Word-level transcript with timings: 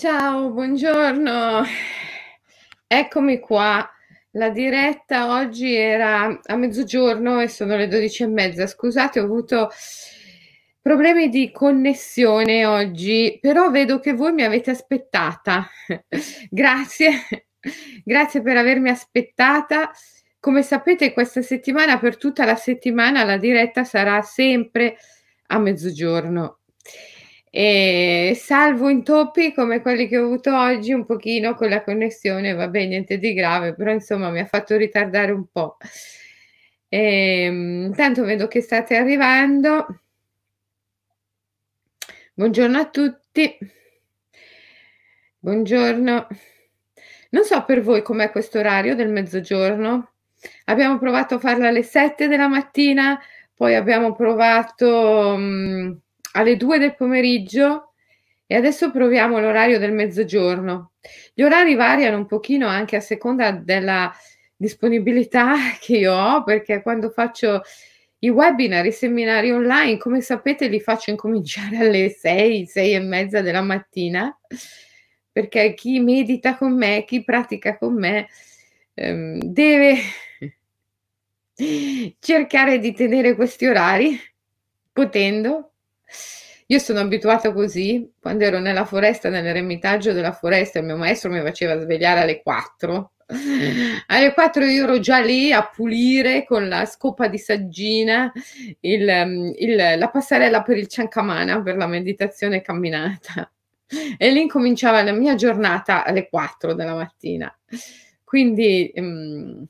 Ciao, 0.00 0.48
buongiorno. 0.48 1.62
Eccomi 2.86 3.38
qua. 3.38 3.86
La 4.30 4.48
diretta 4.48 5.34
oggi 5.34 5.74
era 5.74 6.40
a 6.42 6.56
mezzogiorno 6.56 7.38
e 7.38 7.48
sono 7.48 7.76
le 7.76 7.86
12 7.86 8.22
e 8.22 8.26
mezza. 8.26 8.66
Scusate, 8.66 9.20
ho 9.20 9.24
avuto 9.24 9.68
problemi 10.80 11.28
di 11.28 11.50
connessione 11.52 12.64
oggi, 12.64 13.36
però 13.42 13.70
vedo 13.70 14.00
che 14.00 14.14
voi 14.14 14.32
mi 14.32 14.42
avete 14.42 14.70
aspettata. 14.70 15.68
Grazie. 16.48 17.48
Grazie 18.02 18.40
per 18.40 18.56
avermi 18.56 18.88
aspettata. 18.88 19.90
Come 20.38 20.62
sapete, 20.62 21.12
questa 21.12 21.42
settimana, 21.42 21.98
per 21.98 22.16
tutta 22.16 22.46
la 22.46 22.56
settimana, 22.56 23.22
la 23.24 23.36
diretta 23.36 23.84
sarà 23.84 24.22
sempre 24.22 24.96
a 25.48 25.58
mezzogiorno. 25.58 26.60
E 27.52 28.32
salvo 28.36 28.88
intoppi 28.88 29.52
come 29.52 29.80
quelli 29.80 30.06
che 30.06 30.16
ho 30.18 30.24
avuto 30.24 30.56
oggi, 30.56 30.92
un 30.92 31.04
pochino 31.04 31.54
con 31.54 31.68
la 31.68 31.82
connessione, 31.82 32.52
vabbè, 32.54 32.86
niente 32.86 33.18
di 33.18 33.32
grave, 33.34 33.74
però 33.74 33.90
insomma 33.92 34.30
mi 34.30 34.38
ha 34.38 34.46
fatto 34.46 34.76
ritardare 34.76 35.32
un 35.32 35.46
po'. 35.50 35.76
E, 36.88 37.46
intanto 37.46 38.24
vedo 38.24 38.46
che 38.48 38.60
state 38.60 38.96
arrivando. 38.96 39.86
Buongiorno 42.34 42.78
a 42.78 42.88
tutti. 42.88 43.58
Buongiorno. 45.38 46.26
Non 47.30 47.44
so 47.44 47.64
per 47.64 47.80
voi 47.80 48.02
com'è 48.02 48.30
questo 48.30 48.58
orario 48.58 48.94
del 48.94 49.08
mezzogiorno. 49.08 50.12
Abbiamo 50.64 50.98
provato 50.98 51.34
a 51.36 51.38
farla 51.38 51.68
alle 51.68 51.82
7 51.82 52.28
della 52.28 52.48
mattina, 52.48 53.20
poi 53.54 53.74
abbiamo 53.74 54.14
provato 54.14 55.36
mh, 55.36 56.00
alle 56.32 56.56
2 56.56 56.78
del 56.78 56.94
pomeriggio 56.94 57.92
e 58.46 58.56
adesso 58.56 58.90
proviamo 58.90 59.38
l'orario 59.38 59.78
del 59.78 59.92
mezzogiorno. 59.92 60.92
Gli 61.32 61.42
orari 61.42 61.74
variano 61.74 62.16
un 62.16 62.26
pochino 62.26 62.66
anche 62.66 62.96
a 62.96 63.00
seconda 63.00 63.52
della 63.52 64.12
disponibilità 64.56 65.54
che 65.80 65.98
io 65.98 66.12
ho, 66.12 66.42
perché 66.42 66.82
quando 66.82 67.10
faccio 67.10 67.62
i 68.22 68.28
webinar, 68.28 68.84
i 68.84 68.92
seminari 68.92 69.50
online, 69.50 69.96
come 69.96 70.20
sapete, 70.20 70.68
li 70.68 70.80
faccio 70.80 71.10
incominciare 71.10 71.78
alle 71.86 72.10
6, 72.10 72.66
6 72.66 72.94
e 72.94 73.00
mezza 73.00 73.40
della 73.40 73.62
mattina, 73.62 74.36
perché 75.32 75.74
chi 75.74 76.00
medita 76.00 76.56
con 76.56 76.76
me, 76.76 77.04
chi 77.06 77.24
pratica 77.24 77.78
con 77.78 77.94
me, 77.94 78.28
ehm, 78.94 79.38
deve 79.42 79.96
cercare 82.18 82.78
di 82.78 82.92
tenere 82.92 83.34
questi 83.34 83.66
orari, 83.66 84.18
potendo. 84.92 85.69
Io 86.66 86.78
sono 86.78 87.00
abituata 87.00 87.52
così, 87.52 88.12
quando 88.20 88.44
ero 88.44 88.60
nella 88.60 88.84
foresta, 88.84 89.28
nell'eremitaggio 89.28 90.12
della 90.12 90.32
foresta, 90.32 90.78
il 90.78 90.84
mio 90.84 90.96
maestro 90.96 91.30
mi 91.30 91.40
faceva 91.40 91.80
svegliare 91.80 92.20
alle 92.20 92.42
4. 92.42 93.12
Alle 94.06 94.32
4 94.32 94.64
io 94.64 94.84
ero 94.84 94.98
già 94.98 95.18
lì 95.18 95.52
a 95.52 95.64
pulire 95.66 96.44
con 96.44 96.68
la 96.68 96.84
scopa 96.84 97.28
di 97.28 97.38
saggina 97.38 98.32
il, 98.80 99.54
il, 99.56 99.76
la 99.76 100.08
passerella 100.08 100.62
per 100.62 100.76
il 100.76 100.88
Ciancamana, 100.88 101.62
per 101.62 101.76
la 101.76 101.86
meditazione 101.86 102.60
camminata. 102.60 103.50
E 104.16 104.30
lì 104.30 104.46
cominciava 104.46 105.02
la 105.02 105.12
mia 105.12 105.34
giornata 105.34 106.04
alle 106.04 106.28
4 106.28 106.74
della 106.74 106.94
mattina. 106.94 107.52
Quindi... 108.22 108.92
Um, 108.94 109.66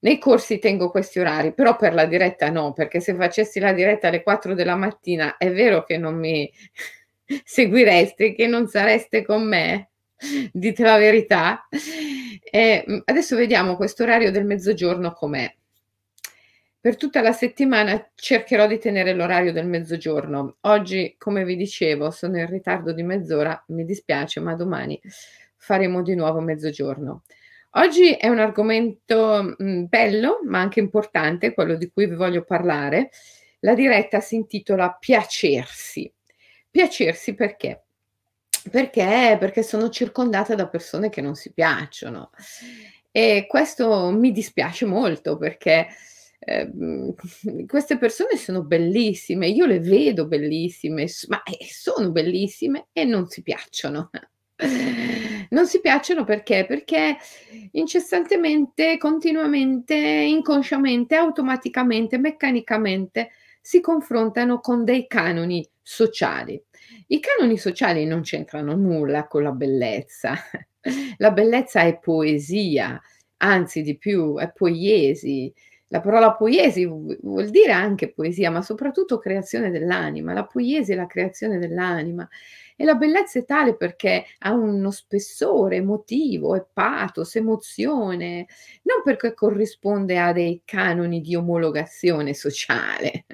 nei 0.00 0.18
corsi 0.18 0.58
tengo 0.58 0.90
questi 0.90 1.18
orari, 1.18 1.54
però 1.54 1.76
per 1.76 1.94
la 1.94 2.06
diretta 2.06 2.50
no, 2.50 2.72
perché 2.72 3.00
se 3.00 3.14
facessi 3.14 3.58
la 3.58 3.72
diretta 3.72 4.08
alle 4.08 4.22
4 4.22 4.54
della 4.54 4.76
mattina 4.76 5.36
è 5.36 5.50
vero 5.50 5.84
che 5.84 5.96
non 5.96 6.16
mi 6.16 6.50
seguireste, 7.44 8.34
che 8.34 8.46
non 8.46 8.68
sareste 8.68 9.24
con 9.24 9.46
me, 9.46 9.90
dite 10.52 10.82
la 10.82 10.98
verità. 10.98 11.66
E 12.50 13.02
adesso 13.04 13.36
vediamo 13.36 13.76
questo 13.76 14.02
orario 14.02 14.30
del 14.30 14.44
mezzogiorno 14.44 15.12
com'è. 15.12 15.52
Per 16.78 16.96
tutta 16.96 17.20
la 17.20 17.32
settimana 17.32 18.10
cercherò 18.14 18.68
di 18.68 18.78
tenere 18.78 19.12
l'orario 19.12 19.52
del 19.52 19.66
mezzogiorno. 19.66 20.58
Oggi, 20.60 21.16
come 21.18 21.44
vi 21.44 21.56
dicevo, 21.56 22.12
sono 22.12 22.38
in 22.38 22.46
ritardo 22.46 22.92
di 22.92 23.02
mezz'ora, 23.02 23.60
mi 23.68 23.84
dispiace, 23.84 24.38
ma 24.38 24.54
domani 24.54 25.00
faremo 25.56 26.00
di 26.02 26.14
nuovo 26.14 26.38
mezzogiorno. 26.38 27.24
Oggi 27.76 28.12
è 28.12 28.28
un 28.28 28.38
argomento 28.38 29.54
mh, 29.58 29.64
mm, 29.64 29.84
bello, 29.84 30.40
ma 30.44 30.60
anche 30.60 30.80
importante, 30.80 31.52
quello 31.52 31.76
di 31.76 31.90
cui 31.90 32.06
vi 32.06 32.14
voglio 32.14 32.42
parlare. 32.42 33.10
La 33.60 33.74
diretta 33.74 34.20
si 34.20 34.34
intitola 34.34 34.96
Piacersi. 34.98 36.10
Piacersi 36.70 37.34
perché? 37.34 37.84
Perché? 38.70 39.36
Perché 39.38 39.62
sono 39.62 39.90
circondata 39.90 40.54
da 40.54 40.68
persone 40.68 41.10
che 41.10 41.20
non 41.20 41.34
si 41.34 41.52
piacciono. 41.52 42.30
E 43.10 43.44
questo 43.46 44.10
mi 44.10 44.32
dispiace 44.32 44.86
molto 44.86 45.36
perché 45.36 45.86
eh, 46.38 46.70
queste 47.66 47.98
persone 47.98 48.36
sono 48.38 48.62
bellissime, 48.62 49.48
io 49.48 49.66
le 49.66 49.80
vedo 49.80 50.26
bellissime, 50.26 51.06
ma 51.28 51.42
eh, 51.42 51.64
sono 51.66 52.10
bellissime 52.10 52.86
e 52.92 53.04
non 53.04 53.28
si 53.28 53.42
piacciono. 53.42 54.10
Non 55.50 55.66
si 55.66 55.80
piacciono 55.80 56.24
perché? 56.24 56.64
Perché 56.66 57.16
incessantemente, 57.72 58.96
continuamente, 58.98 59.94
inconsciamente, 59.94 61.14
automaticamente, 61.14 62.18
meccanicamente 62.18 63.30
si 63.60 63.80
confrontano 63.80 64.60
con 64.60 64.84
dei 64.84 65.06
canoni 65.06 65.68
sociali. 65.82 66.60
I 67.08 67.20
canoni 67.20 67.58
sociali 67.58 68.04
non 68.04 68.22
c'entrano 68.22 68.74
nulla 68.74 69.26
con 69.26 69.42
la 69.42 69.52
bellezza. 69.52 70.34
La 71.18 71.32
bellezza 71.32 71.80
è 71.80 71.98
poesia, 71.98 73.00
anzi 73.38 73.82
di 73.82 73.98
più, 73.98 74.36
è 74.38 74.52
poiesi. 74.52 75.52
La 75.88 76.00
parola 76.00 76.34
poiesi 76.34 76.84
vuol 76.84 77.48
dire 77.50 77.70
anche 77.70 78.12
poesia, 78.12 78.50
ma 78.50 78.60
soprattutto 78.60 79.18
creazione 79.18 79.70
dell'anima. 79.70 80.32
La 80.32 80.44
poiesi 80.44 80.92
è 80.92 80.94
la 80.96 81.06
creazione 81.06 81.58
dell'anima. 81.58 82.28
E 82.78 82.84
la 82.84 82.94
bellezza 82.94 83.38
è 83.38 83.44
tale 83.44 83.76
perché 83.76 84.26
ha 84.40 84.52
uno 84.52 84.90
spessore 84.90 85.76
emotivo, 85.76 86.56
è 86.56 86.66
pathos, 86.70 87.36
emozione, 87.36 88.46
non 88.82 89.00
perché 89.02 89.32
corrisponde 89.32 90.18
a 90.18 90.32
dei 90.32 90.60
canoni 90.64 91.20
di 91.20 91.34
omologazione 91.36 92.34
sociale. 92.34 93.24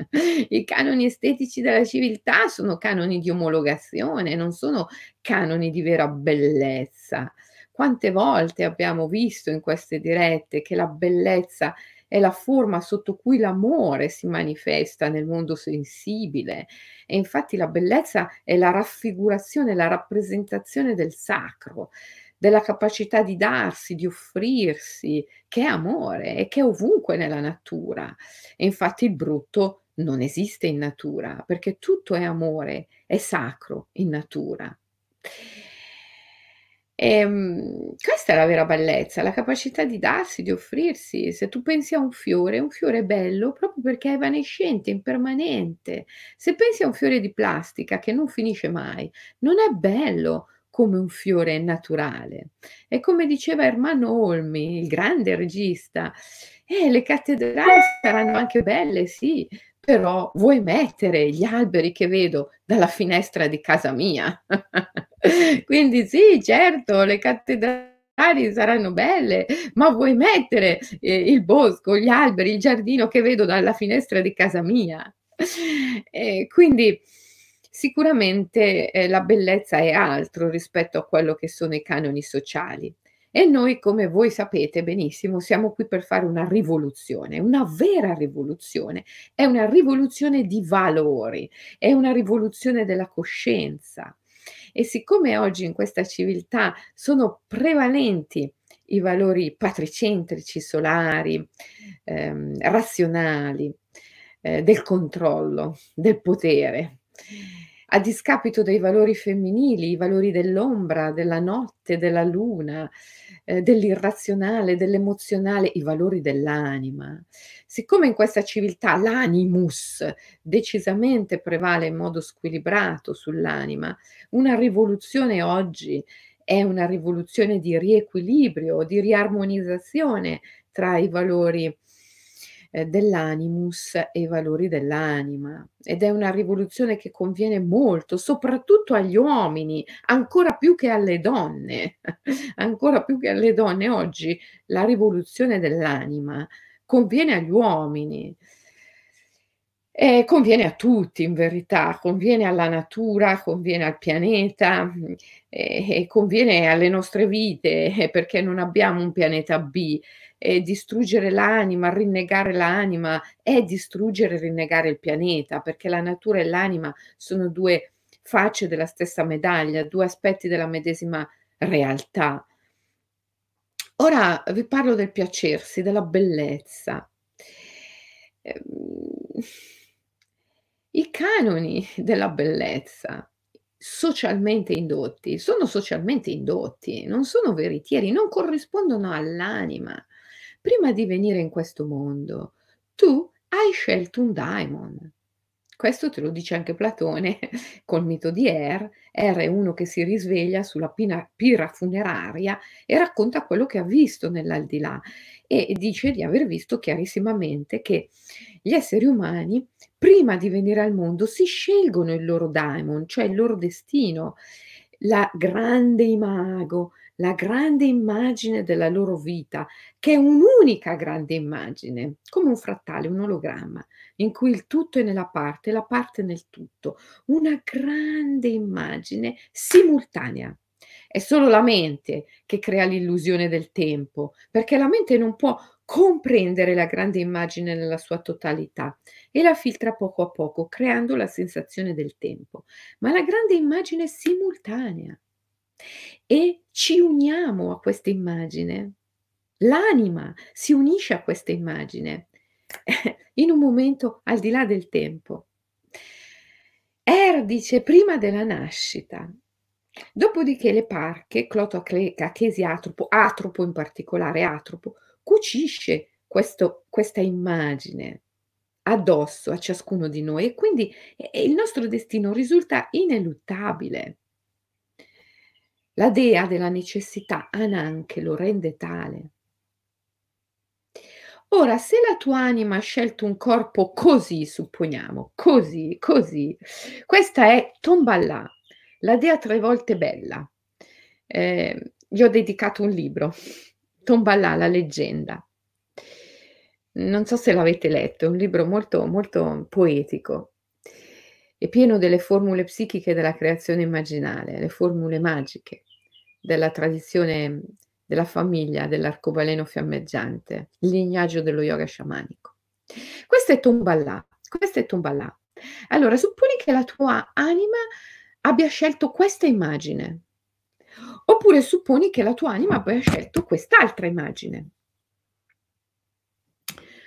I 0.48 0.62
canoni 0.64 1.06
estetici 1.06 1.60
della 1.60 1.84
civiltà 1.84 2.48
sono 2.48 2.76
canoni 2.76 3.18
di 3.18 3.30
omologazione, 3.30 4.36
non 4.36 4.52
sono 4.52 4.86
canoni 5.20 5.70
di 5.70 5.82
vera 5.82 6.06
bellezza. 6.06 7.32
Quante 7.72 8.10
volte 8.12 8.64
abbiamo 8.64 9.08
visto 9.08 9.50
in 9.50 9.60
queste 9.60 9.98
dirette 9.98 10.62
che 10.62 10.76
la 10.76 10.86
bellezza 10.86 11.74
è 12.12 12.20
la 12.20 12.30
forma 12.30 12.82
sotto 12.82 13.16
cui 13.16 13.38
l'amore 13.38 14.10
si 14.10 14.26
manifesta 14.26 15.08
nel 15.08 15.24
mondo 15.24 15.54
sensibile 15.54 16.66
e 17.06 17.16
infatti 17.16 17.56
la 17.56 17.68
bellezza 17.68 18.28
è 18.44 18.58
la 18.58 18.70
raffigurazione, 18.70 19.74
la 19.74 19.88
rappresentazione 19.88 20.94
del 20.94 21.14
sacro, 21.14 21.88
della 22.36 22.60
capacità 22.60 23.22
di 23.22 23.38
darsi, 23.38 23.94
di 23.94 24.04
offrirsi, 24.04 25.26
che 25.48 25.62
è 25.62 25.64
amore 25.64 26.36
e 26.36 26.48
che 26.48 26.60
è 26.60 26.64
ovunque 26.64 27.16
nella 27.16 27.40
natura. 27.40 28.14
E 28.58 28.66
infatti 28.66 29.06
il 29.06 29.14
brutto 29.14 29.84
non 29.94 30.20
esiste 30.20 30.66
in 30.66 30.76
natura, 30.76 31.42
perché 31.46 31.78
tutto 31.78 32.14
è 32.14 32.24
amore, 32.24 32.88
è 33.06 33.16
sacro 33.16 33.86
in 33.92 34.10
natura. 34.10 34.78
Ehm, 37.04 37.96
questa 38.00 38.32
è 38.32 38.36
la 38.36 38.46
vera 38.46 38.64
bellezza, 38.64 39.22
la 39.22 39.32
capacità 39.32 39.84
di 39.84 39.98
darsi, 39.98 40.42
di 40.42 40.52
offrirsi. 40.52 41.32
Se 41.32 41.48
tu 41.48 41.60
pensi 41.60 41.96
a 41.96 41.98
un 41.98 42.12
fiore, 42.12 42.60
un 42.60 42.70
fiore 42.70 42.98
è 42.98 43.02
bello 43.02 43.50
proprio 43.52 43.82
perché 43.82 44.10
è 44.10 44.12
evanescente, 44.12 44.90
impermanente. 44.90 46.06
Se 46.36 46.54
pensi 46.54 46.84
a 46.84 46.86
un 46.86 46.92
fiore 46.94 47.18
di 47.18 47.32
plastica 47.32 47.98
che 47.98 48.12
non 48.12 48.28
finisce 48.28 48.68
mai, 48.68 49.10
non 49.38 49.54
è 49.58 49.72
bello 49.72 50.46
come 50.70 50.96
un 50.96 51.08
fiore 51.08 51.58
naturale. 51.58 52.50
E 52.86 53.00
come 53.00 53.26
diceva 53.26 53.64
Ermanno 53.64 54.12
Olmi, 54.24 54.78
il 54.78 54.86
grande 54.86 55.34
regista, 55.34 56.12
eh, 56.64 56.88
le 56.88 57.02
cattedrali 57.02 57.80
saranno 58.00 58.36
anche 58.38 58.62
belle, 58.62 59.06
sì, 59.08 59.48
però 59.84 60.30
vuoi 60.34 60.60
mettere 60.60 61.28
gli 61.30 61.42
alberi 61.42 61.90
che 61.90 62.06
vedo 62.06 62.50
dalla 62.64 62.86
finestra 62.86 63.48
di 63.48 63.60
casa 63.60 63.90
mia? 63.90 64.40
Quindi 65.64 66.06
sì, 66.06 66.40
certo, 66.40 67.02
le 67.02 67.18
cattedrali 67.18 68.52
saranno 68.52 68.92
belle, 68.92 69.44
ma 69.74 69.90
vuoi 69.90 70.14
mettere 70.14 70.78
eh, 71.00 71.30
il 71.32 71.42
bosco, 71.44 71.96
gli 71.96 72.06
alberi, 72.08 72.52
il 72.52 72.60
giardino 72.60 73.08
che 73.08 73.22
vedo 73.22 73.44
dalla 73.44 73.72
finestra 73.72 74.20
di 74.20 74.32
casa 74.32 74.62
mia? 74.62 75.02
E 76.10 76.46
quindi 76.48 77.00
sicuramente 77.70 78.90
eh, 78.90 79.08
la 79.08 79.22
bellezza 79.22 79.78
è 79.78 79.90
altro 79.90 80.48
rispetto 80.48 80.98
a 80.98 81.06
quello 81.06 81.34
che 81.34 81.48
sono 81.48 81.74
i 81.74 81.82
canoni 81.82 82.22
sociali. 82.22 82.94
E 83.34 83.46
noi, 83.46 83.78
come 83.78 84.08
voi 84.08 84.30
sapete 84.30 84.84
benissimo, 84.84 85.40
siamo 85.40 85.72
qui 85.72 85.88
per 85.88 86.04
fare 86.04 86.26
una 86.26 86.46
rivoluzione, 86.46 87.38
una 87.40 87.64
vera 87.64 88.12
rivoluzione. 88.12 89.04
È 89.34 89.44
una 89.46 89.66
rivoluzione 89.66 90.44
di 90.44 90.62
valori, 90.66 91.50
è 91.78 91.92
una 91.92 92.12
rivoluzione 92.12 92.84
della 92.84 93.08
coscienza. 93.08 94.14
E 94.70 94.84
siccome 94.84 95.38
oggi 95.38 95.64
in 95.64 95.72
questa 95.72 96.04
civiltà 96.04 96.74
sono 96.94 97.40
prevalenti 97.46 98.52
i 98.86 99.00
valori 99.00 99.56
patricentrici, 99.56 100.60
solari, 100.60 101.48
ehm, 102.04 102.58
razionali, 102.58 103.74
eh, 104.42 104.62
del 104.62 104.82
controllo, 104.82 105.78
del 105.94 106.20
potere, 106.20 106.98
a 107.94 108.00
discapito 108.00 108.62
dei 108.62 108.78
valori 108.78 109.14
femminili, 109.14 109.90
i 109.90 109.96
valori 109.96 110.30
dell'ombra, 110.30 111.12
della 111.12 111.40
notte, 111.40 111.98
della 111.98 112.22
luna, 112.24 112.90
eh, 113.44 113.60
dell'irrazionale, 113.60 114.76
dell'emozionale, 114.76 115.70
i 115.74 115.82
valori 115.82 116.22
dell'anima. 116.22 117.22
Siccome 117.66 118.06
in 118.06 118.14
questa 118.14 118.42
civiltà 118.42 118.96
l'animus 118.96 120.10
decisamente 120.40 121.38
prevale 121.40 121.86
in 121.86 121.96
modo 121.96 122.22
squilibrato 122.22 123.12
sull'anima, 123.12 123.94
una 124.30 124.54
rivoluzione 124.54 125.42
oggi 125.42 126.02
è 126.44 126.62
una 126.62 126.86
rivoluzione 126.86 127.58
di 127.58 127.78
riequilibrio, 127.78 128.84
di 128.84 129.00
riarmonizzazione 129.00 130.40
tra 130.70 130.96
i 130.96 131.08
valori 131.08 131.76
eh, 132.74 132.86
dell'animus 132.86 133.94
e 133.94 134.20
i 134.20 134.26
valori 134.26 134.66
dell'anima 134.66 135.64
ed 135.82 136.02
è 136.02 136.08
una 136.08 136.30
rivoluzione 136.30 136.96
che 136.96 137.10
conviene 137.10 137.60
molto, 137.60 138.16
soprattutto 138.16 138.94
agli 138.94 139.16
uomini, 139.16 139.84
ancora 140.06 140.54
più 140.56 140.74
che 140.74 140.88
alle 140.88 141.20
donne, 141.20 141.98
ancora 142.56 143.04
più 143.04 143.18
che 143.18 143.28
alle 143.28 143.52
donne. 143.52 143.88
Oggi 143.90 144.38
la 144.66 144.84
rivoluzione 144.84 145.58
dell'anima 145.60 146.46
conviene 146.84 147.34
agli 147.34 147.50
uomini. 147.50 148.34
E 149.94 150.24
conviene 150.24 150.64
a 150.64 150.72
tutti 150.72 151.22
in 151.22 151.34
verità, 151.34 151.98
conviene 152.00 152.44
alla 152.44 152.68
natura, 152.68 153.40
conviene 153.42 153.84
al 153.84 153.98
pianeta 153.98 154.90
e, 155.50 155.86
e 155.86 156.06
conviene 156.06 156.66
alle 156.68 156.88
nostre 156.88 157.26
vite, 157.26 158.08
perché 158.10 158.40
non 158.40 158.58
abbiamo 158.58 159.02
un 159.02 159.12
pianeta 159.12 159.58
B 159.58 160.00
eh, 160.42 160.60
distruggere 160.60 161.30
l'anima, 161.30 161.92
rinnegare 161.92 162.52
l'anima 162.52 163.22
è 163.42 163.62
distruggere 163.62 164.34
e 164.34 164.38
rinnegare 164.38 164.88
il 164.88 164.98
pianeta, 164.98 165.60
perché 165.60 165.88
la 165.88 166.00
natura 166.00 166.40
e 166.40 166.44
l'anima 166.44 166.92
sono 167.16 167.48
due 167.48 167.92
facce 168.22 168.66
della 168.66 168.86
stessa 168.86 169.22
medaglia, 169.24 169.84
due 169.84 170.04
aspetti 170.04 170.48
della 170.48 170.66
medesima 170.66 171.26
realtà. 171.58 172.44
Ora 173.96 174.42
vi 174.52 174.64
parlo 174.64 174.94
del 174.96 175.12
piacersi, 175.12 175.82
della 175.82 176.02
bellezza. 176.02 177.08
Ehm, 178.42 178.62
I 180.94 181.10
canoni 181.10 181.86
della 181.96 182.28
bellezza 182.28 183.30
socialmente 183.76 184.72
indotti 184.72 185.38
sono 185.38 185.66
socialmente 185.66 186.30
indotti, 186.30 187.04
non 187.06 187.24
sono 187.24 187.54
veritieri, 187.54 188.10
non 188.10 188.28
corrispondono 188.28 189.10
all'anima 189.12 189.94
prima 190.60 190.92
di 190.92 191.04
venire 191.06 191.40
in 191.40 191.50
questo 191.50 191.86
mondo, 191.86 192.54
tu 192.94 193.28
hai 193.48 193.72
scelto 193.72 194.20
un 194.20 194.32
daimon. 194.32 195.12
Questo 195.82 196.10
te 196.10 196.20
lo 196.20 196.30
dice 196.30 196.54
anche 196.54 196.76
Platone 196.76 197.40
col 197.84 198.06
mito 198.06 198.30
di 198.30 198.46
Er. 198.46 198.88
Er 199.10 199.34
è 199.38 199.48
uno 199.48 199.74
che 199.74 199.84
si 199.84 200.04
risveglia 200.04 200.62
sulla 200.62 200.88
pina, 200.88 201.28
pira 201.34 201.66
funeraria 201.74 202.56
e 202.86 202.96
racconta 202.96 203.44
quello 203.44 203.66
che 203.66 203.78
ha 203.78 203.82
visto 203.82 204.30
nell'aldilà 204.30 205.00
e 205.44 205.74
dice 205.76 206.12
di 206.12 206.22
aver 206.22 206.46
visto 206.46 206.78
chiarissimamente 206.78 207.82
che 207.82 208.10
gli 208.62 208.72
esseri 208.74 209.06
umani, 209.06 209.66
prima 209.98 210.36
di 210.36 210.48
venire 210.48 210.82
al 210.82 210.94
mondo, 210.94 211.26
si 211.26 211.46
scelgono 211.46 212.14
il 212.14 212.24
loro 212.24 212.46
daimon, 212.46 213.08
cioè 213.08 213.24
il 213.24 213.34
loro 213.34 213.56
destino. 213.56 214.36
La 214.98 215.28
grande 215.34 216.04
imago, 216.04 216.92
la 217.16 217.32
grande 217.34 217.84
immagine 217.84 218.62
della 218.62 218.88
loro 218.88 219.16
vita, 219.16 219.66
che 219.98 220.12
è 220.12 220.16
un'unica 220.16 220.94
grande 220.94 221.34
immagine, 221.34 222.16
come 222.28 222.48
un 222.48 222.56
frattale, 222.56 223.08
un 223.08 223.20
ologramma, 223.20 223.84
in 224.16 224.32
cui 224.32 224.50
il 224.50 224.66
tutto 224.66 224.98
è 224.98 225.02
nella 225.02 225.26
parte, 225.26 225.70
la 225.72 225.82
parte 225.82 226.22
nel 226.22 226.48
tutto, 226.48 226.98
una 227.26 227.60
grande 227.62 228.48
immagine 228.48 229.36
simultanea. 229.50 230.56
È 231.06 231.18
solo 231.18 231.48
la 231.48 231.62
mente 231.62 232.26
che 232.46 232.58
crea 232.58 232.86
l'illusione 232.86 233.48
del 233.48 233.70
tempo, 233.70 234.32
perché 234.50 234.76
la 234.78 234.88
mente 234.88 235.18
non 235.18 235.36
può 235.36 235.56
comprendere 235.84 236.74
la 236.74 236.86
grande 236.86 237.20
immagine 237.20 237.74
nella 237.74 237.98
sua 237.98 238.20
totalità 238.20 238.98
e 239.30 239.42
la 239.42 239.54
filtra 239.54 239.92
poco 239.94 240.22
a 240.22 240.30
poco, 240.30 240.68
creando 240.68 241.14
la 241.16 241.26
sensazione 241.26 241.92
del 241.94 242.16
tempo. 242.16 242.64
Ma 243.00 243.12
la 243.12 243.22
grande 243.22 243.54
immagine 243.54 244.06
simultanea 244.06 245.18
e 246.26 246.64
ci 246.70 247.00
uniamo 247.00 247.72
a 247.72 247.80
questa 247.80 248.10
immagine. 248.10 248.92
L'anima 249.58 250.34
si 250.52 250.72
unisce 250.72 251.14
a 251.14 251.22
questa 251.22 251.52
immagine 251.52 252.28
in 253.34 253.50
un 253.50 253.58
momento 253.58 254.20
al 254.24 254.38
di 254.38 254.50
là 254.50 254.64
del 254.64 254.88
tempo. 254.88 255.48
Er 257.04 257.44
dice 257.44 257.82
prima 257.82 258.16
della 258.16 258.44
nascita, 258.44 259.30
dopodiché 260.12 260.72
le 260.72 260.86
parche, 260.86 261.46
Clotocleca, 261.46 262.32
Chesi 262.32 262.62
Atropo, 262.62 263.06
Atropo 263.08 263.62
in 263.62 263.72
particolare, 263.72 264.44
Atropo, 264.44 264.96
cucisce 265.22 266.10
questo, 266.26 266.86
questa 266.88 267.20
immagine 267.20 268.22
addosso 268.84 269.52
a 269.52 269.58
ciascuno 269.58 270.08
di 270.08 270.22
noi 270.22 270.46
e 270.46 270.54
quindi 270.54 270.92
il 271.34 271.52
nostro 271.52 271.86
destino 271.86 272.32
risulta 272.32 272.88
ineluttabile. 272.90 274.18
La 275.94 276.08
dea 276.10 276.46
della 276.46 276.70
necessità 276.70 277.48
Ananche 277.50 278.22
lo 278.22 278.34
rende 278.34 278.76
tale. 278.76 279.30
Ora, 281.54 281.76
se 281.76 281.96
la 282.08 282.16
tua 282.16 282.38
anima 282.38 282.76
ha 282.76 282.80
scelto 282.80 283.26
un 283.26 283.36
corpo 283.36 283.92
così, 283.92 284.46
supponiamo, 284.46 285.32
così, 285.34 285.96
così, 285.98 286.56
questa 287.04 287.52
è 287.52 287.72
Tombalà, 287.78 288.50
la 289.00 289.16
dea 289.18 289.36
tre 289.36 289.60
volte 289.60 289.98
bella. 289.98 290.50
Eh, 291.26 291.92
gli 292.08 292.22
ho 292.22 292.28
dedicato 292.28 292.82
un 292.82 292.88
libro, 292.88 293.34
Tombalà, 294.02 294.54
la 294.54 294.66
leggenda. 294.68 295.46
Non 296.94 297.26
so 297.26 297.36
se 297.36 297.52
l'avete 297.52 297.88
letto, 297.88 298.24
è 298.24 298.28
un 298.28 298.36
libro 298.36 298.64
molto, 298.64 299.06
molto 299.06 299.66
poetico. 299.68 300.51
È 301.62 301.68
pieno 301.68 301.96
delle 301.96 302.18
formule 302.18 302.64
psichiche 302.64 303.14
della 303.14 303.36
creazione 303.36 303.82
immaginale, 303.82 304.58
le 304.58 304.68
formule 304.68 305.20
magiche 305.20 305.84
della 306.40 306.70
tradizione 306.70 307.62
della 308.04 308.24
famiglia 308.24 308.88
dell'arcobaleno 308.88 309.64
fiammeggiante, 309.64 310.70
il 310.80 310.90
lignaggio 310.90 311.40
dello 311.40 311.62
yoga 311.62 311.84
sciamanico. 311.84 312.56
Questo 313.28 313.52
è 313.52 313.60
Tombalà, 313.60 314.26
questo 314.48 314.80
è 314.80 314.86
Tombalà. 314.86 315.32
Allora, 315.90 316.16
supponi 316.16 316.54
che 316.58 316.72
la 316.72 316.82
tua 316.82 317.30
anima 317.32 317.78
abbia 318.40 318.66
scelto 318.66 319.10
questa 319.10 319.46
immagine, 319.46 320.22
oppure 321.26 321.60
supponi 321.60 322.10
che 322.10 322.24
la 322.24 322.34
tua 322.34 322.50
anima 322.50 322.74
abbia 322.74 322.98
scelto 322.98 323.44
quest'altra 323.44 324.08
immagine. 324.08 324.70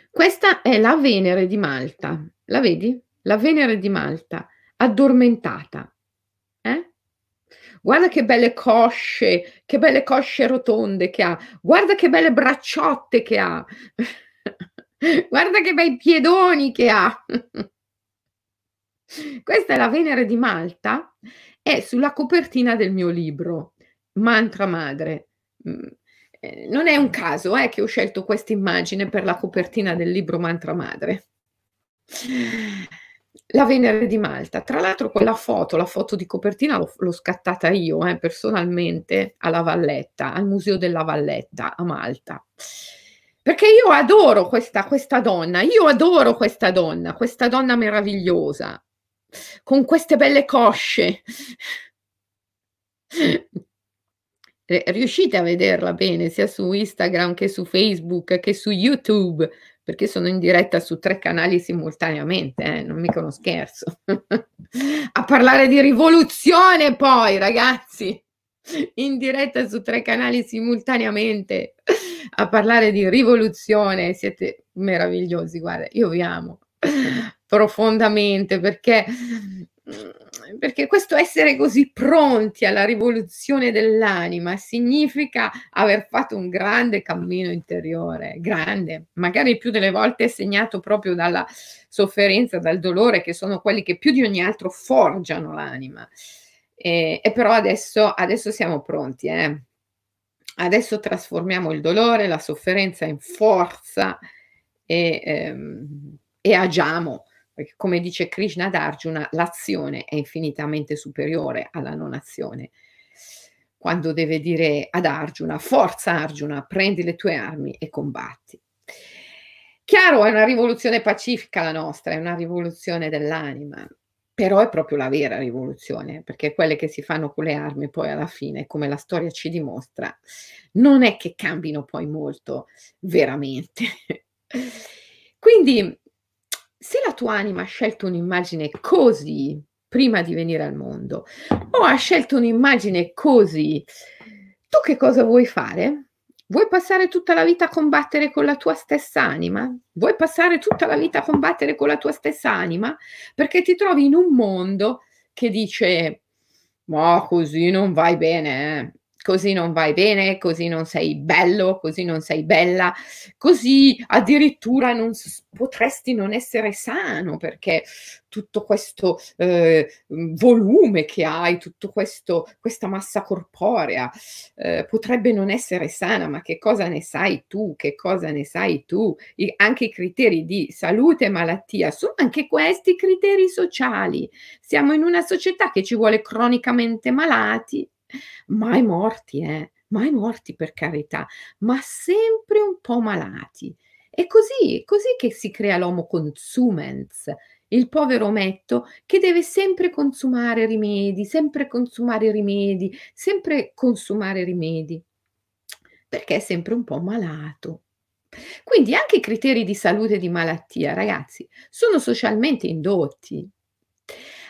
Questa 0.09 0.61
è 0.61 0.79
la 0.79 0.95
Venere 0.95 1.45
di 1.45 1.57
Malta, 1.57 2.25
la 2.45 2.61
vedi? 2.61 3.03
La 3.25 3.37
Venere 3.37 3.77
di 3.77 3.89
Malta, 3.89 4.47
addormentata. 4.77 5.93
Eh? 6.61 6.93
Guarda 7.81 8.07
che 8.07 8.23
belle 8.25 8.53
cosce, 8.53 9.63
che 9.65 9.77
belle 9.77 10.03
cosce 10.03 10.47
rotonde 10.47 11.09
che 11.09 11.23
ha, 11.23 11.37
guarda 11.61 11.95
che 11.95 12.09
belle 12.09 12.31
bracciotte 12.31 13.21
che 13.21 13.37
ha, 13.37 13.63
guarda 15.29 15.61
che 15.61 15.73
bei 15.73 15.97
piedoni 15.97 16.71
che 16.71 16.89
ha. 16.89 17.25
Questa 19.43 19.73
è 19.73 19.77
la 19.77 19.89
Venere 19.89 20.25
di 20.25 20.35
Malta, 20.35 21.15
è 21.61 21.79
sulla 21.79 22.11
copertina 22.13 22.75
del 22.75 22.91
mio 22.91 23.09
libro, 23.09 23.73
Mantra 24.13 24.65
Madre. 24.65 25.29
Mm, 25.67 25.83
eh, 26.39 26.67
non 26.69 26.87
è 26.87 26.95
un 26.95 27.09
caso 27.09 27.55
eh, 27.55 27.69
che 27.69 27.81
ho 27.81 27.85
scelto 27.85 28.23
questa 28.23 28.53
immagine 28.53 29.09
per 29.09 29.23
la 29.23 29.35
copertina 29.35 29.95
del 29.95 30.11
libro 30.11 30.39
Mantra 30.39 30.73
Madre 30.73 31.27
la 33.47 33.65
Venere 33.65 34.07
di 34.07 34.17
Malta. 34.17 34.61
Tra 34.61 34.79
l'altro 34.79 35.11
quella 35.11 35.33
foto, 35.33 35.77
la 35.77 35.85
foto 35.85 36.15
di 36.15 36.25
copertina 36.25 36.77
l'ho, 36.77 36.91
l'ho 36.97 37.11
scattata 37.11 37.69
io 37.69 38.05
eh, 38.05 38.17
personalmente 38.17 39.35
alla 39.39 39.61
Valletta, 39.61 40.33
al 40.33 40.45
Museo 40.45 40.77
della 40.77 41.03
Valletta 41.03 41.75
a 41.75 41.83
Malta. 41.83 42.43
Perché 43.41 43.67
io 43.67 43.91
adoro 43.91 44.47
questa, 44.47 44.85
questa 44.85 45.19
donna, 45.19 45.61
io 45.61 45.85
adoro 45.85 46.35
questa 46.35 46.71
donna, 46.71 47.13
questa 47.13 47.47
donna 47.47 47.75
meravigliosa, 47.75 48.83
con 49.63 49.85
queste 49.85 50.15
belle 50.15 50.45
cosce. 50.45 51.21
Riuscite 54.67 55.37
a 55.37 55.43
vederla 55.43 55.93
bene 55.93 56.29
sia 56.29 56.47
su 56.47 56.71
Instagram 56.71 57.35
che 57.35 57.47
su 57.47 57.65
Facebook 57.65 58.39
che 58.39 58.55
su 58.55 58.71
YouTube 58.71 59.47
perché 59.85 60.07
sono 60.07 60.27
in 60.27 60.39
diretta 60.39 60.79
su 60.79 60.97
tre 60.97 61.19
canali 61.19 61.59
simultaneamente, 61.59 62.63
eh, 62.63 62.81
non 62.81 62.99
mica 62.99 63.19
uno 63.19 63.29
scherzo. 63.29 63.99
A 65.13 65.23
parlare 65.23 65.67
di 65.67 65.79
rivoluzione 65.79 66.95
poi, 66.95 67.37
ragazzi, 67.37 68.19
in 68.95 69.19
diretta 69.19 69.67
su 69.67 69.83
tre 69.83 70.01
canali 70.01 70.41
simultaneamente, 70.41 71.75
a 72.37 72.49
parlare 72.49 72.91
di 72.91 73.07
rivoluzione, 73.07 74.13
siete 74.13 74.65
meravigliosi, 74.73 75.59
guarda, 75.59 75.87
io 75.91 76.09
vi 76.09 76.21
amo 76.23 76.61
profondamente 77.45 78.59
perché 78.59 79.05
perché 80.59 80.87
questo 80.87 81.15
essere 81.15 81.55
così 81.55 81.91
pronti 81.91 82.65
alla 82.65 82.85
rivoluzione 82.85 83.71
dell'anima 83.71 84.57
significa 84.57 85.51
aver 85.71 86.07
fatto 86.09 86.35
un 86.35 86.49
grande 86.49 87.01
cammino 87.01 87.51
interiore, 87.51 88.35
grande, 88.39 89.05
magari 89.13 89.57
più 89.57 89.71
delle 89.71 89.91
volte 89.91 90.27
segnato 90.27 90.79
proprio 90.79 91.15
dalla 91.15 91.45
sofferenza, 91.87 92.59
dal 92.59 92.79
dolore, 92.79 93.21
che 93.21 93.33
sono 93.33 93.59
quelli 93.59 93.83
che 93.83 93.97
più 93.97 94.11
di 94.11 94.23
ogni 94.23 94.41
altro 94.41 94.69
forgiano 94.69 95.53
l'anima. 95.53 96.07
E, 96.75 97.19
e 97.23 97.31
però 97.31 97.51
adesso, 97.51 98.07
adesso 98.07 98.51
siamo 98.51 98.81
pronti, 98.81 99.27
eh? 99.27 99.61
adesso 100.55 100.99
trasformiamo 100.99 101.71
il 101.71 101.81
dolore, 101.81 102.27
la 102.27 102.39
sofferenza 102.39 103.05
in 103.05 103.19
forza 103.19 104.19
e, 104.85 105.21
ehm, 105.23 106.17
e 106.41 106.53
agiamo 106.53 107.25
perché 107.55 107.73
come 107.77 108.01
dice 108.01 108.27
Krishna 108.27 108.65
ad 108.65 108.75
Arjuna, 108.75 109.27
l'azione 109.31 110.03
è 110.03 110.15
infinitamente 110.15 110.97
superiore 110.97 111.69
alla 111.71 111.95
non 111.95 112.13
azione. 112.13 112.71
Quando 113.77 114.11
deve 114.11 114.41
dire 114.41 114.87
ad 114.89 115.05
Arjuna, 115.05 115.57
forza 115.57 116.11
Arjuna, 116.11 116.63
prendi 116.63 117.01
le 117.01 117.15
tue 117.15 117.35
armi 117.35 117.73
e 117.79 117.87
combatti. 117.87 118.59
Chiaro, 119.85 120.25
è 120.25 120.31
una 120.31 120.43
rivoluzione 120.43 121.01
pacifica 121.01 121.63
la 121.63 121.71
nostra, 121.71 122.11
è 122.11 122.17
una 122.17 122.35
rivoluzione 122.35 123.07
dell'anima, 123.07 123.87
però 124.33 124.59
è 124.59 124.67
proprio 124.67 124.97
la 124.97 125.07
vera 125.07 125.37
rivoluzione, 125.37 126.23
perché 126.23 126.53
quelle 126.53 126.75
che 126.75 126.89
si 126.89 127.01
fanno 127.01 127.31
con 127.31 127.45
le 127.45 127.53
armi 127.53 127.89
poi 127.89 128.09
alla 128.09 128.27
fine, 128.27 128.67
come 128.67 128.89
la 128.89 128.97
storia 128.97 129.29
ci 129.29 129.47
dimostra, 129.47 130.13
non 130.73 131.03
è 131.03 131.15
che 131.15 131.35
cambino 131.37 131.85
poi 131.85 132.05
molto 132.05 132.65
veramente. 132.99 133.85
Quindi 135.39 135.97
se 136.85 137.01
la 137.03 137.13
tua 137.13 137.33
anima 137.33 137.63
ha 137.63 137.65
scelto 137.65 138.05
un'immagine 138.05 138.69
così 138.79 139.59
prima 139.87 140.21
di 140.21 140.35
venire 140.35 140.63
al 140.63 140.75
mondo 140.75 141.25
o 141.71 141.79
ha 141.83 141.95
scelto 141.95 142.37
un'immagine 142.37 143.11
così, 143.15 143.83
tu 144.69 144.77
che 144.83 144.95
cosa 144.95 145.23
vuoi 145.23 145.47
fare? 145.47 146.09
Vuoi 146.45 146.67
passare 146.67 147.07
tutta 147.07 147.33
la 147.33 147.43
vita 147.43 147.65
a 147.65 147.69
combattere 147.69 148.29
con 148.29 148.45
la 148.45 148.55
tua 148.55 148.75
stessa 148.75 149.23
anima? 149.23 149.75
Vuoi 149.93 150.15
passare 150.15 150.59
tutta 150.59 150.85
la 150.85 150.95
vita 150.95 151.19
a 151.19 151.23
combattere 151.23 151.73
con 151.73 151.87
la 151.87 151.97
tua 151.97 152.11
stessa 152.11 152.51
anima? 152.51 152.95
Perché 153.33 153.63
ti 153.63 153.73
trovi 153.73 154.05
in 154.05 154.13
un 154.13 154.35
mondo 154.35 155.01
che 155.33 155.49
dice, 155.49 156.21
ma 156.85 157.25
così 157.27 157.71
non 157.71 157.93
vai 157.93 158.15
bene, 158.15 158.79
eh? 158.79 158.93
Così 159.25 159.53
non 159.53 159.73
vai 159.73 159.93
bene, 159.93 160.37
così 160.37 160.67
non 160.67 160.85
sei 160.85 161.15
bello, 161.15 161.79
così 161.79 162.03
non 162.03 162.21
sei 162.21 162.43
bella, 162.43 162.93
così 163.39 163.97
addirittura 164.05 164.93
non 164.93 165.13
potresti 165.49 166.13
non 166.13 166.31
essere 166.31 166.73
sano 166.73 167.37
perché 167.37 167.83
tutto 168.29 168.63
questo 168.63 169.17
eh, 169.37 169.89
volume 170.09 171.05
che 171.05 171.23
hai, 171.25 171.57
tutta 171.57 171.87
questa 171.87 172.87
massa 172.87 173.23
corporea 173.23 174.11
eh, 174.57 174.85
potrebbe 174.87 175.31
non 175.31 175.49
essere 175.49 175.87
sana, 175.87 176.27
ma 176.27 176.43
che 176.43 176.59
cosa 176.59 176.87
ne 176.87 177.01
sai 177.01 177.45
tu? 177.47 177.73
Che 177.75 177.95
cosa 177.95 178.29
ne 178.29 178.45
sai 178.45 178.85
tu? 178.85 179.15
I, 179.37 179.51
anche 179.57 179.85
i 179.85 179.91
criteri 179.91 180.45
di 180.45 180.67
salute 180.71 181.25
e 181.25 181.29
malattia 181.29 181.89
sono 181.89 182.13
anche 182.17 182.45
questi 182.45 182.95
criteri 182.95 183.49
sociali. 183.49 184.29
Siamo 184.61 184.93
in 184.93 185.01
una 185.01 185.21
società 185.21 185.71
che 185.71 185.81
ci 185.81 185.95
vuole 185.95 186.21
cronicamente 186.21 187.09
malati 187.09 187.89
mai 188.47 188.81
morti, 188.83 189.41
eh, 189.41 189.71
mai 189.87 190.11
morti 190.11 190.55
per 190.55 190.73
carità, 190.73 191.27
ma 191.59 191.79
sempre 191.81 192.59
un 192.61 192.79
po' 192.81 192.99
malati. 192.99 193.75
È 194.09 194.25
così, 194.27 194.83
così 194.85 195.15
che 195.17 195.31
si 195.31 195.51
crea 195.51 195.77
l'homo 195.77 196.07
consumens, 196.07 197.31
il 197.69 197.89
povero 197.89 198.27
ometto 198.27 198.85
che 199.05 199.19
deve 199.19 199.41
sempre 199.41 199.89
consumare 199.89 200.65
rimedi, 200.65 201.25
sempre 201.25 201.67
consumare 201.67 202.31
rimedi, 202.31 202.97
sempre 203.13 203.71
consumare 203.73 204.43
rimedi, 204.43 205.03
perché 206.07 206.35
è 206.35 206.39
sempre 206.39 206.73
un 206.73 206.83
po' 206.83 207.01
malato. 207.01 207.81
Quindi 208.63 208.93
anche 208.95 209.17
i 209.17 209.21
criteri 209.21 209.63
di 209.63 209.75
salute 209.75 210.15
e 210.15 210.19
di 210.19 210.29
malattia, 210.29 210.93
ragazzi, 210.93 211.47
sono 211.69 211.99
socialmente 211.99 212.67
indotti. 212.67 213.47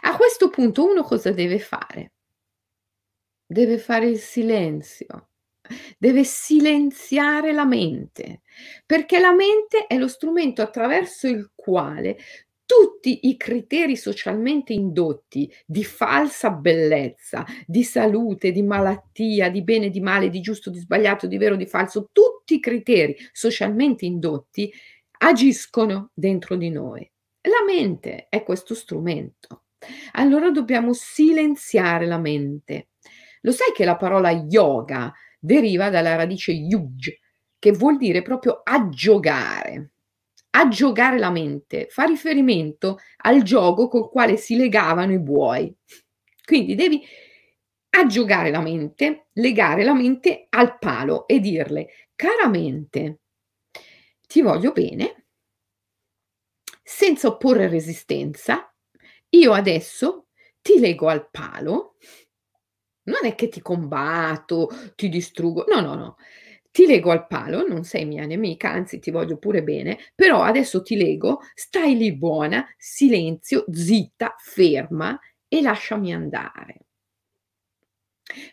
A 0.01 0.15
questo 0.15 0.49
punto 0.49 0.85
uno 0.85 1.03
cosa 1.03 1.31
deve 1.31 1.59
fare? 1.59 2.14
Deve 3.45 3.77
fare 3.77 4.07
il 4.07 4.19
silenzio, 4.19 5.29
deve 5.97 6.23
silenziare 6.23 7.51
la 7.51 7.65
mente, 7.65 8.41
perché 8.85 9.19
la 9.19 9.33
mente 9.33 9.87
è 9.87 9.97
lo 9.97 10.07
strumento 10.07 10.61
attraverso 10.61 11.27
il 11.27 11.51
quale 11.55 12.17
tutti 12.65 13.27
i 13.27 13.37
criteri 13.37 13.95
socialmente 13.95 14.73
indotti 14.73 15.51
di 15.65 15.83
falsa 15.83 16.49
bellezza, 16.49 17.45
di 17.65 17.83
salute, 17.83 18.51
di 18.51 18.63
malattia, 18.63 19.49
di 19.49 19.63
bene, 19.63 19.89
di 19.89 20.01
male, 20.01 20.29
di 20.29 20.41
giusto, 20.41 20.71
di 20.71 20.79
sbagliato, 20.79 21.27
di 21.27 21.37
vero, 21.37 21.55
di 21.55 21.67
falso, 21.67 22.09
tutti 22.11 22.55
i 22.55 22.59
criteri 22.59 23.15
socialmente 23.31 24.05
indotti 24.05 24.71
agiscono 25.19 26.09
dentro 26.13 26.55
di 26.55 26.69
noi. 26.69 27.09
La 27.41 27.63
mente 27.65 28.27
è 28.29 28.43
questo 28.43 28.73
strumento. 28.73 29.65
Allora 30.13 30.49
dobbiamo 30.49 30.93
silenziare 30.93 32.07
la 32.07 32.17
mente 32.17 32.87
lo 33.45 33.51
sai 33.51 33.71
che 33.73 33.85
la 33.85 33.95
parola 33.95 34.31
yoga 34.31 35.13
deriva 35.39 35.91
dalla 35.91 36.15
radice 36.15 36.51
yuj, 36.51 37.09
che 37.59 37.71
vuol 37.71 37.97
dire 37.97 38.23
proprio 38.23 38.61
aggiogare. 38.63 39.91
Aggiogare 40.49 41.19
la 41.19 41.29
mente 41.29 41.87
fa 41.89 42.05
riferimento 42.05 42.97
al 43.17 43.43
gioco 43.43 43.87
col 43.87 44.09
quale 44.09 44.37
si 44.37 44.55
legavano 44.55 45.13
i 45.13 45.19
buoi. 45.19 45.73
Quindi 46.43 46.73
devi 46.73 47.03
aggiogare 47.91 48.49
la 48.49 48.61
mente, 48.61 49.27
legare 49.33 49.83
la 49.83 49.93
mente 49.93 50.47
al 50.49 50.79
palo 50.79 51.27
e 51.27 51.39
dirle, 51.39 51.87
cara 52.15 52.47
mente, 52.47 53.19
ti 54.27 54.41
voglio 54.41 54.71
bene, 54.71 55.27
senza 56.81 57.27
opporre 57.27 57.67
resistenza, 57.67 58.73
io 59.29 59.53
adesso 59.53 60.29
ti 60.61 60.79
lego 60.79 61.09
al 61.09 61.29
palo 61.29 61.95
non 63.05 63.25
è 63.25 63.35
che 63.35 63.47
ti 63.49 63.61
combatto, 63.61 64.69
ti 64.95 65.09
distruggo, 65.09 65.65
no, 65.67 65.81
no, 65.81 65.95
no. 65.95 66.15
Ti 66.71 66.85
lego 66.85 67.11
al 67.11 67.25
palo, 67.27 67.65
non 67.65 67.83
sei 67.85 68.05
mia 68.05 68.25
nemica, 68.25 68.69
anzi 68.69 68.99
ti 68.99 69.09
voglio 69.09 69.37
pure 69.37 69.63
bene, 69.63 69.97
però 70.13 70.41
adesso 70.43 70.81
ti 70.81 70.97
lego, 70.97 71.39
stai 71.53 71.95
lì 71.95 72.13
buona, 72.15 72.65
silenzio, 72.77 73.63
zitta, 73.71 74.35
ferma 74.37 75.17
e 75.47 75.61
lasciami 75.61 76.13
andare. 76.13 76.84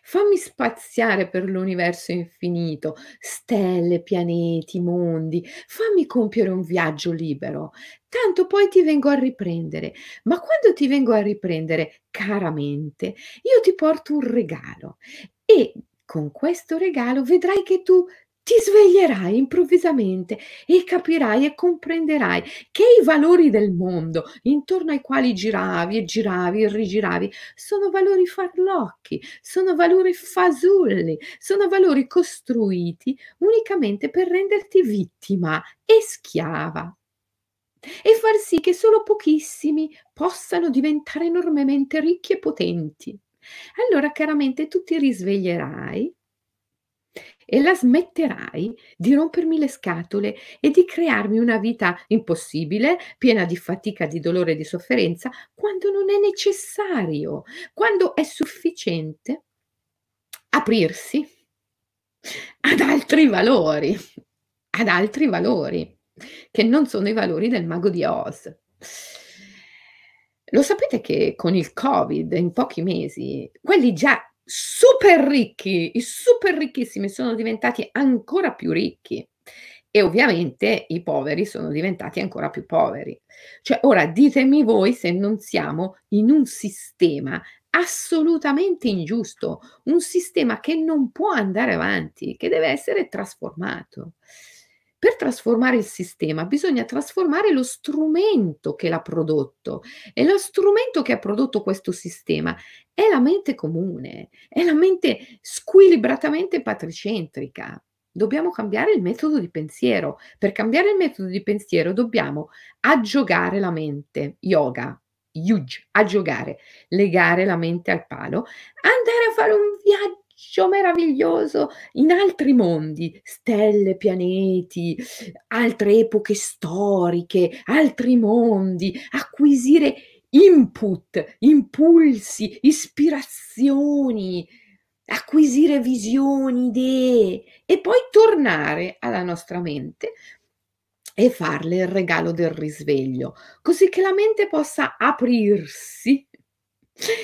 Fammi 0.03 0.37
spaziare 0.37 1.29
per 1.29 1.43
l'universo 1.45 2.11
infinito, 2.11 2.95
stelle, 3.19 4.01
pianeti, 4.01 4.79
mondi. 4.79 5.45
Fammi 5.67 6.05
compiere 6.05 6.49
un 6.49 6.61
viaggio 6.61 7.11
libero. 7.11 7.71
Tanto 8.07 8.45
poi 8.47 8.67
ti 8.69 8.81
vengo 8.83 9.09
a 9.09 9.15
riprendere. 9.15 9.93
Ma 10.23 10.39
quando 10.39 10.73
ti 10.75 10.87
vengo 10.87 11.13
a 11.13 11.21
riprendere, 11.21 12.01
caramente, 12.11 13.07
io 13.07 13.59
ti 13.61 13.73
porto 13.75 14.13
un 14.13 14.21
regalo. 14.21 14.97
E 15.45 15.73
con 16.05 16.31
questo 16.31 16.77
regalo 16.77 17.23
vedrai 17.23 17.63
che 17.63 17.81
tu 17.81 18.05
ti 18.43 18.53
sveglierai 18.61 19.37
improvvisamente 19.37 20.37
e 20.65 20.83
capirai 20.83 21.45
e 21.45 21.55
comprenderai 21.55 22.43
che 22.71 22.83
i 23.01 23.03
valori 23.03 23.49
del 23.49 23.71
mondo 23.71 24.25
intorno 24.43 24.91
ai 24.91 25.01
quali 25.01 25.33
giravi 25.33 25.97
e 25.97 26.03
giravi 26.03 26.63
e 26.63 26.67
rigiravi 26.69 27.31
sono 27.55 27.89
valori 27.89 28.25
farlocchi, 28.27 29.21
sono 29.41 29.75
valori 29.75 30.13
fasulli, 30.13 31.17
sono 31.39 31.67
valori 31.67 32.05
costruiti 32.07 33.17
unicamente 33.39 34.09
per 34.09 34.27
renderti 34.27 34.81
vittima 34.81 35.61
e 35.85 36.01
schiava 36.01 36.95
e 38.01 38.15
far 38.15 38.35
sì 38.37 38.59
che 38.59 38.73
solo 38.73 39.03
pochissimi 39.03 39.89
possano 40.13 40.69
diventare 40.69 41.25
enormemente 41.25 41.99
ricchi 41.99 42.33
e 42.33 42.39
potenti. 42.39 43.17
Allora, 43.89 44.11
chiaramente, 44.11 44.67
tu 44.67 44.83
ti 44.83 44.97
risveglierai 44.97 46.13
e 47.45 47.61
la 47.61 47.73
smetterai 47.73 48.73
di 48.97 49.13
rompermi 49.13 49.57
le 49.57 49.67
scatole 49.67 50.35
e 50.59 50.69
di 50.69 50.85
crearmi 50.85 51.39
una 51.39 51.57
vita 51.57 51.97
impossibile, 52.07 52.97
piena 53.17 53.45
di 53.45 53.57
fatica, 53.57 54.05
di 54.05 54.19
dolore 54.19 54.53
e 54.53 54.55
di 54.55 54.63
sofferenza, 54.63 55.29
quando 55.53 55.91
non 55.91 56.09
è 56.09 56.19
necessario, 56.19 57.43
quando 57.73 58.15
è 58.15 58.23
sufficiente 58.23 59.43
aprirsi 60.49 61.27
ad 62.61 62.79
altri 62.79 63.27
valori, 63.27 63.97
ad 64.71 64.87
altri 64.87 65.27
valori. 65.27 65.97
che 66.51 66.63
non 66.63 66.85
sono 66.87 67.09
i 67.09 67.13
valori 67.13 67.47
del 67.47 67.65
Mago 67.65 67.89
di 67.89 68.03
Oz. 68.03 68.55
Lo 70.51 70.61
sapete 70.61 71.01
che 71.01 71.33
con 71.35 71.55
il 71.55 71.73
Covid 71.73 72.31
in 72.33 72.51
pochi 72.51 72.83
mesi, 72.83 73.49
quelli 73.61 73.93
già 73.93 74.21
super 74.43 75.19
ricchi, 75.21 75.91
i 75.95 76.01
super 76.01 76.55
ricchissimi 76.55 77.09
sono 77.09 77.33
diventati 77.35 77.87
ancora 77.91 78.53
più 78.53 78.71
ricchi 78.71 79.27
e 79.89 80.01
ovviamente 80.01 80.85
i 80.87 81.03
poveri 81.03 81.45
sono 81.45 81.69
diventati 81.69 82.19
ancora 82.19 82.49
più 82.49 82.65
poveri. 82.65 83.19
Cioè, 83.61 83.79
ora 83.83 84.07
ditemi 84.07 84.63
voi 84.63 84.93
se 84.93 85.11
non 85.11 85.39
siamo 85.39 85.97
in 86.09 86.31
un 86.31 86.45
sistema 86.45 87.41
assolutamente 87.75 88.87
ingiusto, 88.87 89.59
un 89.85 89.99
sistema 89.99 90.59
che 90.59 90.75
non 90.75 91.11
può 91.11 91.31
andare 91.31 91.73
avanti, 91.73 92.35
che 92.37 92.49
deve 92.49 92.67
essere 92.67 93.07
trasformato. 93.07 94.13
Per 95.03 95.17
trasformare 95.17 95.75
il 95.75 95.83
sistema 95.83 96.45
bisogna 96.45 96.85
trasformare 96.85 97.51
lo 97.51 97.61
strumento 97.61 98.73
che 98.73 98.87
l'ha 98.87 99.01
prodotto 99.01 99.81
e 100.13 100.23
lo 100.23 100.37
strumento 100.37 101.01
che 101.01 101.11
ha 101.11 101.19
prodotto 101.19 101.61
questo 101.61 101.91
sistema 101.91 102.55
è 102.93 103.09
la 103.09 103.19
mente 103.19 103.53
comune, 103.53 104.29
è 104.47 104.63
la 104.63 104.73
mente 104.73 105.39
squilibratamente 105.41 106.61
patricentrica. 106.61 107.83
Dobbiamo 108.09 108.49
cambiare 108.51 108.93
il 108.93 109.01
metodo 109.01 109.39
di 109.39 109.51
pensiero. 109.51 110.19
Per 110.37 110.53
cambiare 110.53 110.91
il 110.91 110.95
metodo 110.95 111.27
di 111.27 111.43
pensiero 111.43 111.91
dobbiamo 111.91 112.51
aggiogare 112.79 113.59
la 113.59 113.71
mente, 113.71 114.37
yoga, 114.39 114.97
yuj, 115.31 115.87
aggiogare, 115.91 116.59
legare 116.87 117.43
la 117.43 117.57
mente 117.57 117.91
al 117.91 118.07
palo, 118.07 118.45
andare 118.79 119.25
a 119.29 119.33
fare 119.35 119.51
un 119.51 119.77
viaggio 119.83 120.22
meraviglioso 120.69 121.69
in 121.93 122.11
altri 122.11 122.53
mondi, 122.53 123.19
stelle, 123.23 123.97
pianeti, 123.97 124.97
altre 125.47 125.97
epoche 125.97 126.35
storiche, 126.35 127.61
altri 127.65 128.17
mondi, 128.17 128.97
acquisire 129.11 129.95
input, 130.29 131.35
impulsi, 131.39 132.59
ispirazioni, 132.61 134.47
acquisire 135.05 135.79
visioni, 135.79 136.67
idee 136.67 137.43
e 137.65 137.79
poi 137.79 137.97
tornare 138.09 138.97
alla 138.99 139.23
nostra 139.23 139.59
mente 139.59 140.13
e 141.15 141.29
farle 141.29 141.77
il 141.77 141.87
regalo 141.87 142.31
del 142.31 142.49
risveglio, 142.49 143.35
così 143.61 143.89
che 143.89 144.01
la 144.01 144.13
mente 144.13 144.47
possa 144.47 144.97
aprirsi 144.97 146.27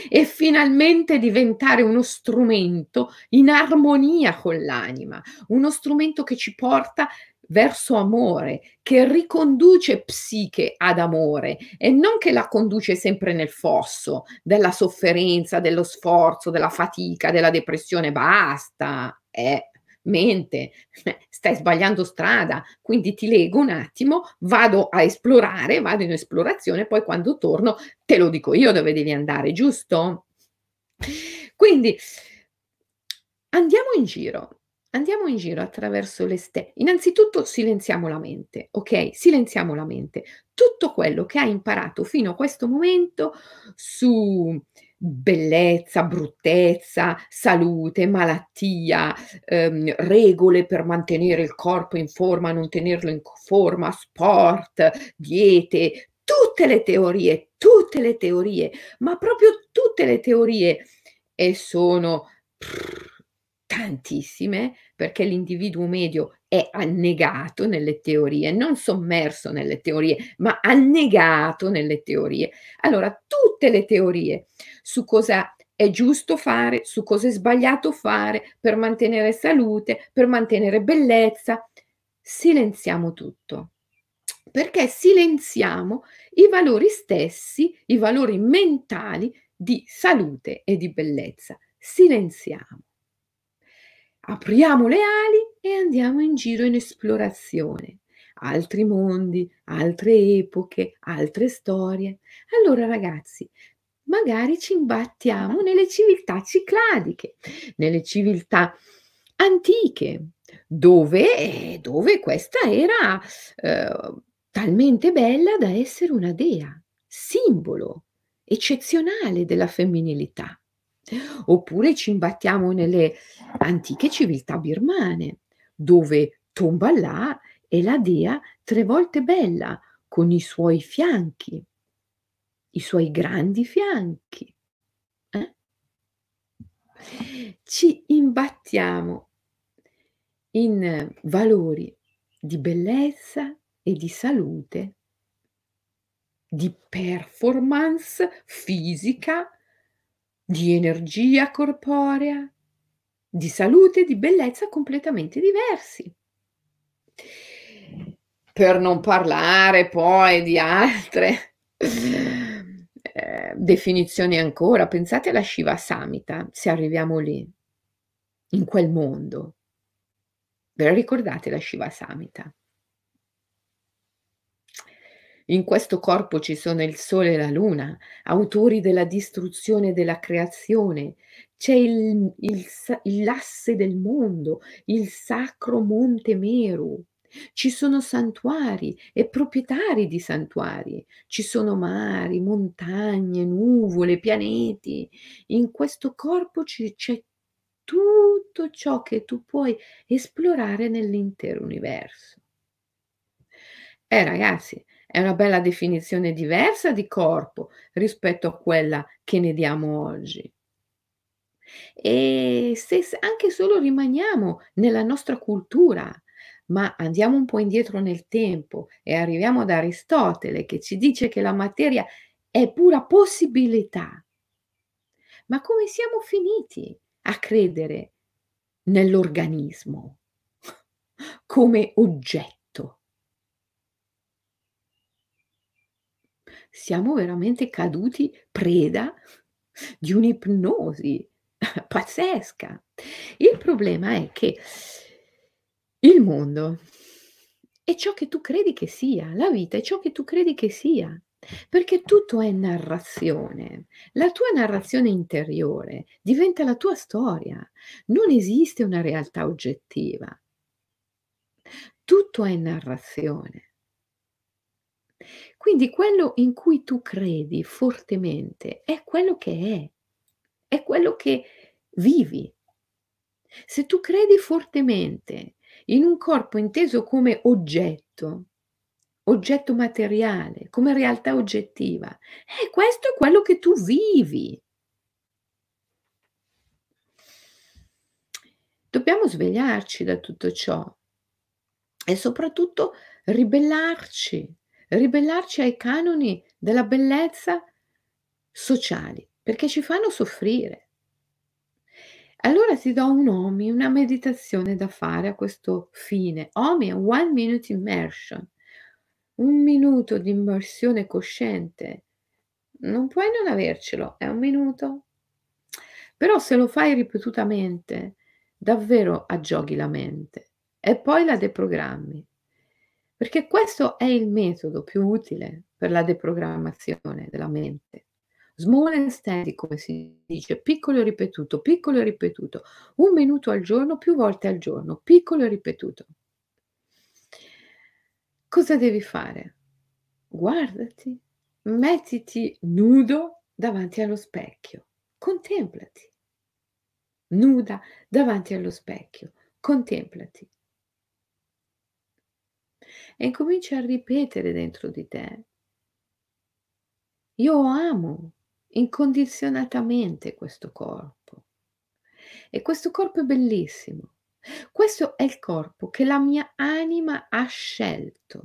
e 0.10 0.26
finalmente 0.26 1.20
diventare 1.20 1.82
uno 1.82 2.02
strumento 2.02 3.12
in 3.30 3.50
armonia 3.50 4.36
con 4.36 4.64
l'anima, 4.64 5.22
uno 5.48 5.70
strumento 5.70 6.24
che 6.24 6.36
ci 6.36 6.56
porta 6.56 7.08
verso 7.50 7.96
amore, 7.96 8.62
che 8.82 9.08
riconduce 9.08 10.04
psiche 10.04 10.74
ad 10.78 11.00
amore 11.00 11.58
e 11.78 11.90
non 11.90 12.18
che 12.20 12.32
la 12.32 12.48
conduce 12.48 12.96
sempre 12.96 13.34
nel 13.34 13.50
fosso 13.50 14.26
della 14.44 14.72
sofferenza, 14.72 15.60
dello 15.60 15.84
sforzo, 15.84 16.50
della 16.52 16.70
fatica, 16.70 17.32
della 17.32 17.50
depressione. 17.50 18.12
Basta, 18.12 19.20
eh 19.32 19.70
mente, 20.04 20.72
stai 21.30 21.56
sbagliando 21.56 22.04
strada, 22.04 22.64
quindi 22.82 23.14
ti 23.14 23.28
leggo 23.28 23.60
un 23.60 23.70
attimo, 23.70 24.24
vado 24.40 24.88
a 24.90 25.04
esplorare, 25.04 25.82
vado 25.82 26.04
in 26.04 26.12
esplorazione, 26.12 26.88
poi 26.88 27.04
quando 27.04 27.38
torno 27.38 27.76
te 28.06 28.18
lo 28.18 28.30
dico 28.30 28.54
io 28.54 28.72
dove 28.72 28.94
devi 28.94 29.12
andare, 29.12 29.52
giusto? 29.52 30.26
Quindi 31.56 31.98
andiamo 33.50 33.90
in 33.96 34.06
giro, 34.06 34.60
Andiamo 34.92 35.28
in 35.28 35.36
giro 35.36 35.62
attraverso 35.62 36.26
le 36.26 36.38
ste 36.38 36.72
innanzitutto 36.78 37.46
silenziamo 37.46 38.08
la 38.08 38.18
mente, 38.18 38.70
okay, 38.72 39.12
silenziamo 39.14 39.76
la 39.76 39.86
mente. 39.86 40.24
Tutto 40.52 40.94
quello 40.94 41.26
che 41.26 41.38
hai 41.38 41.52
imparato 41.52 42.04
fino 42.04 42.32
a 42.32 42.36
questo 42.36 42.68
momento 42.68 43.34
su 43.76 44.60
bellezza, 45.02 46.04
bruttezza, 46.04 47.18
salute, 47.30 48.06
malattia, 48.06 49.16
ehm, 49.46 49.94
regole 49.98 50.66
per 50.66 50.84
mantenere 50.84 51.42
il 51.42 51.56
corpo 51.56 51.98
in 51.98 52.10
forma, 52.10 52.52
non 52.52 52.68
tenerlo 52.68 53.10
in 53.10 53.22
forma, 53.46 53.92
sport, 53.92 55.14
diete, 55.16 56.10
tutte 56.24 56.68
le 56.68 56.84
teorie, 56.84 57.52
tutte 57.58 58.02
le 58.02 58.18
teorie, 58.18 58.72
ma 59.00 59.16
proprio 59.18 59.50
tutte 59.72 60.06
le 60.06 60.20
teorie. 60.20 60.86
E 61.34 61.56
sono 61.56 62.26
tantissime 63.70 64.74
perché 64.96 65.24
l'individuo 65.26 65.86
medio 65.86 66.40
è 66.48 66.70
annegato 66.72 67.68
nelle 67.68 68.00
teorie, 68.00 68.52
non 68.52 68.76
sommerso 68.76 69.52
nelle 69.52 69.80
teorie, 69.80 70.34
ma 70.38 70.58
annegato 70.60 71.70
nelle 71.70 72.02
teorie. 72.02 72.50
Allora, 72.80 73.16
tutte 73.28 73.70
le 73.70 73.86
teorie 73.86 74.48
su 74.82 75.04
cosa 75.04 75.56
è 75.76 75.92
giusto 75.92 76.36
fare, 76.36 76.82
su 76.84 77.04
cosa 77.04 77.28
è 77.28 77.32
sbagliato 77.32 77.92
fare 77.92 78.56
per 78.60 78.76
mantenere 78.76 79.34
salute, 79.34 80.10
per 80.12 80.26
mantenere 80.26 80.82
bellezza, 80.82 81.70
silenziamo 82.20 83.14
tutto. 83.14 83.74
Perché 84.50 84.88
silenziamo 84.88 86.06
i 86.32 86.48
valori 86.50 86.88
stessi, 86.88 87.72
i 87.86 87.98
valori 87.98 88.40
mentali 88.40 89.32
di 89.56 89.84
salute 89.86 90.64
e 90.64 90.76
di 90.76 90.92
bellezza. 90.92 91.56
Silenziamo 91.78 92.86
apriamo 94.22 94.88
le 94.88 94.98
ali 94.98 95.38
e 95.62 95.74
andiamo 95.74 96.22
in 96.22 96.36
giro 96.36 96.64
in 96.64 96.76
esplorazione. 96.76 98.00
Altri 98.42 98.86
mondi, 98.86 99.50
altre 99.66 100.14
epoche, 100.14 100.96
altre 101.02 101.50
storie. 101.50 102.20
Allora 102.62 102.86
ragazzi, 102.86 103.50
magari 104.04 104.58
ci 104.60 104.74
imbattiamo 104.74 105.62
nelle 105.62 105.88
civiltà 105.88 106.42
cicladiche, 106.42 107.36
nelle 107.78 108.04
civiltà 108.04 108.76
antiche, 109.38 110.30
dove, 110.68 111.80
dove 111.82 112.20
questa 112.20 112.60
era 112.62 113.22
eh, 113.56 114.14
talmente 114.52 115.12
bella 115.12 115.58
da 115.58 115.70
essere 115.70 116.12
una 116.12 116.32
dea, 116.32 116.70
simbolo 117.06 118.06
eccezionale 118.44 119.46
della 119.46 119.68
femminilità. 119.68 120.59
Oppure 121.46 121.96
ci 121.96 122.12
imbattiamo 122.12 122.72
nelle 122.72 123.16
antiche 123.60 124.10
civiltà 124.10 124.58
birmane, 124.58 125.40
dove 125.74 126.42
Tombalà 126.52 127.40
è 127.68 127.82
la 127.82 127.98
dea 127.98 128.40
tre 128.64 128.84
volte 128.84 129.22
bella, 129.22 129.80
con 130.08 130.32
i 130.32 130.40
suoi 130.40 130.82
fianchi, 130.82 131.64
i 132.72 132.80
suoi 132.80 133.12
grandi 133.12 133.64
fianchi. 133.64 134.54
Eh? 135.30 135.56
Ci 137.64 138.04
imbattiamo 138.08 139.30
in 140.52 141.14
valori 141.24 141.96
di 142.40 142.58
bellezza 142.58 143.56
e 143.84 143.94
di 143.94 144.10
salute, 144.10 144.96
di 146.48 146.76
performance 146.90 148.44
fisica, 148.46 149.48
di 150.50 150.74
energia 150.74 151.52
corporea, 151.52 152.52
di 153.30 153.48
salute 153.50 154.04
di 154.04 154.16
bellezza 154.16 154.68
completamente 154.68 155.40
diversi. 155.40 156.12
Per 158.52 158.80
non 158.80 159.00
parlare 159.00 159.90
poi 159.90 160.42
di 160.42 160.58
altre 160.58 161.54
eh, 161.78 163.54
definizioni 163.58 164.40
ancora, 164.40 164.88
pensate 164.88 165.30
alla 165.30 165.44
Shiva 165.44 165.78
Samhita, 165.78 166.50
se 166.52 166.72
arriviamo 166.72 167.20
lì, 167.20 167.48
in 168.50 168.66
quel 168.66 168.90
mondo. 168.90 169.58
Ve 170.74 170.84
la 170.84 170.94
ricordate 170.94 171.52
la 171.52 171.60
Shiva 171.60 171.92
Samhita? 171.92 172.52
In 175.50 175.64
questo 175.64 176.00
corpo 176.00 176.40
ci 176.40 176.56
sono 176.56 176.84
il 176.84 176.96
sole 176.96 177.34
e 177.34 177.38
la 177.38 177.50
luna, 177.50 177.98
autori 178.24 178.82
della 178.82 179.06
distruzione 179.06 179.94
della 179.94 180.20
creazione. 180.20 181.16
C'è 181.58 181.74
il, 181.74 182.32
il, 182.38 182.66
l'asse 183.24 183.76
del 183.76 183.96
mondo, 183.96 184.62
il 184.86 185.08
sacro 185.10 185.80
Monte 185.80 186.36
Meru. 186.36 187.04
Ci 187.54 187.72
sono 187.72 188.00
santuari 188.00 188.96
e 189.12 189.28
proprietari 189.28 190.08
di 190.08 190.20
santuari. 190.20 191.04
Ci 191.26 191.42
sono 191.42 191.76
mari, 191.76 192.40
montagne, 192.42 193.44
nuvole, 193.44 194.20
pianeti. 194.20 195.10
In 195.48 195.72
questo 195.72 196.14
corpo 196.14 196.64
ci, 196.64 196.94
c'è 196.94 197.20
tutto 197.84 198.70
ciò 198.70 199.02
che 199.02 199.26
tu 199.26 199.44
puoi 199.46 199.76
esplorare 200.06 200.90
nell'intero 200.90 201.64
universo. 201.64 202.40
Eh 204.08 204.24
ragazzi, 204.24 204.84
è 205.12 205.20
una 205.20 205.34
bella 205.34 205.60
definizione 205.60 206.34
diversa 206.34 206.92
di 206.92 207.08
corpo 207.08 207.70
rispetto 207.94 208.48
a 208.48 208.58
quella 208.58 209.06
che 209.24 209.40
ne 209.40 209.54
diamo 209.54 210.06
oggi. 210.06 210.52
E 211.94 212.74
se 212.76 213.02
anche 213.20 213.50
solo 213.50 213.80
rimaniamo 213.80 214.60
nella 214.76 215.04
nostra 215.04 215.38
cultura, 215.38 216.12
Ma 216.72 216.96
andiamo 217.00 217.36
un 217.36 217.46
po' 217.46 217.60
indietro 217.60 218.00
nel 218.00 218.28
tempo 218.28 218.90
e 219.04 219.16
arriviamo 219.16 219.62
ad 219.62 219.72
Aristotele 219.72 220.66
che 220.66 220.80
ci 220.80 220.98
dice 220.98 221.28
che 221.28 221.42
la 221.42 221.52
materia 221.54 222.06
è 222.52 222.72
pura 222.72 223.02
possibilità. 223.04 224.24
Ma 225.48 225.62
come 225.62 225.86
siamo 225.88 226.22
finiti 226.22 226.98
a 227.24 227.38
credere 227.40 228.14
nell'organismo 228.84 230.20
come 231.46 231.92
oggetto? 231.96 232.59
Siamo 236.70 237.14
veramente 237.14 237.70
caduti 237.70 238.32
preda 238.52 239.14
di 239.98 240.14
un'ipnosi 240.14 241.28
pazzesca. 241.88 242.84
Il 243.38 243.58
problema 243.58 244.16
è 244.16 244.30
che 244.32 244.58
il 246.00 246.22
mondo 246.22 246.80
è 247.84 247.96
ciò 247.96 248.14
che 248.14 248.28
tu 248.28 248.40
credi 248.40 248.74
che 248.74 248.88
sia, 248.88 249.34
la 249.34 249.50
vita 249.50 249.78
è 249.78 249.82
ciò 249.82 250.00
che 250.00 250.12
tu 250.12 250.24
credi 250.24 250.54
che 250.54 250.70
sia, 250.70 251.20
perché 251.68 252.02
tutto 252.02 252.40
è 252.42 252.52
narrazione. 252.52 253.88
La 254.14 254.32
tua 254.32 254.48
narrazione 254.54 255.10
interiore 255.10 256.06
diventa 256.22 256.64
la 256.64 256.76
tua 256.76 256.96
storia, 256.96 257.60
non 258.08 258.30
esiste 258.30 258.84
una 258.84 259.02
realtà 259.02 259.46
oggettiva. 259.46 260.40
Tutto 262.04 262.44
è 262.46 262.56
narrazione. 262.56 263.74
Quindi 265.60 265.90
quello 265.90 266.32
in 266.38 266.54
cui 266.54 266.86
tu 266.86 267.02
credi 267.02 267.66
fortemente 267.66 268.82
è 268.86 269.04
quello 269.04 269.38
che 269.38 269.92
è, 270.70 270.74
è 270.74 270.84
quello 270.84 271.18
che 271.18 271.44
vivi. 271.96 272.50
Se 273.66 273.86
tu 273.86 274.00
credi 274.00 274.38
fortemente 274.38 275.58
in 275.88 276.06
un 276.06 276.18
corpo 276.18 276.58
inteso 276.58 277.04
come 277.04 277.42
oggetto, 277.44 278.46
oggetto 279.24 279.76
materiale, 279.76 280.70
come 280.70 280.94
realtà 280.94 281.36
oggettiva, 281.36 282.08
eh, 282.08 282.70
questo 282.70 283.10
è 283.10 283.18
quello 283.18 283.42
che 283.42 283.60
tu 283.60 283.74
vivi. 283.84 284.58
Dobbiamo 288.90 289.28
svegliarci 289.28 290.06
da 290.06 290.18
tutto 290.20 290.54
ciò 290.54 290.98
e 292.06 292.16
soprattutto 292.16 292.94
ribellarci 293.26 294.56
ribellarci 294.90 295.62
ai 295.62 295.78
canoni 295.78 296.44
della 296.58 296.84
bellezza 296.84 297.64
sociali, 298.52 299.28
perché 299.42 299.68
ci 299.68 299.82
fanno 299.82 300.10
soffrire. 300.10 300.90
Allora 302.42 302.78
ti 302.78 302.94
do 302.94 303.12
un 303.12 303.28
OMI, 303.28 303.70
una 303.70 303.90
meditazione 303.90 304.76
da 304.76 304.88
fare 304.88 305.28
a 305.28 305.36
questo 305.36 305.90
fine. 305.92 306.50
OMI 306.54 306.90
è 306.90 306.96
One 306.96 307.32
Minute 307.32 307.74
Immersion, 307.74 308.48
un 309.36 309.62
minuto 309.62 310.18
di 310.18 310.30
immersione 310.30 311.06
cosciente. 311.06 312.06
Non 312.82 313.08
puoi 313.10 313.26
non 313.38 313.52
avercelo, 313.52 314.18
è 314.18 314.28
un 314.28 314.38
minuto. 314.38 315.06
Però 316.16 316.40
se 316.40 316.56
lo 316.56 316.68
fai 316.68 316.94
ripetutamente, 316.94 318.16
davvero 318.58 319.26
aggioghi 319.26 319.76
la 319.76 319.88
mente 319.88 320.52
e 320.80 320.98
poi 320.98 321.26
la 321.26 321.36
deprogrammi. 321.36 322.29
Perché 323.20 323.48
questo 323.48 323.98
è 323.98 324.06
il 324.06 324.30
metodo 324.30 324.82
più 324.82 325.06
utile 325.06 325.64
per 325.76 325.92
la 325.92 326.04
deprogrammazione 326.04 327.28
della 327.30 327.50
mente. 327.50 328.06
Small 328.56 328.94
and 328.94 329.10
steady, 329.10 329.56
come 329.56 329.76
si 329.76 330.22
dice, 330.26 330.62
piccolo 330.62 331.00
e 331.00 331.04
ripetuto, 331.04 331.60
piccolo 331.60 332.00
e 332.00 332.06
ripetuto, 332.06 332.64
un 332.96 333.12
minuto 333.12 333.52
al 333.52 333.60
giorno, 333.60 333.98
più 333.98 334.16
volte 334.16 334.48
al 334.48 334.58
giorno, 334.58 335.02
piccolo 335.04 335.44
e 335.44 335.50
ripetuto. 335.50 336.06
Cosa 338.48 338.78
devi 338.78 339.02
fare? 339.02 339.56
Guardati, 340.26 341.20
mettiti 341.64 342.58
nudo 342.62 343.42
davanti 343.54 344.02
allo 344.02 344.16
specchio, 344.16 344.86
contemplati. 345.18 346.10
Nuda 347.32 347.82
davanti 348.08 348.54
allo 348.54 348.70
specchio, 348.70 349.34
contemplati 349.60 350.50
e 353.18 353.26
incominci 353.28 353.76
a 353.76 353.82
ripetere 353.82 354.52
dentro 354.52 354.90
di 354.90 355.08
te. 355.08 355.44
Io 357.36 357.64
amo 357.64 358.32
incondizionatamente 358.70 360.36
questo 360.36 360.72
corpo 360.72 361.44
e 362.50 362.62
questo 362.62 362.92
corpo 362.92 363.22
è 363.22 363.24
bellissimo. 363.24 364.14
Questo 364.72 365.18
è 365.18 365.24
il 365.24 365.40
corpo 365.40 365.90
che 365.90 366.06
la 366.06 366.20
mia 366.20 366.54
anima 366.56 367.28
ha 367.30 367.46
scelto. 367.46 368.44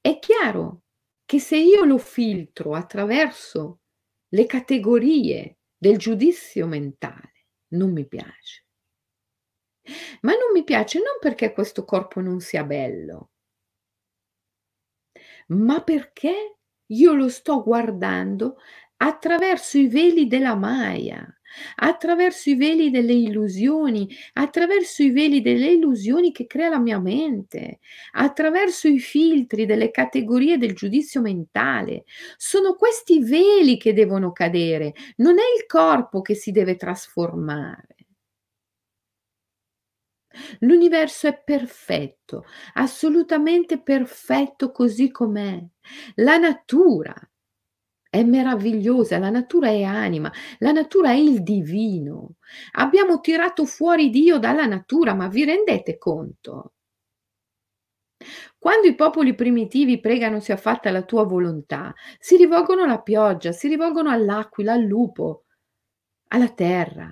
È 0.00 0.18
chiaro 0.18 0.82
che 1.24 1.38
se 1.38 1.58
io 1.58 1.84
lo 1.84 1.98
filtro 1.98 2.74
attraverso 2.74 3.80
le 4.28 4.46
categorie 4.46 5.58
del 5.76 5.98
giudizio 5.98 6.66
mentale, 6.66 7.46
non 7.68 7.92
mi 7.92 8.06
piace. 8.06 8.67
Ma 10.22 10.32
non 10.32 10.52
mi 10.54 10.64
piace 10.64 10.98
non 10.98 11.18
perché 11.20 11.52
questo 11.52 11.84
corpo 11.84 12.20
non 12.20 12.40
sia 12.40 12.64
bello, 12.64 13.30
ma 15.48 15.82
perché 15.82 16.56
io 16.86 17.12
lo 17.14 17.28
sto 17.28 17.62
guardando 17.62 18.56
attraverso 18.96 19.78
i 19.78 19.86
veli 19.88 20.26
della 20.26 20.54
Maya, 20.56 21.24
attraverso 21.76 22.50
i 22.50 22.56
veli 22.56 22.90
delle 22.90 23.12
illusioni, 23.12 24.08
attraverso 24.34 25.02
i 25.02 25.10
veli 25.10 25.40
delle 25.40 25.70
illusioni 25.72 26.32
che 26.32 26.46
crea 26.46 26.68
la 26.68 26.80
mia 26.80 26.98
mente, 26.98 27.78
attraverso 28.12 28.88
i 28.88 28.98
filtri 28.98 29.66
delle 29.66 29.90
categorie 29.90 30.58
del 30.58 30.74
giudizio 30.74 31.20
mentale. 31.20 32.04
Sono 32.36 32.74
questi 32.74 33.20
veli 33.22 33.76
che 33.78 33.92
devono 33.92 34.32
cadere, 34.32 34.94
non 35.16 35.38
è 35.38 35.44
il 35.56 35.66
corpo 35.66 36.20
che 36.22 36.34
si 36.34 36.50
deve 36.50 36.76
trasformare. 36.76 37.97
L'universo 40.60 41.28
è 41.28 41.42
perfetto, 41.42 42.44
assolutamente 42.74 43.80
perfetto 43.80 44.70
così 44.70 45.10
com'è. 45.10 45.62
La 46.16 46.36
natura 46.38 47.14
è 48.10 48.22
meravigliosa, 48.24 49.18
la 49.18 49.30
natura 49.30 49.68
è 49.68 49.82
anima, 49.82 50.32
la 50.58 50.72
natura 50.72 51.10
è 51.10 51.16
il 51.16 51.42
divino. 51.42 52.36
Abbiamo 52.72 53.20
tirato 53.20 53.64
fuori 53.66 54.10
Dio 54.10 54.38
dalla 54.38 54.66
natura, 54.66 55.14
ma 55.14 55.28
vi 55.28 55.44
rendete 55.44 55.98
conto? 55.98 56.72
Quando 58.58 58.86
i 58.88 58.94
popoli 58.94 59.34
primitivi 59.34 60.00
pregano 60.00 60.40
sia 60.40 60.56
fatta 60.56 60.90
la 60.90 61.02
tua 61.02 61.24
volontà, 61.24 61.94
si 62.18 62.36
rivolgono 62.36 62.82
alla 62.82 63.00
pioggia, 63.00 63.52
si 63.52 63.68
rivolgono 63.68 64.10
all'aquila, 64.10 64.72
al 64.72 64.82
lupo, 64.82 65.44
alla 66.28 66.48
terra. 66.50 67.10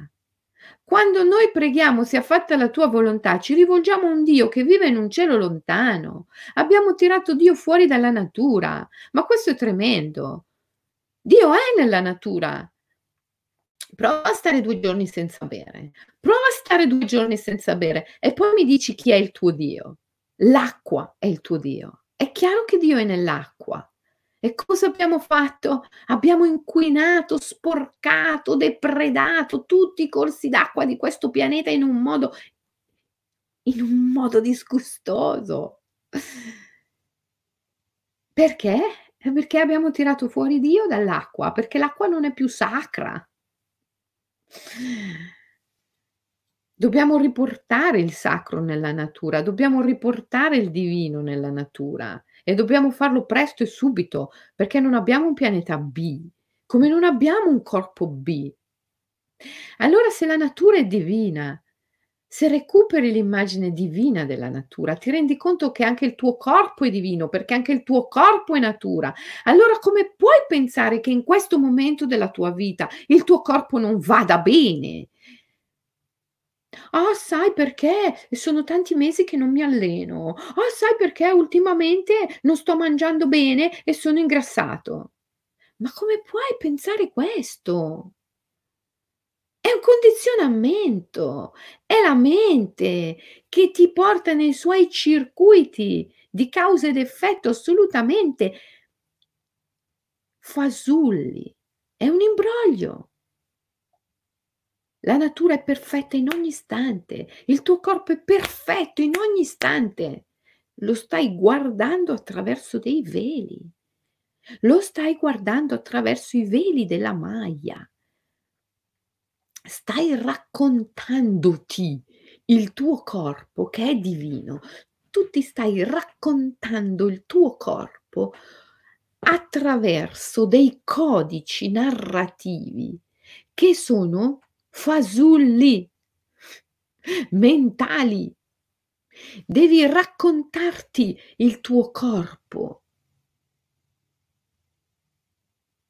Quando 0.89 1.25
noi 1.25 1.51
preghiamo 1.51 2.05
sia 2.05 2.23
fatta 2.23 2.57
la 2.57 2.69
tua 2.69 2.87
volontà, 2.87 3.41
ci 3.41 3.55
rivolgiamo 3.55 4.07
a 4.07 4.13
un 4.13 4.23
Dio 4.23 4.47
che 4.49 4.63
vive 4.63 4.87
in 4.87 4.97
un 4.97 5.11
cielo 5.11 5.37
lontano. 5.37 6.29
Abbiamo 6.55 6.95
tirato 6.95 7.35
Dio 7.35 7.57
fuori 7.57 7.89
dalla 7.89 8.11
natura, 8.11 8.89
ma 9.11 9.25
questo 9.25 9.51
è 9.51 9.57
tremendo. 9.57 10.45
Dio 11.21 11.53
è 11.53 11.59
nella 11.77 11.99
natura. 11.99 12.73
Prova 13.97 14.23
a 14.23 14.33
stare 14.33 14.61
due 14.61 14.79
giorni 14.79 15.09
senza 15.09 15.45
bere. 15.47 15.91
Prova 16.21 16.39
a 16.39 16.55
stare 16.57 16.87
due 16.87 17.05
giorni 17.05 17.37
senza 17.37 17.75
bere 17.75 18.07
e 18.21 18.33
poi 18.33 18.53
mi 18.55 18.65
dici 18.65 18.95
chi 18.95 19.11
è 19.11 19.17
il 19.17 19.33
tuo 19.33 19.51
Dio. 19.51 19.97
L'acqua 20.43 21.17
è 21.19 21.27
il 21.27 21.41
tuo 21.41 21.57
Dio. 21.59 22.05
È 22.15 22.31
chiaro 22.31 22.65
che 22.65 22.79
Dio 22.79 22.97
è 22.97 23.03
nell'acqua. 23.03 23.85
E 24.39 24.55
cosa 24.55 24.87
abbiamo 24.87 25.19
fatto? 25.19 25.85
Abbiamo 26.07 26.45
inquinato, 26.45 27.39
sporcato, 27.41 28.55
depredato 28.55 29.65
tutti 29.65 30.03
i 30.03 30.09
corsi 30.09 30.49
d'acqua 30.49 30.85
di 30.85 30.97
questo 30.97 31.31
pianeta 31.31 31.71
in 31.71 31.83
un 31.83 32.03
modo, 32.03 32.33
in 33.65 33.81
un 33.81 34.13
modo 34.13 34.41
disgustoso. 34.41 35.81
Perché? 38.33 38.79
Perché 39.17 39.59
abbiamo 39.59 39.91
tirato 39.91 40.29
fuori 40.29 40.61
Dio 40.61 40.87
dall'acqua, 40.87 41.53
perché 41.53 41.79
l'acqua 41.79 42.07
non 42.07 42.25
è 42.25 42.33
più 42.33 42.49
sacra. 42.49 43.27
Dobbiamo 46.79 47.17
riportare 47.17 48.01
il 48.01 48.13
sacro 48.13 48.61
nella 48.61 48.93
natura, 48.93 49.41
dobbiamo 49.41 49.81
riportare 49.81 50.59
il 50.59 50.71
divino 50.71 51.23
nella 51.23 51.51
natura 51.51 52.23
e 52.49 52.55
dobbiamo 52.55 52.93
farlo 52.93 53.25
presto 53.27 53.65
e 53.65 53.67
subito 53.67 54.31
perché 54.55 54.79
non 54.79 54.95
abbiamo 54.95 55.27
un 55.27 55.35
pianeta 55.35 55.77
B, 55.79 56.25
come 56.65 56.89
non 56.89 57.03
abbiamo 57.03 57.51
un 57.51 57.61
corpo 57.61 58.07
B. 58.07 58.49
Allora 59.79 60.09
se 60.11 60.27
la 60.27 60.37
natura 60.37 60.77
è 60.79 60.85
divina, 60.85 61.61
se 62.29 62.49
recuperi 62.49 63.11
l'immagine 63.13 63.73
divina 63.73 64.25
della 64.25 64.49
natura, 64.49 64.95
ti 64.97 65.11
rendi 65.11 65.37
conto 65.37 65.73
che 65.73 65.85
anche 65.85 66.05
il 66.05 66.15
tuo 66.15 66.37
corpo 66.37 66.85
è 66.85 66.91
divino, 66.91 67.29
perché 67.29 67.55
anche 67.55 67.73
il 67.73 67.83
tuo 67.83 68.09
corpo 68.09 68.55
è 68.55 68.61
natura. 68.61 69.13
Allora 69.45 69.79
come 69.81 70.13
puoi 70.17 70.45
pensare 70.49 71.01
che 71.01 71.11
in 71.11 71.25
questo 71.25 71.59
momento 71.59 72.07
della 72.07 72.31
tua 72.31 72.53
vita 72.53 72.89
il 73.09 73.25
tuo 73.25 73.41
corpo 73.43 73.79
non 73.79 73.99
vada 73.99 74.39
bene? 74.39 75.09
Ah, 76.93 77.15
sai 77.15 77.53
perché? 77.53 78.15
Sono 78.31 78.65
tanti 78.65 78.95
mesi 78.95 79.25
che 79.25 79.37
non 79.37 79.51
mi 79.51 79.63
alleno. 79.63 80.31
Ah, 80.37 80.69
sai 80.75 80.95
perché 80.97 81.31
ultimamente 81.31 82.39
non 82.43 82.57
sto 82.57 82.77
mangiando 82.77 83.29
bene 83.29 83.83
e 83.85 83.93
sono 83.93 84.19
ingrassato. 84.19 85.13
Ma 85.79 85.93
come 85.95 86.23
puoi 86.23 86.57
pensare 86.59 87.11
questo? 87.11 88.13
È 89.61 89.69
un 89.73 89.81
condizionamento, 89.81 91.53
è 91.85 92.01
la 92.01 92.15
mente 92.15 93.17
che 93.49 93.71
ti 93.73 93.93
porta 93.93 94.33
nei 94.33 94.53
suoi 94.55 94.89
circuiti 94.89 96.11
di 96.31 96.49
causa 96.49 96.87
ed 96.87 96.97
effetto 96.97 97.49
assolutamente 97.51 98.53
fasulli. 100.41 101.55
È 101.97 102.09
un 102.09 102.21
imbroglio. 102.23 103.11
La 105.07 105.17
natura 105.17 105.55
è 105.55 105.63
perfetta 105.63 106.17
in 106.17 106.29
ogni 106.29 106.49
istante, 106.49 107.29
il 107.47 107.63
tuo 107.63 107.79
corpo 107.79 108.11
è 108.11 108.21
perfetto 108.21 109.03
in 109.03 109.13
ogni 109.17 109.43
istante. 109.43 110.27
Lo 110.81 110.95
stai 110.95 111.37
guardando 111.37 112.13
attraverso 112.13 112.81
dei 112.81 113.03
veli. 113.03 113.61
Lo 114.61 114.81
stai 114.81 115.17
guardando 115.17 115.75
attraverso 115.75 116.37
i 116.37 116.45
veli 116.47 116.87
della 116.87 117.13
maglia. 117.13 117.89
Stai 119.63 120.21
raccontandoti 120.21 122.03
il 122.47 122.73
tuo 122.73 123.05
corpo 123.05 123.69
che 123.69 123.89
è 123.89 123.95
divino. 123.95 124.59
Tu 125.09 125.31
ti 125.31 125.41
stai 125.41 125.85
raccontando 125.85 127.07
il 127.07 127.25
tuo 127.27 127.57
corpo 127.57 128.33
attraverso 129.21 130.47
dei 130.47 130.81
codici 130.83 131.71
narrativi 131.71 132.99
che 133.55 133.75
sono 133.75 134.41
fasulli, 134.77 135.89
mentali. 137.31 138.31
Devi 139.47 139.87
raccontarti 139.87 141.19
il 141.37 141.63
tuo 141.63 141.91
corpo 141.91 142.83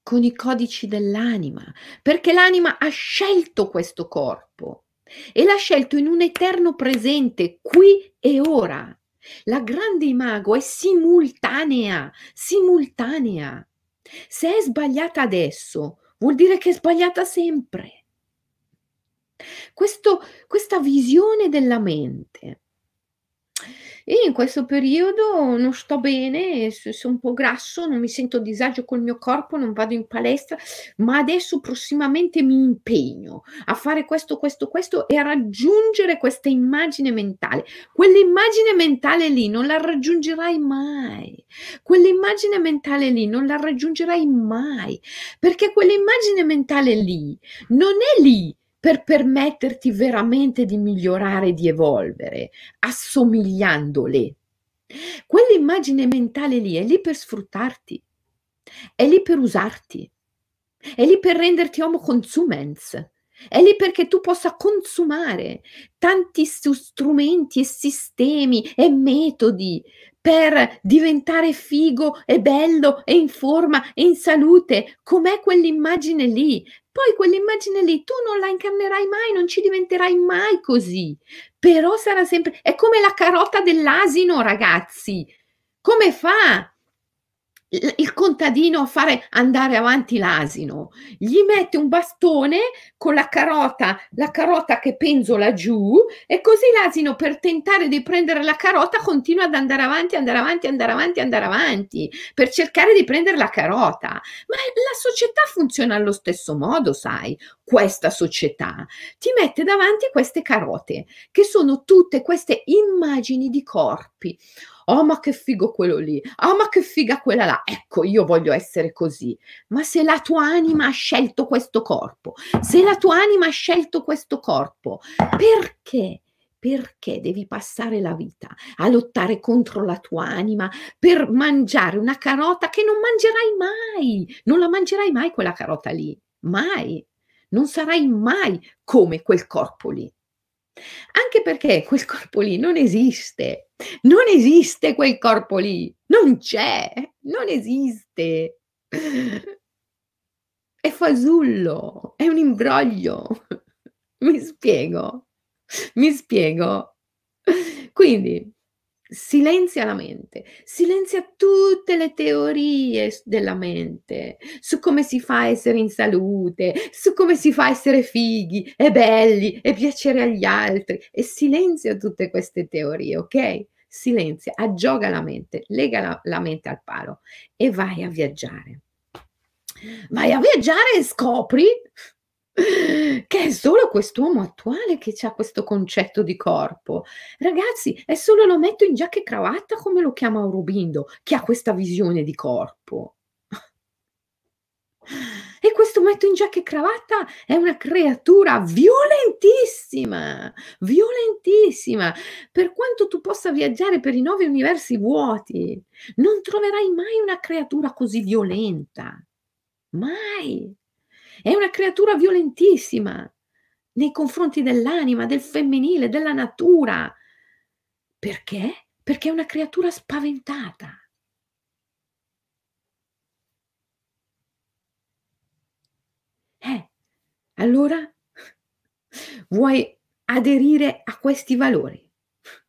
con 0.05 0.22
i 0.22 0.33
codici 0.33 0.87
dell'anima, 0.87 1.64
perché 2.01 2.33
l'anima 2.33 2.79
ha 2.79 2.88
scelto 2.88 3.68
questo 3.68 4.07
corpo 4.07 4.85
e 5.33 5.42
l'ha 5.42 5.57
scelto 5.57 5.96
in 5.96 6.07
un 6.07 6.20
eterno 6.20 6.77
presente, 6.77 7.59
qui 7.61 8.14
e 8.20 8.40
ora. 8.40 8.96
La 9.44 9.61
grande 9.62 10.05
imago 10.05 10.55
è 10.55 10.61
simultanea, 10.61 12.12
simultanea. 12.33 13.66
Se 14.29 14.57
è 14.57 14.61
sbagliata 14.61 15.22
adesso, 15.22 15.99
vuol 16.18 16.37
dire 16.37 16.57
che 16.59 16.70
è 16.70 16.72
sbagliata 16.72 17.25
sempre. 17.25 18.06
Questo, 19.72 20.22
questa 20.46 20.79
visione 20.81 21.49
della 21.49 21.79
mente. 21.79 22.61
E 24.09 24.22
in 24.25 24.33
questo 24.33 24.66
periodo 24.66 25.57
non 25.57 25.72
sto 25.72 25.99
bene, 25.99 26.70
sono 26.70 27.14
un 27.14 27.18
po' 27.18 27.33
grasso, 27.33 27.87
non 27.87 27.99
mi 27.99 28.07
sento 28.07 28.38
disagio 28.38 28.85
col 28.85 29.03
mio 29.03 29.18
corpo, 29.18 29.57
non 29.57 29.72
vado 29.72 29.94
in 29.94 30.07
palestra, 30.07 30.57
ma 30.99 31.18
adesso 31.18 31.59
prossimamente 31.59 32.40
mi 32.40 32.55
impegno 32.55 33.42
a 33.64 33.75
fare 33.75 34.05
questo, 34.05 34.38
questo, 34.38 34.68
questo 34.68 35.09
e 35.09 35.16
a 35.16 35.22
raggiungere 35.22 36.18
questa 36.18 36.49
immagine 36.49 37.11
mentale. 37.11 37.64
Quell'immagine 37.92 38.75
mentale 38.77 39.29
lì 39.29 39.49
non 39.49 39.66
la 39.66 39.79
raggiungerai 39.79 40.57
mai. 40.61 41.44
Quell'immagine 41.83 42.61
mentale 42.61 43.11
lì 43.11 43.27
non 43.27 43.44
la 43.44 43.57
raggiungerai 43.57 44.25
mai, 44.25 45.01
perché 45.40 45.72
quell'immagine 45.72 46.44
mentale 46.44 46.94
lì 46.94 47.37
non 47.70 47.94
è 47.94 48.22
lì 48.22 48.55
per 48.87 49.03
permetterti 49.03 49.90
veramente 49.90 50.64
di 50.64 50.77
migliorare 50.77 51.53
di 51.53 51.66
evolvere, 51.66 52.51
assomigliandole. 52.79 54.35
Quell'immagine 55.27 56.07
mentale 56.07 56.59
lì 56.59 56.77
è 56.77 56.85
lì 56.85 57.01
per 57.01 57.16
sfruttarti, 57.16 58.01
è 58.94 59.05
lì 59.09 59.22
per 59.22 59.38
usarti, 59.38 60.09
è 60.94 61.05
lì 61.05 61.18
per 61.18 61.35
renderti 61.35 61.81
homo 61.81 61.99
consumens, 61.99 62.94
è 63.49 63.61
lì 63.61 63.75
perché 63.75 64.07
tu 64.07 64.20
possa 64.20 64.55
consumare 64.55 65.62
tanti 65.99 66.44
strumenti 66.44 67.59
e 67.59 67.64
sistemi 67.64 68.70
e 68.77 68.88
metodi 68.88 69.83
per 70.20 70.79
diventare 70.81 71.53
figo 71.53 72.22
e 72.25 72.40
bello 72.40 73.05
e 73.05 73.16
in 73.16 73.29
forma 73.29 73.92
e 73.94 74.03
in 74.03 74.14
salute, 74.14 74.99
com'è 75.03 75.40
quell'immagine 75.40 76.27
lì, 76.27 76.64
poi 76.96 77.14
quell'immagine 77.14 77.82
lì 77.82 78.04
tu 78.04 78.14
non 78.26 78.38
la 78.38 78.46
incarnerai 78.46 79.06
mai, 79.06 79.32
non 79.35 79.46
ci 79.46 79.61
diventerai 79.61 80.16
mai 80.16 80.62
così, 80.62 81.14
però 81.59 81.94
sarà 81.96 82.24
sempre, 82.24 82.59
è 82.62 82.74
come 82.74 83.00
la 83.00 83.12
carota 83.12 83.61
dell'asino, 83.61 84.40
ragazzi. 84.40 85.26
Come 85.78 86.11
fa 86.11 86.74
il 87.68 88.12
contadino 88.12 88.81
a 88.81 88.87
fare 88.87 89.26
andare 89.31 89.76
avanti 89.76 90.18
l'asino, 90.18 90.90
gli 91.18 91.42
mette 91.42 91.76
un 91.76 91.88
bastone 91.88 92.59
con 92.96 93.14
la 93.14 93.29
carota, 93.29 93.98
la 94.11 94.31
carota 94.31 94.79
che 94.79 94.96
penzola 94.96 95.52
giù 95.52 95.96
e 96.26 96.40
così 96.40 96.66
l'asino 96.72 97.16
per 97.16 97.40
tentare 97.40 97.88
di 97.88 98.02
prendere 98.02 98.44
la 98.44 98.55
carota 98.55 98.98
continua 98.98 99.44
ad 99.44 99.55
andare 99.55 99.83
avanti, 99.83 100.14
andare 100.14 100.38
avanti, 100.38 100.68
andare 100.68 100.92
avanti, 100.92 101.20
andare 101.20 101.44
avanti 101.44 102.11
per 102.35 102.50
cercare 102.50 102.94
di 102.94 103.02
prendere 103.05 103.37
la 103.37 103.48
carota. 103.48 104.11
Ma 104.11 104.57
la 104.57 104.96
società 104.98 105.42
funziona 105.46 105.96
allo 105.96 106.12
stesso 106.12 106.57
modo, 106.57 106.92
sai? 106.92 107.37
Questa 107.64 108.11
società 108.11 108.87
ti 109.18 109.31
mette 109.38 109.64
davanti 109.64 110.09
queste 110.12 110.40
carote 110.40 111.07
che 111.33 111.42
sono 111.42 111.83
tutte 111.85 112.22
queste 112.22 112.62
immagini 112.66 113.48
di 113.48 113.64
corpi 113.64 114.38
oh 114.88 115.05
ma 115.05 115.20
che 115.20 115.33
figo 115.33 115.70
quello 115.70 115.99
lì, 115.99 116.20
oh 116.44 116.57
ma 116.57 116.68
che 116.68 116.83
figa 116.83 117.20
quella 117.20 117.44
là, 117.44 117.62
ecco 117.64 118.05
io 118.05 118.25
voglio 118.25 118.53
essere 118.53 118.92
così, 118.92 119.37
ma 119.68 119.83
se 119.83 120.03
la 120.03 120.20
tua 120.20 120.44
anima 120.44 120.87
ha 120.87 120.90
scelto 120.90 121.46
questo 121.46 121.83
corpo, 121.83 122.35
se 122.61 122.83
la 122.83 122.96
tua 122.96 123.16
anima 123.16 123.46
ha 123.46 123.51
scelto 123.51 124.03
questo 124.03 124.38
corpo, 124.40 125.01
perché? 125.37 126.22
Perché 126.59 127.20
devi 127.20 127.46
passare 127.46 128.01
la 128.01 128.14
vita 128.14 128.49
a 128.77 128.88
lottare 128.88 129.38
contro 129.38 129.85
la 129.85 129.99
tua 129.99 130.25
anima 130.25 130.68
per 130.99 131.31
mangiare 131.31 131.99
una 131.99 132.18
carota 132.18 132.70
che 132.70 132.83
non 132.83 132.96
mangerai 132.99 133.57
mai? 133.57 134.40
Non 134.44 134.59
la 134.59 134.68
mangerai 134.68 135.12
mai 135.12 135.31
quella 135.31 135.53
carota 135.53 135.90
lì, 135.90 136.18
mai. 136.40 137.05
Non 137.51 137.68
sarai 137.68 138.09
mai 138.09 138.61
come 138.83 139.22
quel 139.22 139.46
corpo 139.46 139.90
lì. 139.90 140.12
Anche 141.12 141.42
perché 141.42 141.85
quel 141.85 142.05
corpo 142.05 142.40
lì 142.40 142.59
non 142.59 142.77
esiste, 142.77 143.65
non 144.02 144.26
esiste 144.28 144.94
quel 144.94 145.18
corpo 145.18 145.58
lì, 145.58 145.94
non 146.06 146.38
c'è, 146.38 146.92
non 147.24 147.48
esiste. 147.48 148.60
È 150.80 150.90
fasullo, 150.90 152.14
è 152.16 152.26
un 152.28 152.38
imbroglio. 152.38 153.26
Mi 154.18 154.38
spiego, 154.40 155.26
mi 155.94 156.12
spiego. 156.12 156.96
Quindi 157.92 158.56
Silenzia 159.09 159.85
la 159.85 159.95
mente, 159.95 160.45
silenzia 160.64 161.25
tutte 161.37 161.97
le 161.97 162.12
teorie 162.12 163.09
della 163.25 163.55
mente 163.55 164.38
su 164.59 164.81
come 164.81 165.05
si 165.05 165.21
fa 165.21 165.42
a 165.42 165.47
essere 165.47 165.79
in 165.79 165.90
salute, 165.90 166.75
su 166.90 167.12
come 167.14 167.37
si 167.37 167.53
fa 167.53 167.66
a 167.66 167.71
essere 167.71 168.03
fighi 168.03 168.75
e 168.77 168.90
belli 168.90 169.61
e 169.61 169.75
piacere 169.75 170.23
agli 170.23 170.45
altri 170.45 171.01
e 171.12 171.23
silenzia 171.23 171.97
tutte 171.97 172.31
queste 172.31 172.66
teorie, 172.66 173.16
ok? 173.16 173.66
Silenzia, 173.87 174.55
aggioga 174.57 175.09
la 175.09 175.23
mente, 175.23 175.62
lega 175.69 176.01
la, 176.01 176.21
la 176.25 176.40
mente 176.40 176.69
al 176.69 176.81
palo 176.83 177.21
e 177.55 177.71
vai 177.71 178.03
a 178.03 178.09
viaggiare. 178.09 178.81
Vai 180.11 180.33
a 180.33 180.40
viaggiare 180.40 180.99
e 180.99 181.05
scopri 181.05 181.64
che 182.57 183.38
è 183.38 183.51
solo 183.51 183.88
quest'uomo 183.88 184.40
attuale 184.40 184.97
che 184.97 185.14
ha 185.27 185.33
questo 185.33 185.62
concetto 185.62 186.23
di 186.23 186.37
corpo. 186.37 187.05
Ragazzi, 187.38 188.03
è 188.07 188.14
solo 188.14 188.47
lo 188.47 188.59
metto 188.59 188.85
in 188.85 188.95
giacca 188.95 189.19
e 189.19 189.23
cravatta 189.23 189.77
come 189.77 190.01
lo 190.01 190.12
chiama 190.12 190.40
Aurobindo, 190.40 191.07
che 191.23 191.35
ha 191.35 191.42
questa 191.42 191.73
visione 191.73 192.23
di 192.23 192.35
corpo. 192.35 193.16
E 195.61 195.73
questo 195.73 196.01
metto 196.03 196.27
in 196.27 196.35
giacca 196.35 196.59
e 196.59 196.62
cravatta 196.62 197.27
è 197.45 197.55
una 197.55 197.77
creatura 197.77 198.61
violentissima, 198.61 200.53
violentissima. 200.81 202.12
Per 202.51 202.73
quanto 202.73 203.07
tu 203.07 203.21
possa 203.21 203.53
viaggiare 203.53 204.01
per 204.01 204.14
i 204.14 204.23
nove 204.23 204.47
universi 204.47 204.97
vuoti, 204.97 205.81
non 206.16 206.40
troverai 206.42 206.90
mai 206.90 207.21
una 207.23 207.38
creatura 207.38 207.92
così 207.92 208.21
violenta. 208.21 209.23
Mai. 209.90 210.75
È 211.42 211.55
una 211.55 211.70
creatura 211.70 212.14
violentissima 212.14 213.31
nei 213.92 214.12
confronti 214.12 214.62
dell'anima, 214.62 215.27
del 215.27 215.40
femminile, 215.40 216.09
della 216.09 216.33
natura. 216.33 217.12
Perché? 218.18 218.88
Perché 219.03 219.29
è 219.29 219.33
una 219.33 219.46
creatura 219.46 219.90
spaventata. 219.90 221.01
Eh, 226.59 226.90
allora 227.55 227.99
vuoi 229.49 229.96
aderire 230.25 231.03
a 231.05 231.18
questi 231.18 231.57
valori. 231.57 232.03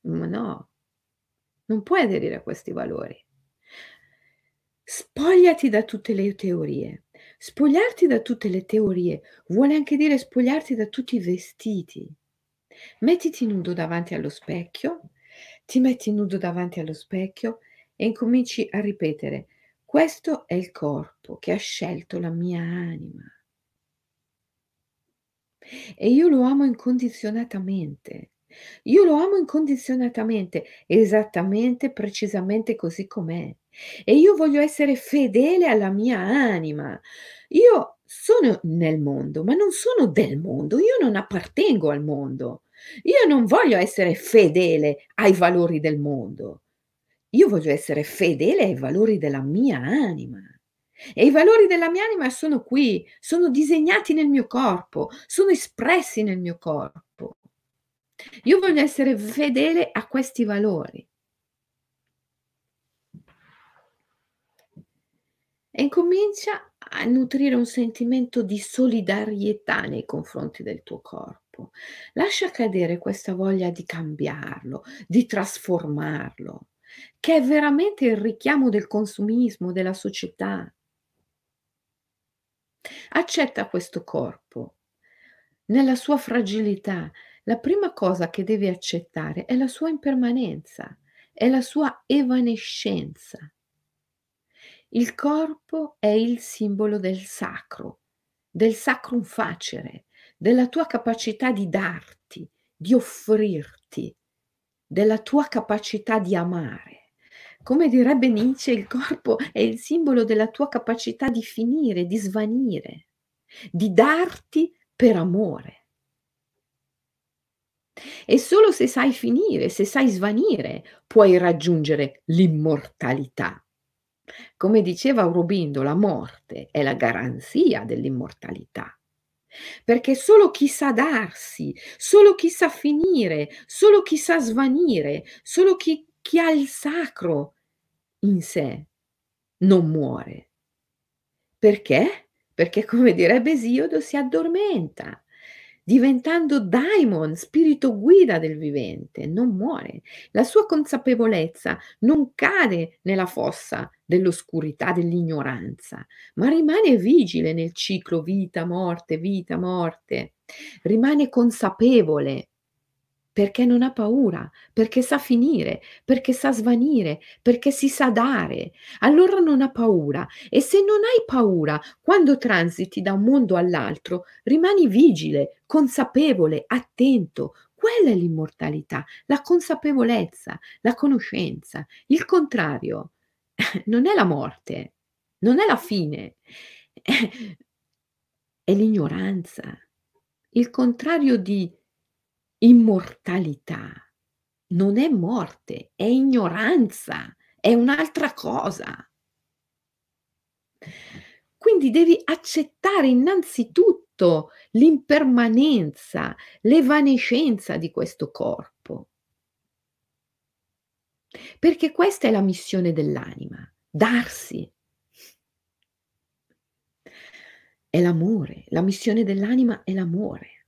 Ma 0.02 0.26
no, 0.26 0.70
non 1.66 1.84
puoi 1.84 2.02
aderire 2.02 2.36
a 2.36 2.42
questi 2.42 2.72
valori. 2.72 3.24
Spogliati 4.84 5.70
da 5.70 5.84
tutte 5.84 6.14
le 6.14 6.34
teorie. 6.36 7.07
Spogliarti 7.40 8.08
da 8.08 8.22
tutte 8.22 8.50
le 8.50 8.66
teorie 8.66 9.22
vuole 9.48 9.76
anche 9.76 9.96
dire 9.96 10.18
spogliarti 10.18 10.76
da 10.76 10.88
tutti 10.88 11.16
i 11.16 11.20
vestiti. 11.20 12.08
Mettiti 13.00 13.46
nudo 13.46 13.74
davanti 13.74 14.16
allo 14.16 14.30
specchio, 14.30 15.10
ti 15.66 15.80
metti 15.80 16.12
nudo 16.12 16.38
davanti 16.38 16.80
allo 16.80 16.94
specchio 16.94 17.60
e 17.96 18.06
incominci 18.06 18.68
a 18.72 18.80
ripetere: 18.80 19.48
questo 19.86 20.48
è 20.48 20.56
il 20.56 20.72
corpo 20.72 21.38
che 21.38 21.52
ha 21.52 21.58
scelto 21.58 22.20
la 22.20 22.30
mia 22.30 22.62
anima. 22.62 23.24
E 25.96 26.10
io 26.10 26.28
lo 26.28 26.42
amo 26.42 26.66
incondizionatamente. 26.66 28.32
Io 28.84 29.04
lo 29.04 29.16
amo 29.16 29.36
incondizionatamente, 29.38 30.66
esattamente, 30.86 31.92
precisamente 31.92 32.76
così 32.76 33.08
com'è. 33.08 33.54
E 34.04 34.16
io 34.16 34.36
voglio 34.36 34.62
essere 34.62 34.96
fedele 34.96 35.68
alla 35.68 35.90
mia 35.92 36.20
anima. 36.20 37.00
Io 37.50 37.98
sono 38.04 38.60
nel 38.64 39.00
mondo, 39.00 39.44
ma 39.44 39.54
non 39.54 39.72
sono 39.72 40.08
del 40.08 40.38
mondo, 40.38 40.78
io 40.80 40.98
non 41.02 41.16
appartengo 41.16 41.90
al 41.90 42.04
mondo. 42.04 42.64
Io 43.04 43.28
non 43.28 43.46
voglio 43.46 43.78
essere 43.78 44.16
fedele 44.16 45.08
ai 45.16 45.34
valori 45.34 45.80
del 45.80 46.00
mondo. 46.00 46.62
Io 47.32 47.50
voglio 47.50 47.72
essere 47.72 48.04
fedele 48.04 48.64
ai 48.64 48.76
valori 48.76 49.18
della 49.18 49.42
mia 49.42 49.80
anima. 49.80 50.40
E 51.14 51.26
i 51.26 51.32
valori 51.32 51.68
della 51.68 51.90
mia 51.92 52.04
anima 52.06 52.30
sono 52.30 52.64
qui, 52.64 53.06
sono 53.20 53.50
disegnati 53.50 54.14
nel 54.14 54.28
mio 54.28 54.48
corpo, 54.48 55.10
sono 55.28 55.50
espressi 55.52 56.24
nel 56.24 56.40
mio 56.40 56.58
corpo. 56.58 57.07
Io 58.44 58.60
voglio 58.60 58.82
essere 58.82 59.18
fedele 59.18 59.90
a 59.92 60.08
questi 60.08 60.44
valori. 60.44 61.08
E 65.70 65.84
incomincia 65.84 66.74
a 66.78 67.04
nutrire 67.06 67.54
un 67.54 67.66
sentimento 67.66 68.42
di 68.42 68.58
solidarietà 68.58 69.82
nei 69.82 70.06
confronti 70.06 70.64
del 70.64 70.82
tuo 70.82 71.02
corpo. 71.02 71.72
Lascia 72.14 72.50
cadere 72.50 72.98
questa 72.98 73.36
voglia 73.36 73.70
di 73.70 73.86
cambiarlo, 73.86 74.84
di 75.08 75.26
trasformarlo, 75.26 76.70
che 77.20 77.36
è 77.36 77.42
veramente 77.42 78.06
il 78.06 78.18
richiamo 78.18 78.70
del 78.70 78.88
consumismo, 78.88 79.72
della 79.72 79.94
società. 79.94 80.72
Accetta 83.10 83.68
questo 83.68 84.04
corpo 84.04 84.76
nella 85.66 85.96
sua 85.96 86.18
fragilità. 86.18 87.12
La 87.48 87.60
prima 87.60 87.94
cosa 87.94 88.30
che 88.30 88.44
devi 88.44 88.68
accettare 88.68 89.46
è 89.46 89.56
la 89.56 89.68
sua 89.68 89.88
impermanenza, 89.88 90.98
è 91.32 91.48
la 91.48 91.62
sua 91.62 92.04
evanescenza. 92.06 93.40
Il 94.90 95.16
corpo 95.16 95.96
è 95.98 96.08
il 96.08 96.40
simbolo 96.40 97.00
del 97.00 97.20
sacro, 97.20 98.02
del 98.50 98.74
sacrum 98.74 99.24
facere, 99.24 100.08
della 100.36 100.68
tua 100.68 100.88
capacità 100.88 101.54
di 101.54 101.70
darti, 101.70 102.50
di 102.76 102.94
offrirti, 102.94 104.14
della 104.86 105.20
tua 105.20 105.48
capacità 105.48 106.20
di 106.20 106.36
amare. 106.36 107.14
Come 107.64 107.88
direbbe 107.88 108.28
Nietzsche, 108.28 108.72
il 108.72 108.88
corpo 108.88 109.38
è 109.54 109.60
il 109.60 109.80
simbolo 109.80 110.26
della 110.26 110.50
tua 110.50 110.68
capacità 110.68 111.30
di 111.30 111.44
finire, 111.44 112.04
di 112.08 112.18
svanire, 112.18 113.08
di 113.72 113.94
darti 113.94 114.76
per 114.94 115.16
amore. 115.16 115.87
E 118.26 118.38
solo 118.38 118.72
se 118.72 118.88
sai 118.88 119.12
finire, 119.14 119.70
se 119.70 119.86
sai 119.86 120.08
svanire, 120.10 120.84
puoi 121.08 121.38
raggiungere 121.38 122.22
l'immortalità. 122.26 123.64
Come 124.56 124.82
diceva 124.82 125.22
Aurobindo, 125.24 125.84
la 125.84 125.96
morte 125.96 126.68
è 126.72 126.84
la 126.84 126.94
garanzia 126.94 127.84
dell'immortalità. 127.86 128.98
Perché 129.84 130.14
solo 130.16 130.52
chi 130.52 130.68
sa 130.68 130.92
darsi, 130.92 131.76
solo 131.98 132.36
chi 132.36 132.50
sa 132.50 132.70
finire, 132.70 133.50
solo 133.66 134.02
chi 134.02 134.18
sa 134.18 134.40
svanire, 134.40 135.24
solo 135.42 135.76
chi, 135.76 136.06
chi 136.22 136.40
ha 136.40 136.52
il 136.52 136.68
sacro 136.68 137.56
in 138.20 138.42
sé 138.42 138.86
non 139.60 139.90
muore. 139.90 140.50
Perché? 141.58 142.30
Perché, 142.54 142.86
come 142.86 143.14
direbbe 143.14 143.52
Esiodo, 143.52 144.00
si 144.00 144.18
addormenta, 144.18 145.24
diventando 145.88 146.60
daimon, 146.60 147.38
spirito 147.38 147.98
guida 147.98 148.40
del 148.40 148.58
vivente, 148.58 149.26
non 149.26 149.56
muore. 149.56 150.02
La 150.32 150.44
sua 150.44 150.66
consapevolezza 150.66 151.80
non 152.00 152.34
cade 152.36 153.00
nella 153.04 153.26
fossa 153.26 153.90
dell'oscurità, 154.04 154.92
dell'ignoranza, 154.92 156.06
ma 156.36 156.50
rimane 156.50 156.98
vigile 156.98 157.54
nel 157.54 157.72
ciclo 157.72 158.22
vita, 158.22 158.66
morte, 158.66 159.16
vita, 159.16 159.58
morte, 159.58 160.34
rimane 160.84 161.30
consapevole 161.30 162.50
perché 163.38 163.66
non 163.66 163.84
ha 163.84 163.92
paura, 163.92 164.50
perché 164.74 165.04
sa 165.04 165.20
finire, 165.20 165.84
perché 166.04 166.34
sa 166.34 166.52
svanire, 166.52 167.20
perché 167.40 167.70
si 167.70 167.88
sa 167.88 168.10
dare. 168.10 168.72
Allora 169.02 169.38
non 169.38 169.62
ha 169.62 169.70
paura. 169.70 170.26
E 170.50 170.60
se 170.60 170.80
non 170.80 171.02
hai 171.04 171.24
paura, 171.24 171.80
quando 172.02 172.40
transiti 172.40 173.00
da 173.00 173.14
un 173.14 173.22
mondo 173.22 173.56
all'altro, 173.56 174.24
rimani 174.42 174.88
vigile, 174.88 175.62
consapevole, 175.68 176.64
attento. 176.66 177.54
Quella 177.76 178.10
è 178.10 178.16
l'immortalità, 178.16 179.06
la 179.28 179.40
consapevolezza, 179.42 180.60
la 180.82 180.96
conoscenza. 180.96 181.86
Il 182.08 182.26
contrario 182.26 183.12
non 183.86 184.08
è 184.08 184.16
la 184.16 184.26
morte, 184.26 184.94
non 185.42 185.60
è 185.60 185.68
la 185.68 185.78
fine, 185.78 186.38
è 188.64 188.74
l'ignoranza. 188.74 189.62
Il 190.50 190.72
contrario 190.72 191.38
di 191.38 191.72
immortalità 192.60 193.92
non 194.70 194.98
è 194.98 195.08
morte, 195.08 195.92
è 195.96 196.04
ignoranza, 196.04 197.36
è 197.60 197.74
un'altra 197.74 198.34
cosa. 198.34 199.10
Quindi 201.58 201.90
devi 201.90 202.20
accettare 202.24 203.08
innanzitutto 203.08 204.52
l'impermanenza, 204.72 206.36
l'evanescenza 206.62 207.78
di 207.78 207.92
questo 207.92 208.32
corpo. 208.32 209.10
Perché 211.60 211.92
questa 211.92 212.28
è 212.28 212.32
la 212.32 212.42
missione 212.42 212.94
dell'anima, 212.94 213.60
darsi. 213.90 214.72
È 217.90 218.02
l'amore, 218.02 218.64
la 218.68 218.82
missione 218.82 219.24
dell'anima 219.24 219.84
è 219.84 219.94
l'amore. 219.94 220.68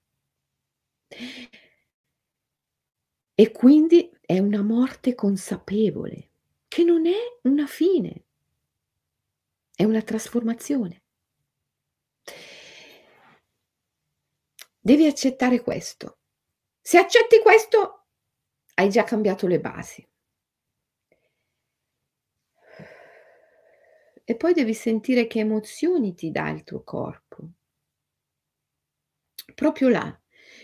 E 3.39 3.53
quindi 3.53 4.11
è 4.19 4.37
una 4.37 4.61
morte 4.61 5.15
consapevole, 5.15 6.31
che 6.67 6.83
non 6.83 7.05
è 7.05 7.39
una 7.43 7.67
fine, 7.67 8.25
è 9.73 9.85
una 9.85 10.01
trasformazione. 10.01 11.03
Devi 14.77 15.05
accettare 15.05 15.61
questo. 15.61 16.17
Se 16.81 16.97
accetti 16.97 17.39
questo, 17.39 18.07
hai 18.73 18.89
già 18.89 19.05
cambiato 19.05 19.47
le 19.47 19.61
basi. 19.61 20.05
E 24.25 24.35
poi 24.35 24.53
devi 24.53 24.73
sentire 24.73 25.27
che 25.27 25.39
emozioni 25.39 26.13
ti 26.13 26.29
dà 26.29 26.49
il 26.49 26.65
tuo 26.65 26.83
corpo. 26.83 27.51
Proprio 29.55 29.87
là, 29.87 30.21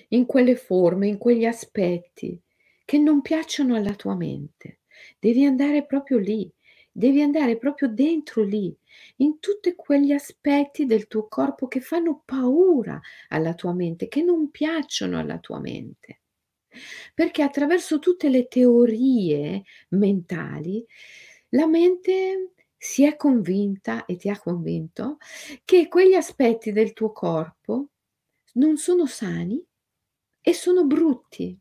in 0.10 0.26
quelle 0.26 0.58
forme, 0.58 1.08
in 1.08 1.18
quegli 1.18 1.46
aspetti, 1.46 2.38
che 2.86 2.98
non 3.00 3.22
piacciono 3.22 3.76
alla 3.76 3.96
tua 3.96 4.16
mente. 4.16 4.80
Devi 5.20 5.44
andare 5.44 5.86
proprio 5.86 6.18
lì, 6.18 6.50
devi 6.92 7.22
andare 7.22 7.58
proprio 7.58 7.90
dentro 7.90 8.44
lì, 8.44 8.74
in 9.18 9.40
tutti 9.40 9.76
quegli 9.76 10.12
aspetti 10.12 10.86
del 10.86 11.08
tuo 11.08 11.28
corpo 11.28 11.68
che 11.68 11.82
fanno 11.82 12.22
paura 12.24 13.02
alla 13.30 13.54
tua 13.54 13.74
mente, 13.74 14.08
che 14.08 14.24
non 14.24 14.52
piacciono 14.52 15.20
alla 15.20 15.40
tua 15.40 15.60
mente. 15.60 16.22
Perché 17.14 17.42
attraverso 17.42 18.00
tutte 18.00 18.30
le 18.30 18.48
teorie 18.48 19.64
mentali, 19.90 20.86
la 21.50 21.68
mente 21.68 22.52
si 22.78 23.04
è 23.04 23.16
convinta 23.16 24.06
e 24.06 24.16
ti 24.18 24.30
ha 24.30 24.38
convinto 24.38 25.18
che 25.64 25.88
quegli 25.88 26.14
aspetti 26.14 26.72
del 26.72 26.94
tuo 26.94 27.12
corpo 27.12 27.90
non 28.54 28.78
sono 28.78 29.06
sani 29.06 29.64
e 30.42 30.54
sono 30.54 30.86
brutti. 30.86 31.58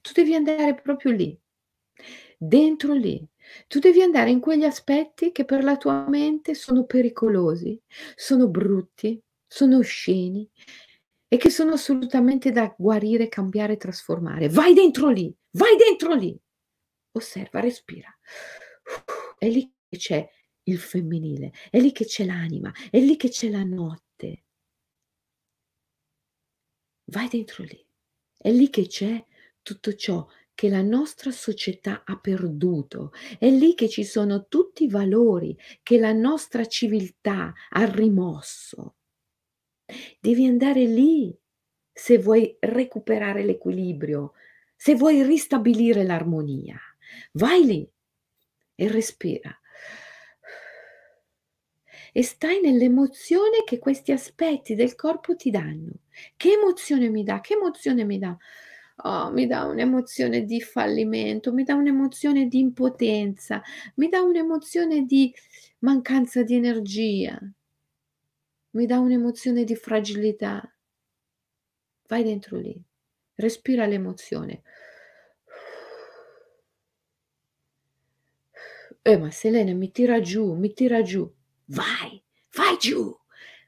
Tu 0.00 0.12
devi 0.12 0.34
andare 0.34 0.74
proprio 0.74 1.12
lì, 1.12 1.38
dentro 2.38 2.94
lì. 2.94 3.26
Tu 3.68 3.78
devi 3.78 4.02
andare 4.02 4.30
in 4.30 4.40
quegli 4.40 4.64
aspetti 4.64 5.30
che 5.32 5.44
per 5.44 5.62
la 5.62 5.76
tua 5.76 6.08
mente 6.08 6.54
sono 6.54 6.84
pericolosi, 6.84 7.80
sono 8.14 8.48
brutti, 8.48 9.20
sono 9.46 9.78
osceni, 9.78 10.48
e 11.28 11.36
che 11.36 11.50
sono 11.50 11.72
assolutamente 11.72 12.50
da 12.50 12.74
guarire, 12.76 13.28
cambiare, 13.28 13.76
trasformare. 13.76 14.48
Vai 14.48 14.74
dentro 14.74 15.10
lì, 15.10 15.34
vai 15.52 15.76
dentro 15.76 16.14
lì. 16.14 16.36
Osserva, 17.12 17.60
respira. 17.60 18.16
È 19.38 19.48
lì 19.48 19.72
che 19.88 19.96
c'è 19.98 20.28
il 20.64 20.78
femminile, 20.78 21.52
è 21.70 21.78
lì 21.78 21.92
che 21.92 22.04
c'è 22.04 22.24
l'anima, 22.24 22.72
è 22.90 22.98
lì 22.98 23.16
che 23.16 23.28
c'è 23.28 23.48
la 23.50 23.64
notte. 23.64 24.44
Vai 27.04 27.28
dentro 27.28 27.62
lì. 27.64 27.84
È 28.36 28.50
lì 28.50 28.68
che 28.70 28.86
c'è 28.86 29.24
tutto 29.66 29.96
ciò 29.96 30.24
che 30.54 30.68
la 30.68 30.80
nostra 30.80 31.32
società 31.32 32.04
ha 32.04 32.20
perduto. 32.20 33.12
È 33.36 33.50
lì 33.50 33.74
che 33.74 33.88
ci 33.88 34.04
sono 34.04 34.46
tutti 34.46 34.84
i 34.84 34.88
valori 34.88 35.58
che 35.82 35.98
la 35.98 36.12
nostra 36.12 36.64
civiltà 36.66 37.52
ha 37.70 37.84
rimosso. 37.84 38.94
Devi 40.20 40.46
andare 40.46 40.84
lì 40.84 41.36
se 41.92 42.18
vuoi 42.18 42.56
recuperare 42.60 43.42
l'equilibrio, 43.44 44.34
se 44.76 44.94
vuoi 44.94 45.24
ristabilire 45.24 46.04
l'armonia. 46.04 46.78
Vai 47.32 47.64
lì 47.64 47.90
e 48.76 48.88
respira. 48.88 49.52
E 52.12 52.22
stai 52.22 52.60
nell'emozione 52.60 53.64
che 53.64 53.80
questi 53.80 54.12
aspetti 54.12 54.76
del 54.76 54.94
corpo 54.94 55.34
ti 55.34 55.50
danno. 55.50 56.02
Che 56.36 56.52
emozione 56.52 57.10
mi 57.10 57.24
dà? 57.24 57.40
Che 57.40 57.54
emozione 57.54 58.04
mi 58.04 58.18
dà? 58.18 58.36
Oh, 59.04 59.30
mi 59.30 59.46
dà 59.46 59.64
un'emozione 59.64 60.44
di 60.44 60.60
fallimento, 60.60 61.52
mi 61.52 61.64
dà 61.64 61.74
un'emozione 61.74 62.46
di 62.46 62.58
impotenza, 62.58 63.62
mi 63.96 64.08
dà 64.08 64.20
un'emozione 64.22 65.04
di 65.06 65.32
mancanza 65.80 66.42
di 66.42 66.54
energia, 66.54 67.38
mi 68.76 68.86
dà 68.86 69.00
un'emozione 69.00 69.64
di 69.64 69.74
fragilità. 69.74 70.62
Vai 72.08 72.22
dentro 72.24 72.56
lì, 72.58 72.74
respira 73.34 73.84
l'emozione. 73.86 74.62
Eh, 79.04 79.16
ma 79.18 79.30
Selena 79.30 79.72
mi 79.74 79.90
tira 79.92 80.20
giù, 80.20 80.54
mi 80.54 80.72
tira 80.72 81.02
giù. 81.02 81.30
Vai, 81.66 82.22
vai 82.54 82.76
giù, 82.78 83.14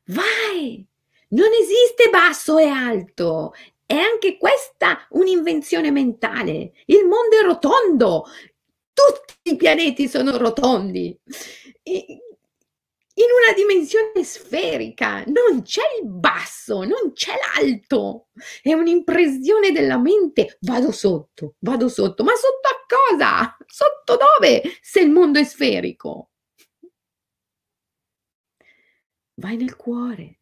vai. 0.07 0.87
Non 1.31 1.49
esiste 1.61 2.09
basso 2.11 2.59
e 2.59 2.67
alto. 2.67 3.53
È 3.89 3.97
anche 3.97 4.37
questa 4.37 5.07
un'invenzione 5.13 5.91
mentale. 5.91 6.73
Il 6.85 7.07
mondo 7.07 7.39
è 7.39 7.43
rotondo. 7.43 8.27
Tutti 8.93 9.55
i 9.55 9.57
pianeti 9.57 10.09
sono 10.09 10.37
rotondi. 10.37 11.19
In 11.85 12.21
una 13.15 13.55
dimensione 13.57 14.23
sferica 14.25 15.25
non 15.29 15.63
c'è 15.63 15.81
il 16.03 16.07
basso, 16.07 16.85
non 16.85 17.15
c'è 17.15 17.33
l'alto. 17.57 18.29
È 18.61 18.75
un'impressione 18.75 19.73
della 19.73 19.97
mente. 19.97 20.59
Vado 20.61 20.93
sotto, 20.93 21.55
vado 21.61 21.89
sotto. 21.89 22.25
Ma 22.25 22.35
sotto 22.35 22.69
a 22.69 22.85
cosa? 22.87 23.57
Sotto 23.67 24.19
dove? 24.23 24.77
Se 24.83 25.01
il 25.01 25.09
mondo 25.09 25.39
è 25.39 25.45
sferico. 25.45 26.33
Vai 29.37 29.57
nel 29.57 29.77
cuore, 29.77 30.41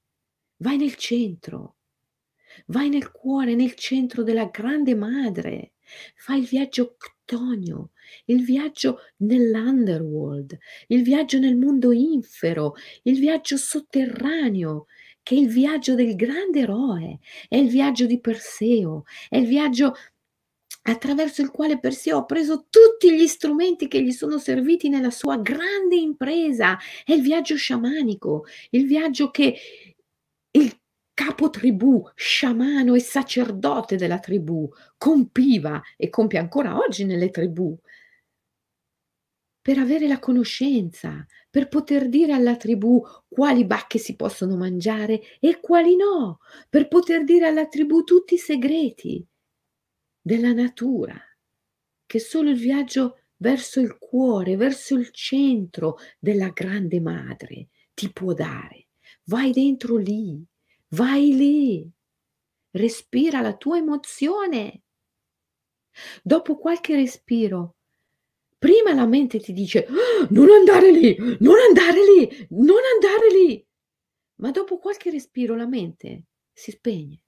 vai 0.63 0.79
nel 0.79 0.97
centro, 0.97 1.76
vai 2.67 2.89
nel 2.89 3.11
cuore, 3.11 3.55
nel 3.55 3.75
centro 3.75 4.23
della 4.23 4.47
grande 4.47 4.95
madre. 4.95 5.73
Fai 6.17 6.41
il 6.41 6.47
viaggio 6.47 6.97
ctonio, 7.25 7.91
il 8.27 8.43
viaggio 8.45 9.01
nell'underworld, 9.19 10.57
il 10.89 11.03
viaggio 11.03 11.39
nel 11.39 11.57
mondo 11.57 11.93
infero, 11.93 12.75
il 13.03 13.19
viaggio 13.19 13.57
sotterraneo, 13.57 14.87
che 15.23 15.35
è 15.35 15.39
il 15.39 15.49
viaggio 15.49 15.95
del 15.95 16.15
grande 16.15 16.61
eroe, 16.61 17.19
è 17.49 17.57
il 17.57 17.69
viaggio 17.69 18.07
di 18.07 18.21
Perseo, 18.21 19.05
è 19.29 19.37
il 19.37 19.47
viaggio 19.47 19.95
attraverso 20.89 21.43
il 21.43 21.51
quale 21.51 21.81
Perseo 21.81 22.19
ha 22.19 22.25
preso 22.25 22.67
tutti 22.71 23.13
gli 23.13 23.27
strumenti 23.27 23.89
che 23.89 24.03
gli 24.03 24.13
sono 24.13 24.39
serviti 24.39 24.89
nella 24.89 25.11
sua 25.11 25.37
grande 25.39 25.97
impresa. 25.97 26.79
È 27.05 27.13
il 27.13 27.23
viaggio 27.23 27.57
sciamanico, 27.57 28.45
il 28.71 28.87
viaggio 28.87 29.31
che 29.31 29.57
capo 31.17 31.49
tribù, 31.49 32.07
sciamano 32.15 32.95
e 32.95 33.01
sacerdote 33.01 33.97
della 33.97 34.19
tribù 34.19 34.69
compiva 34.99 35.81
e 35.97 36.11
compie 36.11 36.39
ancora 36.39 36.77
oggi 36.77 37.07
nelle 37.07 37.31
tribù 37.31 37.75
per 39.63 39.79
avere 39.79 40.07
la 40.07 40.19
conoscenza, 40.19 41.27
per 41.51 41.69
poter 41.69 42.11
dire 42.11 42.35
alla 42.35 42.55
tribù 42.57 43.03
quali 43.27 43.65
bacche 43.65 43.99
si 43.99 44.15
possono 44.15 44.57
mangiare 44.57 45.23
e 45.41 45.59
quali 45.59 45.97
no, 45.97 46.41
per 46.69 46.87
poter 46.87 47.25
dire 47.25 47.47
alla 47.47 47.67
tribù 47.67 48.05
tutti 48.05 48.35
i 48.35 48.39
segreti 48.39 49.27
della 50.21 50.53
natura, 50.53 51.19
che 52.05 52.21
solo 52.21 52.51
il 52.51 52.59
viaggio 52.59 53.23
verso 53.39 53.81
il 53.81 53.97
cuore, 53.99 54.55
verso 54.55 54.95
il 54.95 55.11
centro 55.11 55.97
della 56.19 56.51
grande 56.51 57.01
madre 57.01 57.69
ti 57.95 58.13
può 58.13 58.35
dare. 58.35 58.89
Vai 59.25 59.51
dentro 59.51 59.97
lì, 59.97 60.47
vai 60.89 61.35
lì, 61.35 61.91
respira 62.71 63.41
la 63.41 63.57
tua 63.57 63.79
emozione. 63.79 64.83
Dopo 66.23 66.57
qualche 66.57 66.95
respiro, 66.95 67.77
prima 68.59 68.93
la 68.93 69.07
mente 69.07 69.41
ti 69.41 69.53
dice 69.53 69.87
oh, 69.89 70.27
non 70.31 70.51
andare 70.51 70.91
lì, 70.91 71.17
non 71.41 71.57
andare 71.67 72.01
lì, 72.05 72.47
non 72.51 72.81
andare 72.95 73.31
lì, 73.31 73.67
ma 74.37 74.51
dopo 74.51 74.79
qualche 74.79 75.11
respiro 75.11 75.55
la 75.55 75.67
mente 75.67 76.25
si 76.53 76.71
spegne 76.71 77.21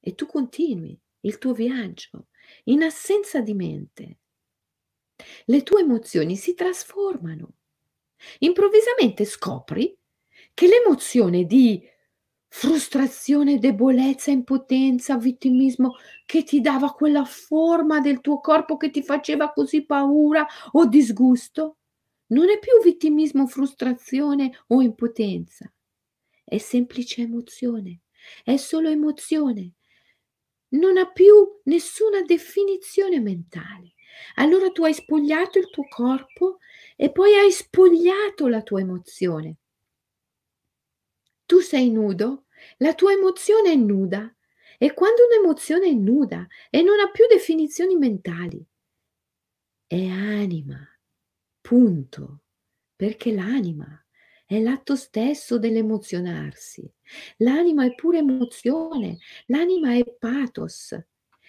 e 0.00 0.14
tu 0.14 0.26
continui 0.26 0.98
il 1.20 1.38
tuo 1.38 1.52
viaggio, 1.52 2.28
in 2.64 2.82
assenza 2.82 3.40
di 3.40 3.54
mente. 3.54 4.18
Le 5.46 5.62
tue 5.62 5.80
emozioni 5.80 6.36
si 6.36 6.54
trasformano. 6.54 7.54
Improvvisamente 8.40 9.24
scopri 9.24 9.96
che 10.52 10.66
l'emozione 10.66 11.44
di 11.44 11.82
frustrazione, 12.56 13.58
debolezza, 13.58 14.30
impotenza, 14.30 15.16
vittimismo 15.16 15.96
che 16.24 16.44
ti 16.44 16.60
dava 16.60 16.92
quella 16.92 17.24
forma 17.24 17.98
del 17.98 18.20
tuo 18.20 18.38
corpo 18.38 18.76
che 18.76 18.90
ti 18.90 19.02
faceva 19.02 19.52
così 19.52 19.84
paura 19.84 20.46
o 20.70 20.86
disgusto, 20.86 21.78
non 22.28 22.48
è 22.50 22.60
più 22.60 22.80
vittimismo, 22.80 23.48
frustrazione 23.48 24.56
o 24.68 24.80
impotenza. 24.80 25.70
È 26.44 26.56
semplice 26.58 27.22
emozione, 27.22 28.02
è 28.44 28.56
solo 28.56 28.88
emozione 28.88 29.72
non 30.74 30.96
ha 30.96 31.08
più 31.08 31.60
nessuna 31.64 32.22
definizione 32.22 33.20
mentale. 33.20 33.94
Allora 34.36 34.70
tu 34.70 34.84
hai 34.84 34.92
spogliato 34.92 35.60
il 35.60 35.70
tuo 35.70 35.86
corpo 35.88 36.58
e 36.96 37.12
poi 37.12 37.34
hai 37.34 37.52
spogliato 37.52 38.48
la 38.48 38.60
tua 38.62 38.80
emozione. 38.80 39.58
Tu 41.46 41.60
sei 41.60 41.90
nudo, 41.90 42.43
la 42.78 42.94
tua 42.94 43.12
emozione 43.12 43.72
è 43.72 43.76
nuda. 43.76 44.34
E 44.76 44.92
quando 44.92 45.22
un'emozione 45.24 45.86
è 45.86 45.92
nuda 45.92 46.46
e 46.68 46.82
non 46.82 46.98
ha 46.98 47.10
più 47.10 47.26
definizioni 47.28 47.96
mentali, 47.96 48.64
è 49.86 50.06
anima, 50.06 50.76
punto, 51.60 52.40
perché 52.96 53.32
l'anima 53.32 54.04
è 54.46 54.60
l'atto 54.60 54.96
stesso 54.96 55.58
dell'emozionarsi. 55.58 56.90
L'anima 57.38 57.84
è 57.84 57.94
pure 57.94 58.18
emozione, 58.18 59.18
l'anima 59.46 59.94
è 59.94 60.04
pathos. 60.18 60.98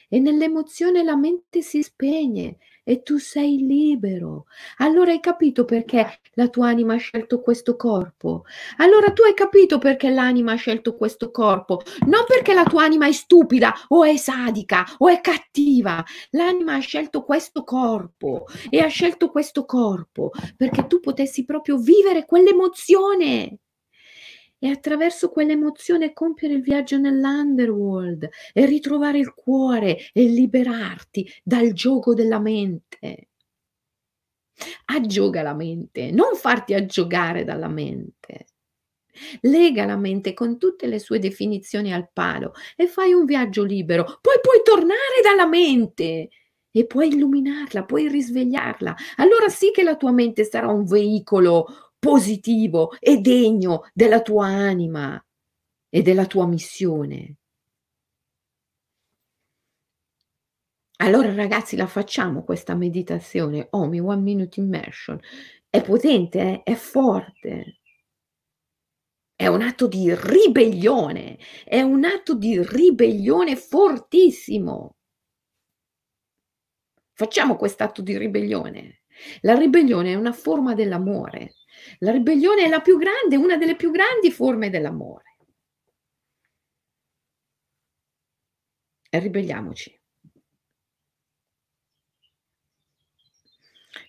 E 0.07 0.20
nell'emozione 0.20 1.03
la 1.03 1.16
mente 1.16 1.61
si 1.61 1.82
spegne 1.82 2.57
e 2.86 3.01
tu 3.01 3.17
sei 3.17 3.65
libero. 3.65 4.45
Allora 4.77 5.11
hai 5.11 5.19
capito 5.19 5.65
perché 5.65 6.19
la 6.36 6.47
tua 6.47 6.67
anima 6.69 6.93
ha 6.93 6.97
scelto 6.97 7.41
questo 7.41 7.75
corpo. 7.75 8.45
Allora 8.77 9.11
tu 9.11 9.23
hai 9.23 9.33
capito 9.33 9.79
perché 9.79 10.09
l'anima 10.11 10.53
ha 10.53 10.55
scelto 10.55 10.95
questo 10.95 11.31
corpo. 11.31 11.81
Non 12.05 12.23
perché 12.27 12.53
la 12.53 12.63
tua 12.63 12.83
anima 12.83 13.07
è 13.07 13.11
stupida 13.11 13.73
o 13.88 14.03
è 14.03 14.15
sadica 14.17 14.86
o 14.99 15.09
è 15.09 15.19
cattiva. 15.19 16.03
L'anima 16.31 16.75
ha 16.75 16.79
scelto 16.79 17.23
questo 17.23 17.63
corpo 17.63 18.45
e 18.69 18.79
ha 18.79 18.88
scelto 18.88 19.29
questo 19.31 19.65
corpo 19.65 20.31
perché 20.55 20.86
tu 20.86 20.99
potessi 20.99 21.43
proprio 21.43 21.77
vivere 21.77 22.25
quell'emozione 22.25 23.59
e 24.60 24.70
attraverso 24.70 25.30
quell'emozione 25.30 26.14
compiere 26.14 26.56
il 26.56 26.62
viaggio 26.62 26.97
nell'underworld 26.97 28.30
e 28.53 28.66
ritrovare 28.66 29.20
il 29.20 29.34
cuore 29.34 29.97
e 30.14 30.24
liberarti 30.26 31.30
dal 31.43 31.74
gioco 31.74 32.14
della 32.14 32.39
mente. 32.39 33.30
Aggioga 34.86 35.41
la 35.41 35.53
mente, 35.53 36.12
non 36.12 36.36
farti 36.36 36.74
aggiogare 36.74 37.43
dalla 37.43 37.68
mente. 37.68 38.47
Lega 39.41 39.86
la 39.86 39.95
mente 39.95 40.34
con 40.34 40.58
tutte 40.58 40.88
le 40.88 40.99
sue 40.99 41.20
definizioni 41.20 41.93
al 41.93 42.10
palo 42.12 42.53
e 42.76 42.88
fai 42.88 43.14
un 43.14 43.26
viaggio 43.26 43.64
libero. 43.64 44.03
Poi 44.22 44.39
puoi 44.41 44.62
tornare 44.64 45.22
dalla 45.24 45.47
mente 45.47 46.30
e 46.72 46.86
puoi 46.86 47.08
illuminarla, 47.08 47.86
puoi 47.86 48.10
risvegliarla. 48.10 48.95
Allora 49.18 49.47
sì 49.47 49.72
che 49.72 49.84
la 49.84 49.95
tua 49.95 50.12
mente 50.12 50.43
sarà 50.43 50.68
un 50.68 50.84
veicolo 50.86 51.84
positivo 52.06 52.95
e 52.99 53.18
degno 53.18 53.89
della 53.91 54.22
tua 54.22 54.45
anima 54.45 55.20
e 55.89 56.03
della 56.03 56.28
tua 56.28 56.45
missione. 56.45 57.38
Allora 60.97 61.34
ragazzi 61.34 61.76
la 61.76 61.88
facciamo 61.88 62.43
questa 62.43 62.76
meditazione, 62.76 63.70
OMI 63.72 63.99
One 64.01 64.22
Minute 64.22 64.60
Immersion. 64.60 65.20
È 65.68 65.82
potente, 65.82 66.39
eh? 66.39 66.62
è 66.64 66.76
forte. 66.76 67.80
È 69.36 69.47
un 69.47 69.64
atto 69.64 69.88
di 69.88 70.14
ribellione, 70.14 71.39
è 71.64 71.82
un 71.82 72.03
atto 72.06 72.36
di 72.36 72.64
ribellione 72.64 73.56
fortissimo. 73.56 74.95
Facciamo 77.14 77.56
quest'atto 77.56 78.03
di 78.03 78.16
ribellione. 78.16 79.01
La 79.41 79.56
ribellione 79.56 80.12
è 80.12 80.16
una 80.16 80.34
forma 80.34 80.76
dell'amore. 80.76 81.56
La 81.99 82.11
ribellione 82.11 82.63
è 82.65 82.69
la 82.69 82.81
più 82.81 82.97
grande, 82.97 83.36
una 83.36 83.57
delle 83.57 83.75
più 83.75 83.91
grandi 83.91 84.31
forme 84.31 84.69
dell'amore. 84.69 85.23
E 89.09 89.19
ribelliamoci. 89.19 89.99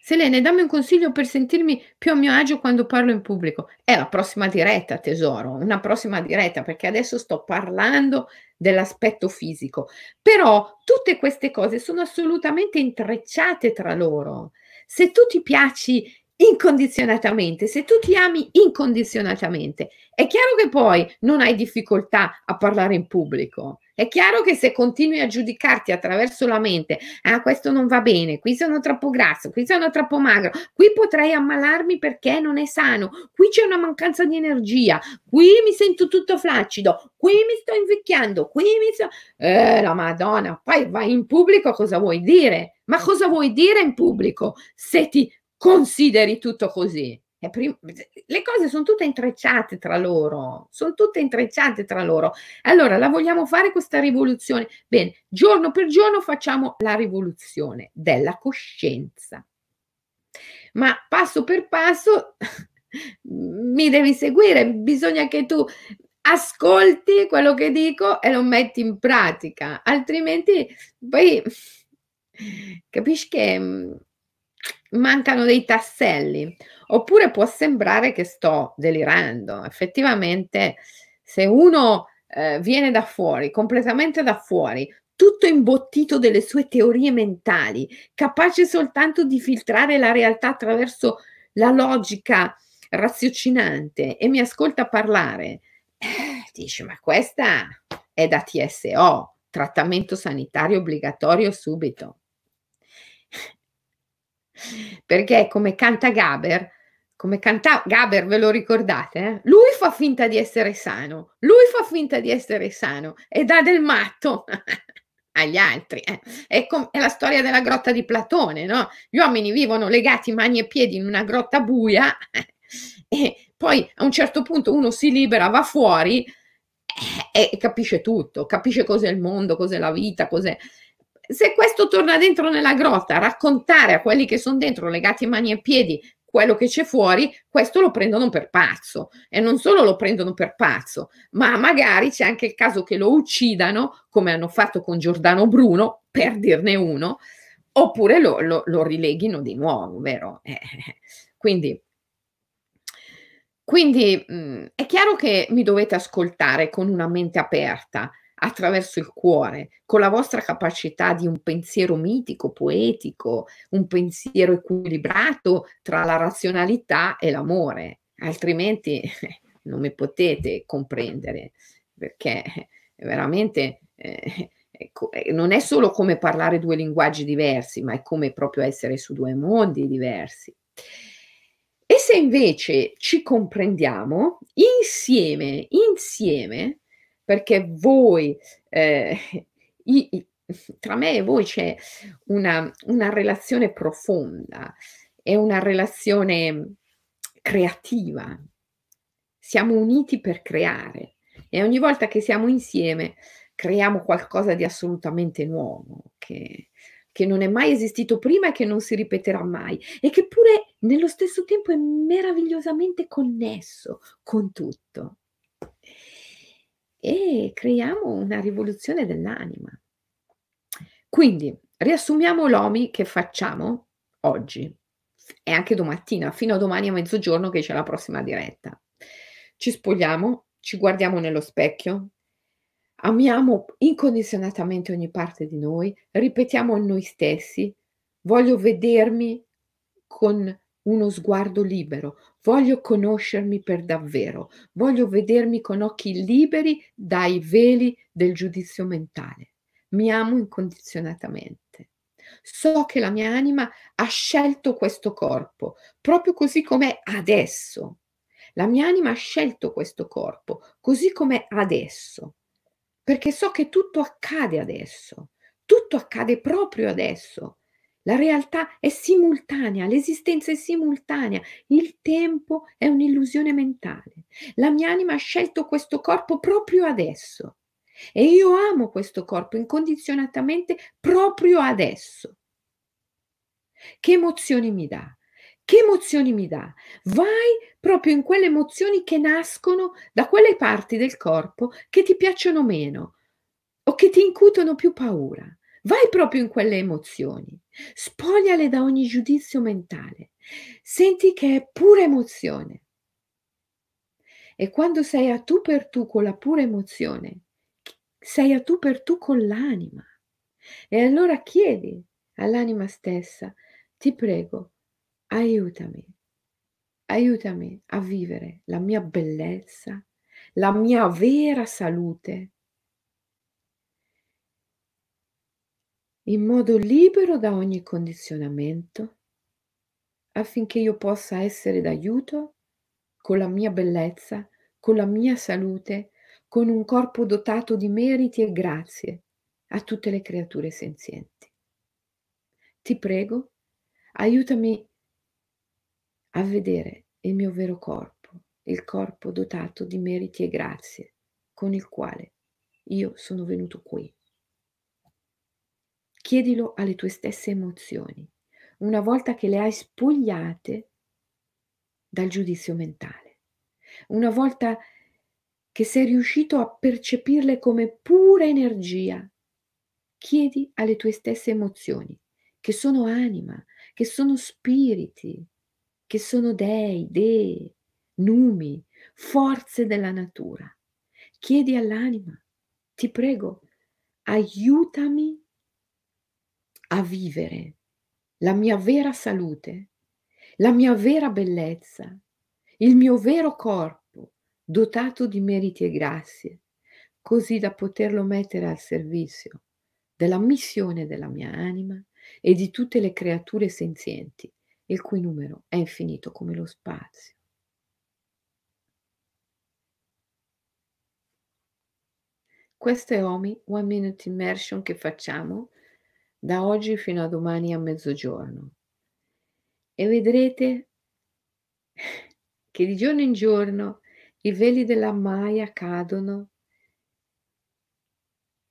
Selene, 0.01 0.41
dammi 0.41 0.61
un 0.63 0.69
consiglio 0.69 1.11
per 1.11 1.27
sentirmi 1.27 1.83
più 1.99 2.13
a 2.13 2.15
mio 2.15 2.33
agio 2.33 2.61
quando 2.61 2.87
parlo 2.87 3.11
in 3.11 3.23
pubblico. 3.23 3.71
È 3.83 3.97
la 3.97 4.07
prossima 4.07 4.47
diretta, 4.47 4.99
tesoro, 4.99 5.51
una 5.51 5.81
prossima 5.81 6.21
diretta, 6.21 6.63
perché 6.63 6.87
adesso 6.87 7.19
sto 7.19 7.43
parlando 7.43 8.29
dell'aspetto 8.57 9.29
fisico. 9.29 9.89
Però 10.23 10.79
tutte 10.85 11.19
queste 11.19 11.51
cose 11.51 11.81
sono 11.81 12.03
assolutamente 12.03 12.79
intrecciate 12.79 13.73
tra 13.73 13.95
loro. 13.95 14.53
Se 14.87 15.11
tu 15.11 15.23
ti 15.29 15.43
piaci 15.43 16.09
incondizionatamente, 16.37 17.67
se 17.67 17.85
tu 17.85 17.99
ti 18.01 18.15
ami 18.17 18.49
incondizionatamente, 18.53 19.91
è 20.15 20.27
chiaro 20.27 20.55
che 20.57 20.69
poi 20.69 21.07
non 21.21 21.41
hai 21.41 21.55
difficoltà 21.55 22.43
a 22.45 22.57
parlare 22.57 22.95
in 22.95 23.07
pubblico. 23.07 23.81
È 23.95 24.09
chiaro 24.09 24.43
che 24.43 24.55
se 24.55 24.73
continui 24.73 25.21
a 25.21 25.27
giudicarti 25.27 25.91
attraverso 25.91 26.47
la 26.47 26.59
mente, 26.59 26.99
ah, 27.23 27.41
questo 27.41 27.73
non 27.73 27.87
va 27.87 28.03
bene, 28.03 28.39
qui 28.39 28.55
sono 28.55 28.79
troppo 28.81 29.09
grasso, 29.09 29.49
qui 29.51 29.67
sono 29.67 29.91
troppo 29.91 30.19
magro, 30.19 30.51
qui 30.75 30.93
potrei 30.95 31.33
ammalarmi 31.33 31.97
perché 31.97 32.39
non 32.39 32.59
è 32.59 32.67
sano, 32.67 33.11
qui 33.35 33.49
c'è 33.49 33.65
una 33.65 33.79
mancanza 33.79 34.27
di 34.27 34.37
energia, 34.37 35.01
qui 35.27 35.49
mi 35.65 35.73
sento 35.73 36.09
tutto 36.09 36.37
flaccido, 36.37 37.13
qui 37.17 37.33
mi 37.33 37.59
sto 37.63 37.75
invecchiando, 37.75 38.49
qui 38.49 38.65
mi 38.65 38.93
sto... 38.93 39.09
Eh, 39.39 39.81
la 39.81 39.95
Madonna, 39.95 40.61
poi 40.63 40.91
vai 40.91 41.11
in 41.11 41.25
pubblico, 41.25 41.73
cosa 41.73 41.99
vuoi 41.99 42.21
dire? 42.21 42.81
Ma 42.87 43.01
cosa 43.01 43.29
vuoi 43.29 43.55
dire 43.55 43.81
in 43.81 43.95
pubblico 43.95 44.57
se 44.75 45.09
ti 45.09 45.33
consideri 45.57 46.39
tutto 46.39 46.69
così? 46.69 47.21
Prim- 47.51 47.79
le 48.27 48.43
cose 48.43 48.69
sono 48.69 48.83
tutte 48.83 49.05
intrecciate 49.05 49.79
tra 49.79 49.97
loro, 49.97 50.69
sono 50.71 50.95
tutte 50.95 51.21
intrecciate 51.21 51.85
tra 51.85 52.03
loro. 52.03 52.33
Allora, 52.63 52.97
la 52.97 53.09
vogliamo 53.09 53.47
fare 53.47 53.71
questa 53.71 54.01
rivoluzione? 54.01 54.69
Bene, 54.89 55.15
giorno 55.29 55.71
per 55.71 55.87
giorno 55.87 56.21
facciamo 56.21 56.77
la 56.79 56.95
rivoluzione 56.95 57.91
della 57.93 58.37
coscienza. 58.37 59.47
Ma 60.73 60.95
passo 61.09 61.45
per 61.45 61.69
passo 61.69 62.37
mi 63.29 63.91
devi 63.91 64.13
seguire, 64.13 64.67
bisogna 64.73 65.29
che 65.29 65.47
tu 65.47 65.65
ascolti 66.29 67.27
quello 67.29 67.55
che 67.55 67.71
dico 67.71 68.21
e 68.21 68.33
lo 68.33 68.43
metti 68.43 68.81
in 68.81 68.99
pratica, 68.99 69.83
altrimenti 69.85 70.69
poi 71.09 71.43
capisci 72.91 73.29
che 73.29 73.59
mm, 73.59 73.93
mancano 74.97 75.45
dei 75.45 75.65
tasselli. 75.65 76.57
Oppure 76.89 77.31
può 77.31 77.47
sembrare 77.47 78.13
che 78.13 78.25
sto 78.25 78.75
delirando. 78.77 79.65
Effettivamente, 79.65 80.77
se 81.23 81.45
uno 81.47 82.07
eh, 82.29 82.61
viene 82.61 82.91
da 82.91 83.03
fuori, 83.03 83.51
completamente 83.51 84.23
da 84.23 84.37
fuori, 84.37 84.89
tutto 85.17 85.47
imbottito 85.47 86.19
delle 86.19 86.43
sue 86.43 86.69
teorie 86.69 87.11
mentali, 87.11 87.89
capace 88.15 88.67
soltanto 88.67 89.25
di 89.25 89.41
filtrare 89.41 89.99
la 89.99 90.13
realtà 90.13 90.49
attraverso 90.49 91.19
la 91.55 91.71
logica 91.71 92.55
raziocinante 92.91 94.19
e 94.19 94.29
mi 94.29 94.39
ascolta 94.39 94.87
parlare, 94.87 95.61
eh, 95.99 96.45
dice 96.53 96.85
ma 96.85 96.99
questa 97.01 97.67
è 98.13 98.29
da 98.29 98.43
TSO, 98.43 99.35
trattamento 99.51 100.15
sanitario 100.15 100.79
obbligatorio 100.79 101.51
subito. 101.51 102.19
Perché 105.05 105.49
come 105.49 105.75
canta 105.75 106.11
Gaber, 106.11 106.71
come 107.17 107.39
canta 107.39 107.83
Gaber, 107.85 108.27
ve 108.27 108.39
lo 108.39 108.51
ricordate? 108.51 109.19
Eh? 109.19 109.41
Lui 109.45 109.73
fa 109.79 109.91
finta 109.91 110.29
di 110.29 110.37
essere 110.37 110.75
sano, 110.75 111.35
lui 111.41 111.65
fa 111.75 111.85
finta 111.85 112.21
di 112.21 112.31
essere 112.31 112.71
sano 112.71 113.15
e 113.29 113.45
dà 113.45 113.63
del 113.63 113.81
matto 113.81 114.45
agli 115.33 115.57
altri. 115.57 116.01
Eh. 116.01 116.21
È, 116.47 116.67
com- 116.67 116.89
è, 116.91 116.99
la 116.99 117.09
storia 117.09 117.43
della 117.43 117.61
grotta 117.61 117.93
di 117.93 118.05
Platone, 118.05 118.67
no? 118.67 118.89
Gli 119.09 119.19
uomini 119.19 119.51
vivono 119.51 119.89
legati 119.89 120.33
mani 120.33 120.59
e 120.59 120.67
piedi 120.67 120.97
in 120.97 121.07
una 121.07 121.25
grotta 121.25 121.61
buia 121.61 122.17
e 123.09 123.53
poi 123.57 123.91
a 123.95 124.05
un 124.05 124.11
certo 124.11 124.43
punto 124.43 124.75
uno 124.75 124.91
si 124.91 125.11
libera, 125.11 125.49
va 125.49 125.63
fuori 125.63 126.25
eh, 127.33 127.51
e 127.53 127.57
capisce 127.57 128.01
tutto, 128.01 128.47
capisce 128.47 128.85
cos'è 128.85 129.09
il 129.09 129.21
mondo, 129.21 129.57
cos'è 129.57 129.79
la 129.79 129.93
vita, 129.93 130.29
cos'è 130.29 130.57
se 131.29 131.55
questo 131.55 131.89
torna 131.89 132.19
dentro 132.19 132.51
nella 132.51 132.75
grotta, 132.75 133.19
raccontare 133.19 133.95
a 133.95 134.03
quelli 134.03 134.27
che 134.27 134.39
sono 134.39 134.59
dentro 134.59 134.89
legati 134.89 135.27
mani 135.27 135.53
e 135.53 135.61
piedi 135.61 136.01
quello 136.37 136.55
che 136.55 136.67
c'è 136.67 136.85
fuori, 136.85 137.35
questo 137.49 137.81
lo 137.81 137.91
prendono 137.91 138.29
per 138.29 138.51
pazzo 138.51 139.09
e 139.31 139.41
non 139.41 139.57
solo 139.57 139.83
lo 139.83 139.97
prendono 139.97 140.35
per 140.35 140.55
pazzo, 140.55 141.09
ma 141.31 141.57
magari 141.57 142.11
c'è 142.11 142.25
anche 142.25 142.45
il 142.45 142.55
caso 142.55 142.83
che 142.83 142.99
lo 142.99 143.11
uccidano, 143.11 144.05
come 144.11 144.33
hanno 144.33 144.49
fatto 144.49 144.83
con 144.83 144.99
Giordano 144.99 145.47
Bruno, 145.47 146.03
per 146.11 146.39
dirne 146.39 146.75
uno, 146.75 147.21
oppure 147.73 148.19
lo, 148.19 148.41
lo, 148.41 148.63
lo 148.67 148.83
rileghino 148.83 149.41
di 149.41 149.55
nuovo, 149.55 149.99
vero? 150.01 150.41
Eh, 150.43 150.59
quindi, 151.39 151.81
quindi 153.65 154.23
mh, 154.27 154.35
mm, 154.35 154.67
è 154.75 154.85
chiaro 154.85 155.17
che 155.17 155.47
mi 155.51 155.63
dovete 155.63 155.95
ascoltare 155.95 156.69
con 156.69 156.91
una 156.91 157.09
mente 157.09 157.39
aperta 157.39 158.11
attraverso 158.39 158.99
il 158.99 159.09
cuore, 159.09 159.71
con 159.85 160.01
la 160.01 160.09
vostra 160.09 160.41
capacità 160.41 161.15
di 161.15 161.27
un 161.27 161.41
pensiero 161.43 161.97
mitico, 161.97 162.51
poetico, 162.51 163.47
un 163.71 163.87
pensiero 163.87 164.53
equilibrato 164.53 165.67
tra 165.83 166.05
la 166.05 166.17
razionalità 166.17 167.17
e 167.17 167.31
l'amore, 167.31 168.01
altrimenti 168.19 169.03
non 169.63 169.81
mi 169.81 169.95
potete 169.95 170.65
comprendere, 170.67 171.53
perché 171.97 172.43
veramente 172.97 173.81
eh, 173.95 174.51
eh, 174.71 175.33
non 175.33 175.53
è 175.53 175.59
solo 175.61 175.91
come 175.91 176.19
parlare 176.19 176.59
due 176.59 176.77
linguaggi 176.77 177.25
diversi, 177.25 177.83
ma 177.83 177.95
è 177.95 178.03
come 178.03 178.33
proprio 178.33 178.65
essere 178.65 178.97
su 178.99 179.15
due 179.15 179.35
mondi 179.35 179.87
diversi. 179.87 180.55
E 181.89 181.99
se 181.99 182.17
invece 182.17 182.95
ci 182.97 183.23
comprendiamo 183.23 184.41
insieme, 184.55 185.67
insieme, 185.71 186.81
perché 187.27 187.67
voi, 187.69 188.39
eh, 188.69 189.19
i, 189.83 190.09
i, 190.13 190.27
tra 190.79 190.95
me 190.95 191.17
e 191.17 191.23
voi 191.23 191.43
c'è 191.43 191.77
una, 192.27 192.71
una 192.87 193.11
relazione 193.11 193.73
profonda, 193.73 194.73
è 195.21 195.35
una 195.35 195.59
relazione 195.59 196.75
creativa. 197.43 198.39
Siamo 199.39 199.75
uniti 199.75 200.21
per 200.21 200.41
creare 200.41 201.17
e 201.49 201.65
ogni 201.65 201.81
volta 201.81 202.07
che 202.07 202.21
siamo 202.21 202.47
insieme 202.47 203.17
creiamo 203.57 204.05
qualcosa 204.05 204.55
di 204.55 204.63
assolutamente 204.63 205.45
nuovo, 205.47 206.13
che, 206.19 206.69
che 207.11 207.27
non 207.27 207.43
è 207.43 207.49
mai 207.49 207.73
esistito 207.73 208.21
prima 208.21 208.49
e 208.49 208.53
che 208.53 208.65
non 208.65 208.81
si 208.81 208.95
ripeterà 208.95 209.43
mai 209.43 209.81
e 210.01 210.11
che 210.11 210.29
pure 210.29 210.75
nello 210.81 211.09
stesso 211.09 211.43
tempo 211.43 211.73
è 211.73 211.77
meravigliosamente 211.77 213.09
connesso 213.09 214.01
con 214.23 214.53
tutto 214.53 215.17
e 217.07 217.53
creiamo 217.55 218.15
una 218.15 218.41
rivoluzione 218.41 219.07
dell'anima. 219.07 219.71
Quindi, 221.09 221.57
riassumiamo 221.77 222.49
l'OMI 222.49 222.91
che 222.91 223.05
facciamo 223.05 223.87
oggi 224.23 224.77
e 225.45 225.53
anche 225.53 225.77
domattina, 225.77 226.33
fino 226.33 226.55
a 226.55 226.59
domani 226.59 226.89
a 226.89 226.93
mezzogiorno 226.93 227.49
che 227.49 227.61
c'è 227.61 227.75
la 227.75 227.85
prossima 227.85 228.25
diretta. 228.25 228.81
Ci 229.57 229.71
spogliamo, 229.71 230.47
ci 230.59 230.79
guardiamo 230.79 231.21
nello 231.21 231.41
specchio, 231.41 232.09
amiamo 232.97 233.67
incondizionatamente 233.79 234.91
ogni 234.91 235.09
parte 235.09 235.47
di 235.47 235.59
noi, 235.59 235.97
ripetiamo 236.11 236.75
a 236.75 236.79
noi 236.79 237.03
stessi, 237.03 237.73
voglio 238.23 238.57
vedermi 238.57 239.41
con 240.09 240.61
uno 240.83 241.11
sguardo 241.11 241.63
libero, 241.63 242.17
voglio 242.47 242.81
conoscermi 242.81 243.61
per 243.61 243.85
davvero, 243.85 244.51
voglio 244.73 245.09
vedermi 245.09 245.61
con 245.61 245.83
occhi 245.83 246.25
liberi 246.25 246.81
dai 246.95 247.41
veli 247.41 247.97
del 248.13 248.35
giudizio 248.35 248.85
mentale. 248.87 249.55
Mi 249.89 250.13
amo 250.13 250.39
incondizionatamente. 250.39 251.91
So 252.43 252.85
che 252.85 253.01
la 253.01 253.11
mia 253.11 253.31
anima 253.31 253.69
ha 253.97 254.07
scelto 254.07 254.75
questo 254.75 255.13
corpo, 255.13 255.75
proprio 256.01 256.35
così 256.35 256.63
com'è 256.63 257.01
adesso. 257.03 257.99
La 258.55 258.67
mia 258.67 258.87
anima 258.87 259.11
ha 259.11 259.15
scelto 259.15 259.73
questo 259.73 260.07
corpo, 260.07 260.63
così 260.81 261.13
com'è 261.13 261.47
adesso, 261.49 262.35
perché 263.03 263.33
so 263.33 263.51
che 263.51 263.69
tutto 263.69 263.99
accade 263.99 264.61
adesso. 264.61 265.31
Tutto 265.65 265.97
accade 265.97 266.41
proprio 266.41 266.89
adesso. 266.89 267.59
La 268.07 268.15
realtà 268.15 268.79
è 268.79 268.89
simultanea, 268.89 269.87
l'esistenza 269.87 270.53
è 270.53 270.55
simultanea, 270.55 271.41
il 271.69 271.99
tempo 272.01 272.67
è 272.79 272.87
un'illusione 272.87 273.53
mentale. 273.53 274.27
La 274.55 274.71
mia 274.71 274.91
anima 274.91 275.15
ha 275.15 275.19
scelto 275.19 275.65
questo 275.67 276.01
corpo 276.01 276.39
proprio 276.39 276.87
adesso 276.87 277.57
e 278.13 278.25
io 278.25 278.55
amo 278.55 278.91
questo 278.91 279.25
corpo 279.25 279.57
incondizionatamente 279.57 280.77
proprio 281.01 281.59
adesso. 281.59 282.37
Che 283.99 284.13
emozioni 284.13 284.71
mi 284.71 284.87
dà? 284.87 285.17
Che 285.65 285.79
emozioni 285.79 286.33
mi 286.33 286.47
dà? 286.47 286.73
Vai 287.05 287.59
proprio 287.81 288.13
in 288.13 288.23
quelle 288.23 288.47
emozioni 288.47 289.03
che 289.03 289.19
nascono 289.19 289.95
da 290.13 290.29
quelle 290.29 290.55
parti 290.55 290.97
del 290.97 291.17
corpo 291.17 291.73
che 291.91 292.05
ti 292.05 292.15
piacciono 292.15 292.63
meno 292.63 293.17
o 293.83 293.95
che 293.97 294.11
ti 294.11 294.21
incutono 294.21 294.77
più 294.77 294.93
paura. 294.93 295.45
Vai 295.87 296.09
proprio 296.11 296.43
in 296.43 296.49
quelle 296.49 296.79
emozioni, 296.79 297.57
spogliale 297.95 298.69
da 298.69 298.83
ogni 298.83 299.07
giudizio 299.07 299.61
mentale, 299.61 300.33
senti 300.83 301.33
che 301.33 301.55
è 301.55 301.69
pura 301.73 302.03
emozione. 302.03 302.83
E 304.57 304.71
quando 304.71 305.05
sei 305.05 305.31
a 305.31 305.41
tu 305.41 305.61
per 305.61 305.89
tu 305.89 306.09
con 306.09 306.25
la 306.25 306.35
pura 306.35 306.61
emozione, 306.61 307.43
sei 308.19 308.53
a 308.53 308.63
tu 308.65 308.81
per 308.81 309.05
tu 309.05 309.17
con 309.19 309.47
l'anima. 309.47 310.05
E 310.89 311.05
allora 311.05 311.41
chiedi 311.43 312.05
all'anima 312.35 312.89
stessa, 312.89 313.55
ti 313.97 314.13
prego, 314.13 314.73
aiutami, 315.29 316.05
aiutami 317.07 317.81
a 317.87 318.01
vivere 318.01 318.63
la 318.65 318.81
mia 318.81 319.01
bellezza, 319.01 320.05
la 320.55 320.73
mia 320.73 321.07
vera 321.07 321.65
salute 321.65 322.51
in 326.29 326.45
modo 326.45 326.77
libero 326.77 327.39
da 327.39 327.55
ogni 327.55 327.83
condizionamento, 327.83 329.19
affinché 330.33 330.81
io 330.81 330.97
possa 330.97 331.41
essere 331.41 331.81
d'aiuto 331.81 332.55
con 333.17 333.39
la 333.39 333.49
mia 333.49 333.71
bellezza, 333.71 334.49
con 334.81 334.97
la 334.97 335.07
mia 335.07 335.37
salute, 335.37 336.11
con 336.49 336.69
un 336.69 336.85
corpo 336.85 337.25
dotato 337.25 337.77
di 337.77 337.89
meriti 337.89 338.43
e 338.43 338.51
grazie 338.51 339.23
a 339.69 339.81
tutte 339.81 340.11
le 340.11 340.21
creature 340.23 340.71
senzienti. 340.71 341.53
Ti 342.83 342.99
prego, 342.99 343.51
aiutami 344.15 344.85
a 346.31 346.43
vedere 346.43 347.07
il 347.21 347.35
mio 347.35 347.53
vero 347.53 347.79
corpo, 347.79 348.31
il 348.65 348.85
corpo 348.85 349.31
dotato 349.31 349.85
di 349.85 349.99
meriti 349.99 350.43
e 350.43 350.49
grazie 350.49 351.15
con 351.53 351.73
il 351.73 351.89
quale 351.89 352.33
io 352.85 353.13
sono 353.15 353.45
venuto 353.45 353.81
qui. 353.83 354.16
Chiedilo 356.27 356.73
alle 356.75 356.97
tue 356.97 357.09
stesse 357.09 357.53
emozioni, 357.53 358.29
una 358.79 358.99
volta 358.99 359.37
che 359.37 359.47
le 359.47 359.59
hai 359.59 359.71
spogliate 359.71 360.89
dal 362.09 362.27
giudizio 362.27 362.75
mentale, 362.75 363.39
una 364.09 364.31
volta 364.31 364.77
che 365.71 365.85
sei 365.85 366.07
riuscito 366.07 366.59
a 366.59 366.69
percepirle 366.69 367.61
come 367.61 367.97
pura 368.03 368.45
energia, 368.45 369.25
chiedi 370.19 370.69
alle 370.75 370.97
tue 370.97 371.13
stesse 371.13 371.53
emozioni, 371.53 372.19
che 372.59 372.73
sono 372.73 373.05
anima, 373.05 373.65
che 373.95 374.05
sono 374.05 374.37
spiriti, 374.37 375.47
che 376.09 376.19
sono 376.19 376.55
dei, 376.55 377.07
dee, 377.09 377.73
numi, 378.15 378.85
forze 379.15 379.87
della 379.87 380.11
natura. 380.11 380.69
Chiedi 381.39 381.77
all'anima, 381.77 382.37
ti 382.97 383.13
prego, 383.13 383.63
aiutami 384.25 385.45
a 386.89 387.03
vivere 387.03 387.77
la 388.39 388.53
mia 388.53 388.77
vera 388.77 389.13
salute, 389.13 389.89
la 390.57 390.73
mia 390.73 390.95
vera 390.95 391.31
bellezza, 391.31 392.19
il 392.79 392.97
mio 392.97 393.17
vero 393.17 393.57
corpo 393.57 394.33
dotato 394.63 395.27
di 395.27 395.41
meriti 395.41 395.85
e 395.85 395.91
grazie, 395.91 396.61
così 397.21 397.59
da 397.59 397.73
poterlo 397.73 398.23
mettere 398.25 398.67
al 398.67 398.79
servizio 398.79 399.63
della 400.15 400.39
missione 400.39 401.07
della 401.07 401.29
mia 401.29 401.51
anima 401.51 402.03
e 402.41 402.55
di 402.55 402.71
tutte 402.71 403.01
le 403.01 403.13
creature 403.13 403.69
senzienti, 403.69 404.53
il 404.87 405.01
cui 405.01 405.21
numero 405.21 405.65
è 405.69 405.77
infinito 405.77 406.33
come 406.33 406.55
lo 406.55 406.67
spazio. 406.67 407.35
Questo 412.77 413.15
è 413.15 413.25
OMI 413.25 413.63
One 413.67 413.83
Minute 413.85 414.29
Immersion 414.29 414.83
che 414.83 414.95
facciamo 414.95 415.71
da 416.47 416.65
oggi 416.65 416.97
fino 416.97 417.25
a 417.25 417.27
domani 417.27 417.75
a 417.75 417.79
mezzogiorno. 417.79 418.71
E 419.95 420.07
vedrete 420.07 420.91
che 422.71 422.87
di 422.87 422.95
giorno 422.95 423.21
in 423.21 423.33
giorno 423.33 424.01
i 424.43 424.53
veli 424.53 424.85
della 424.85 425.11
Maya 425.11 425.73
cadono, 425.73 426.51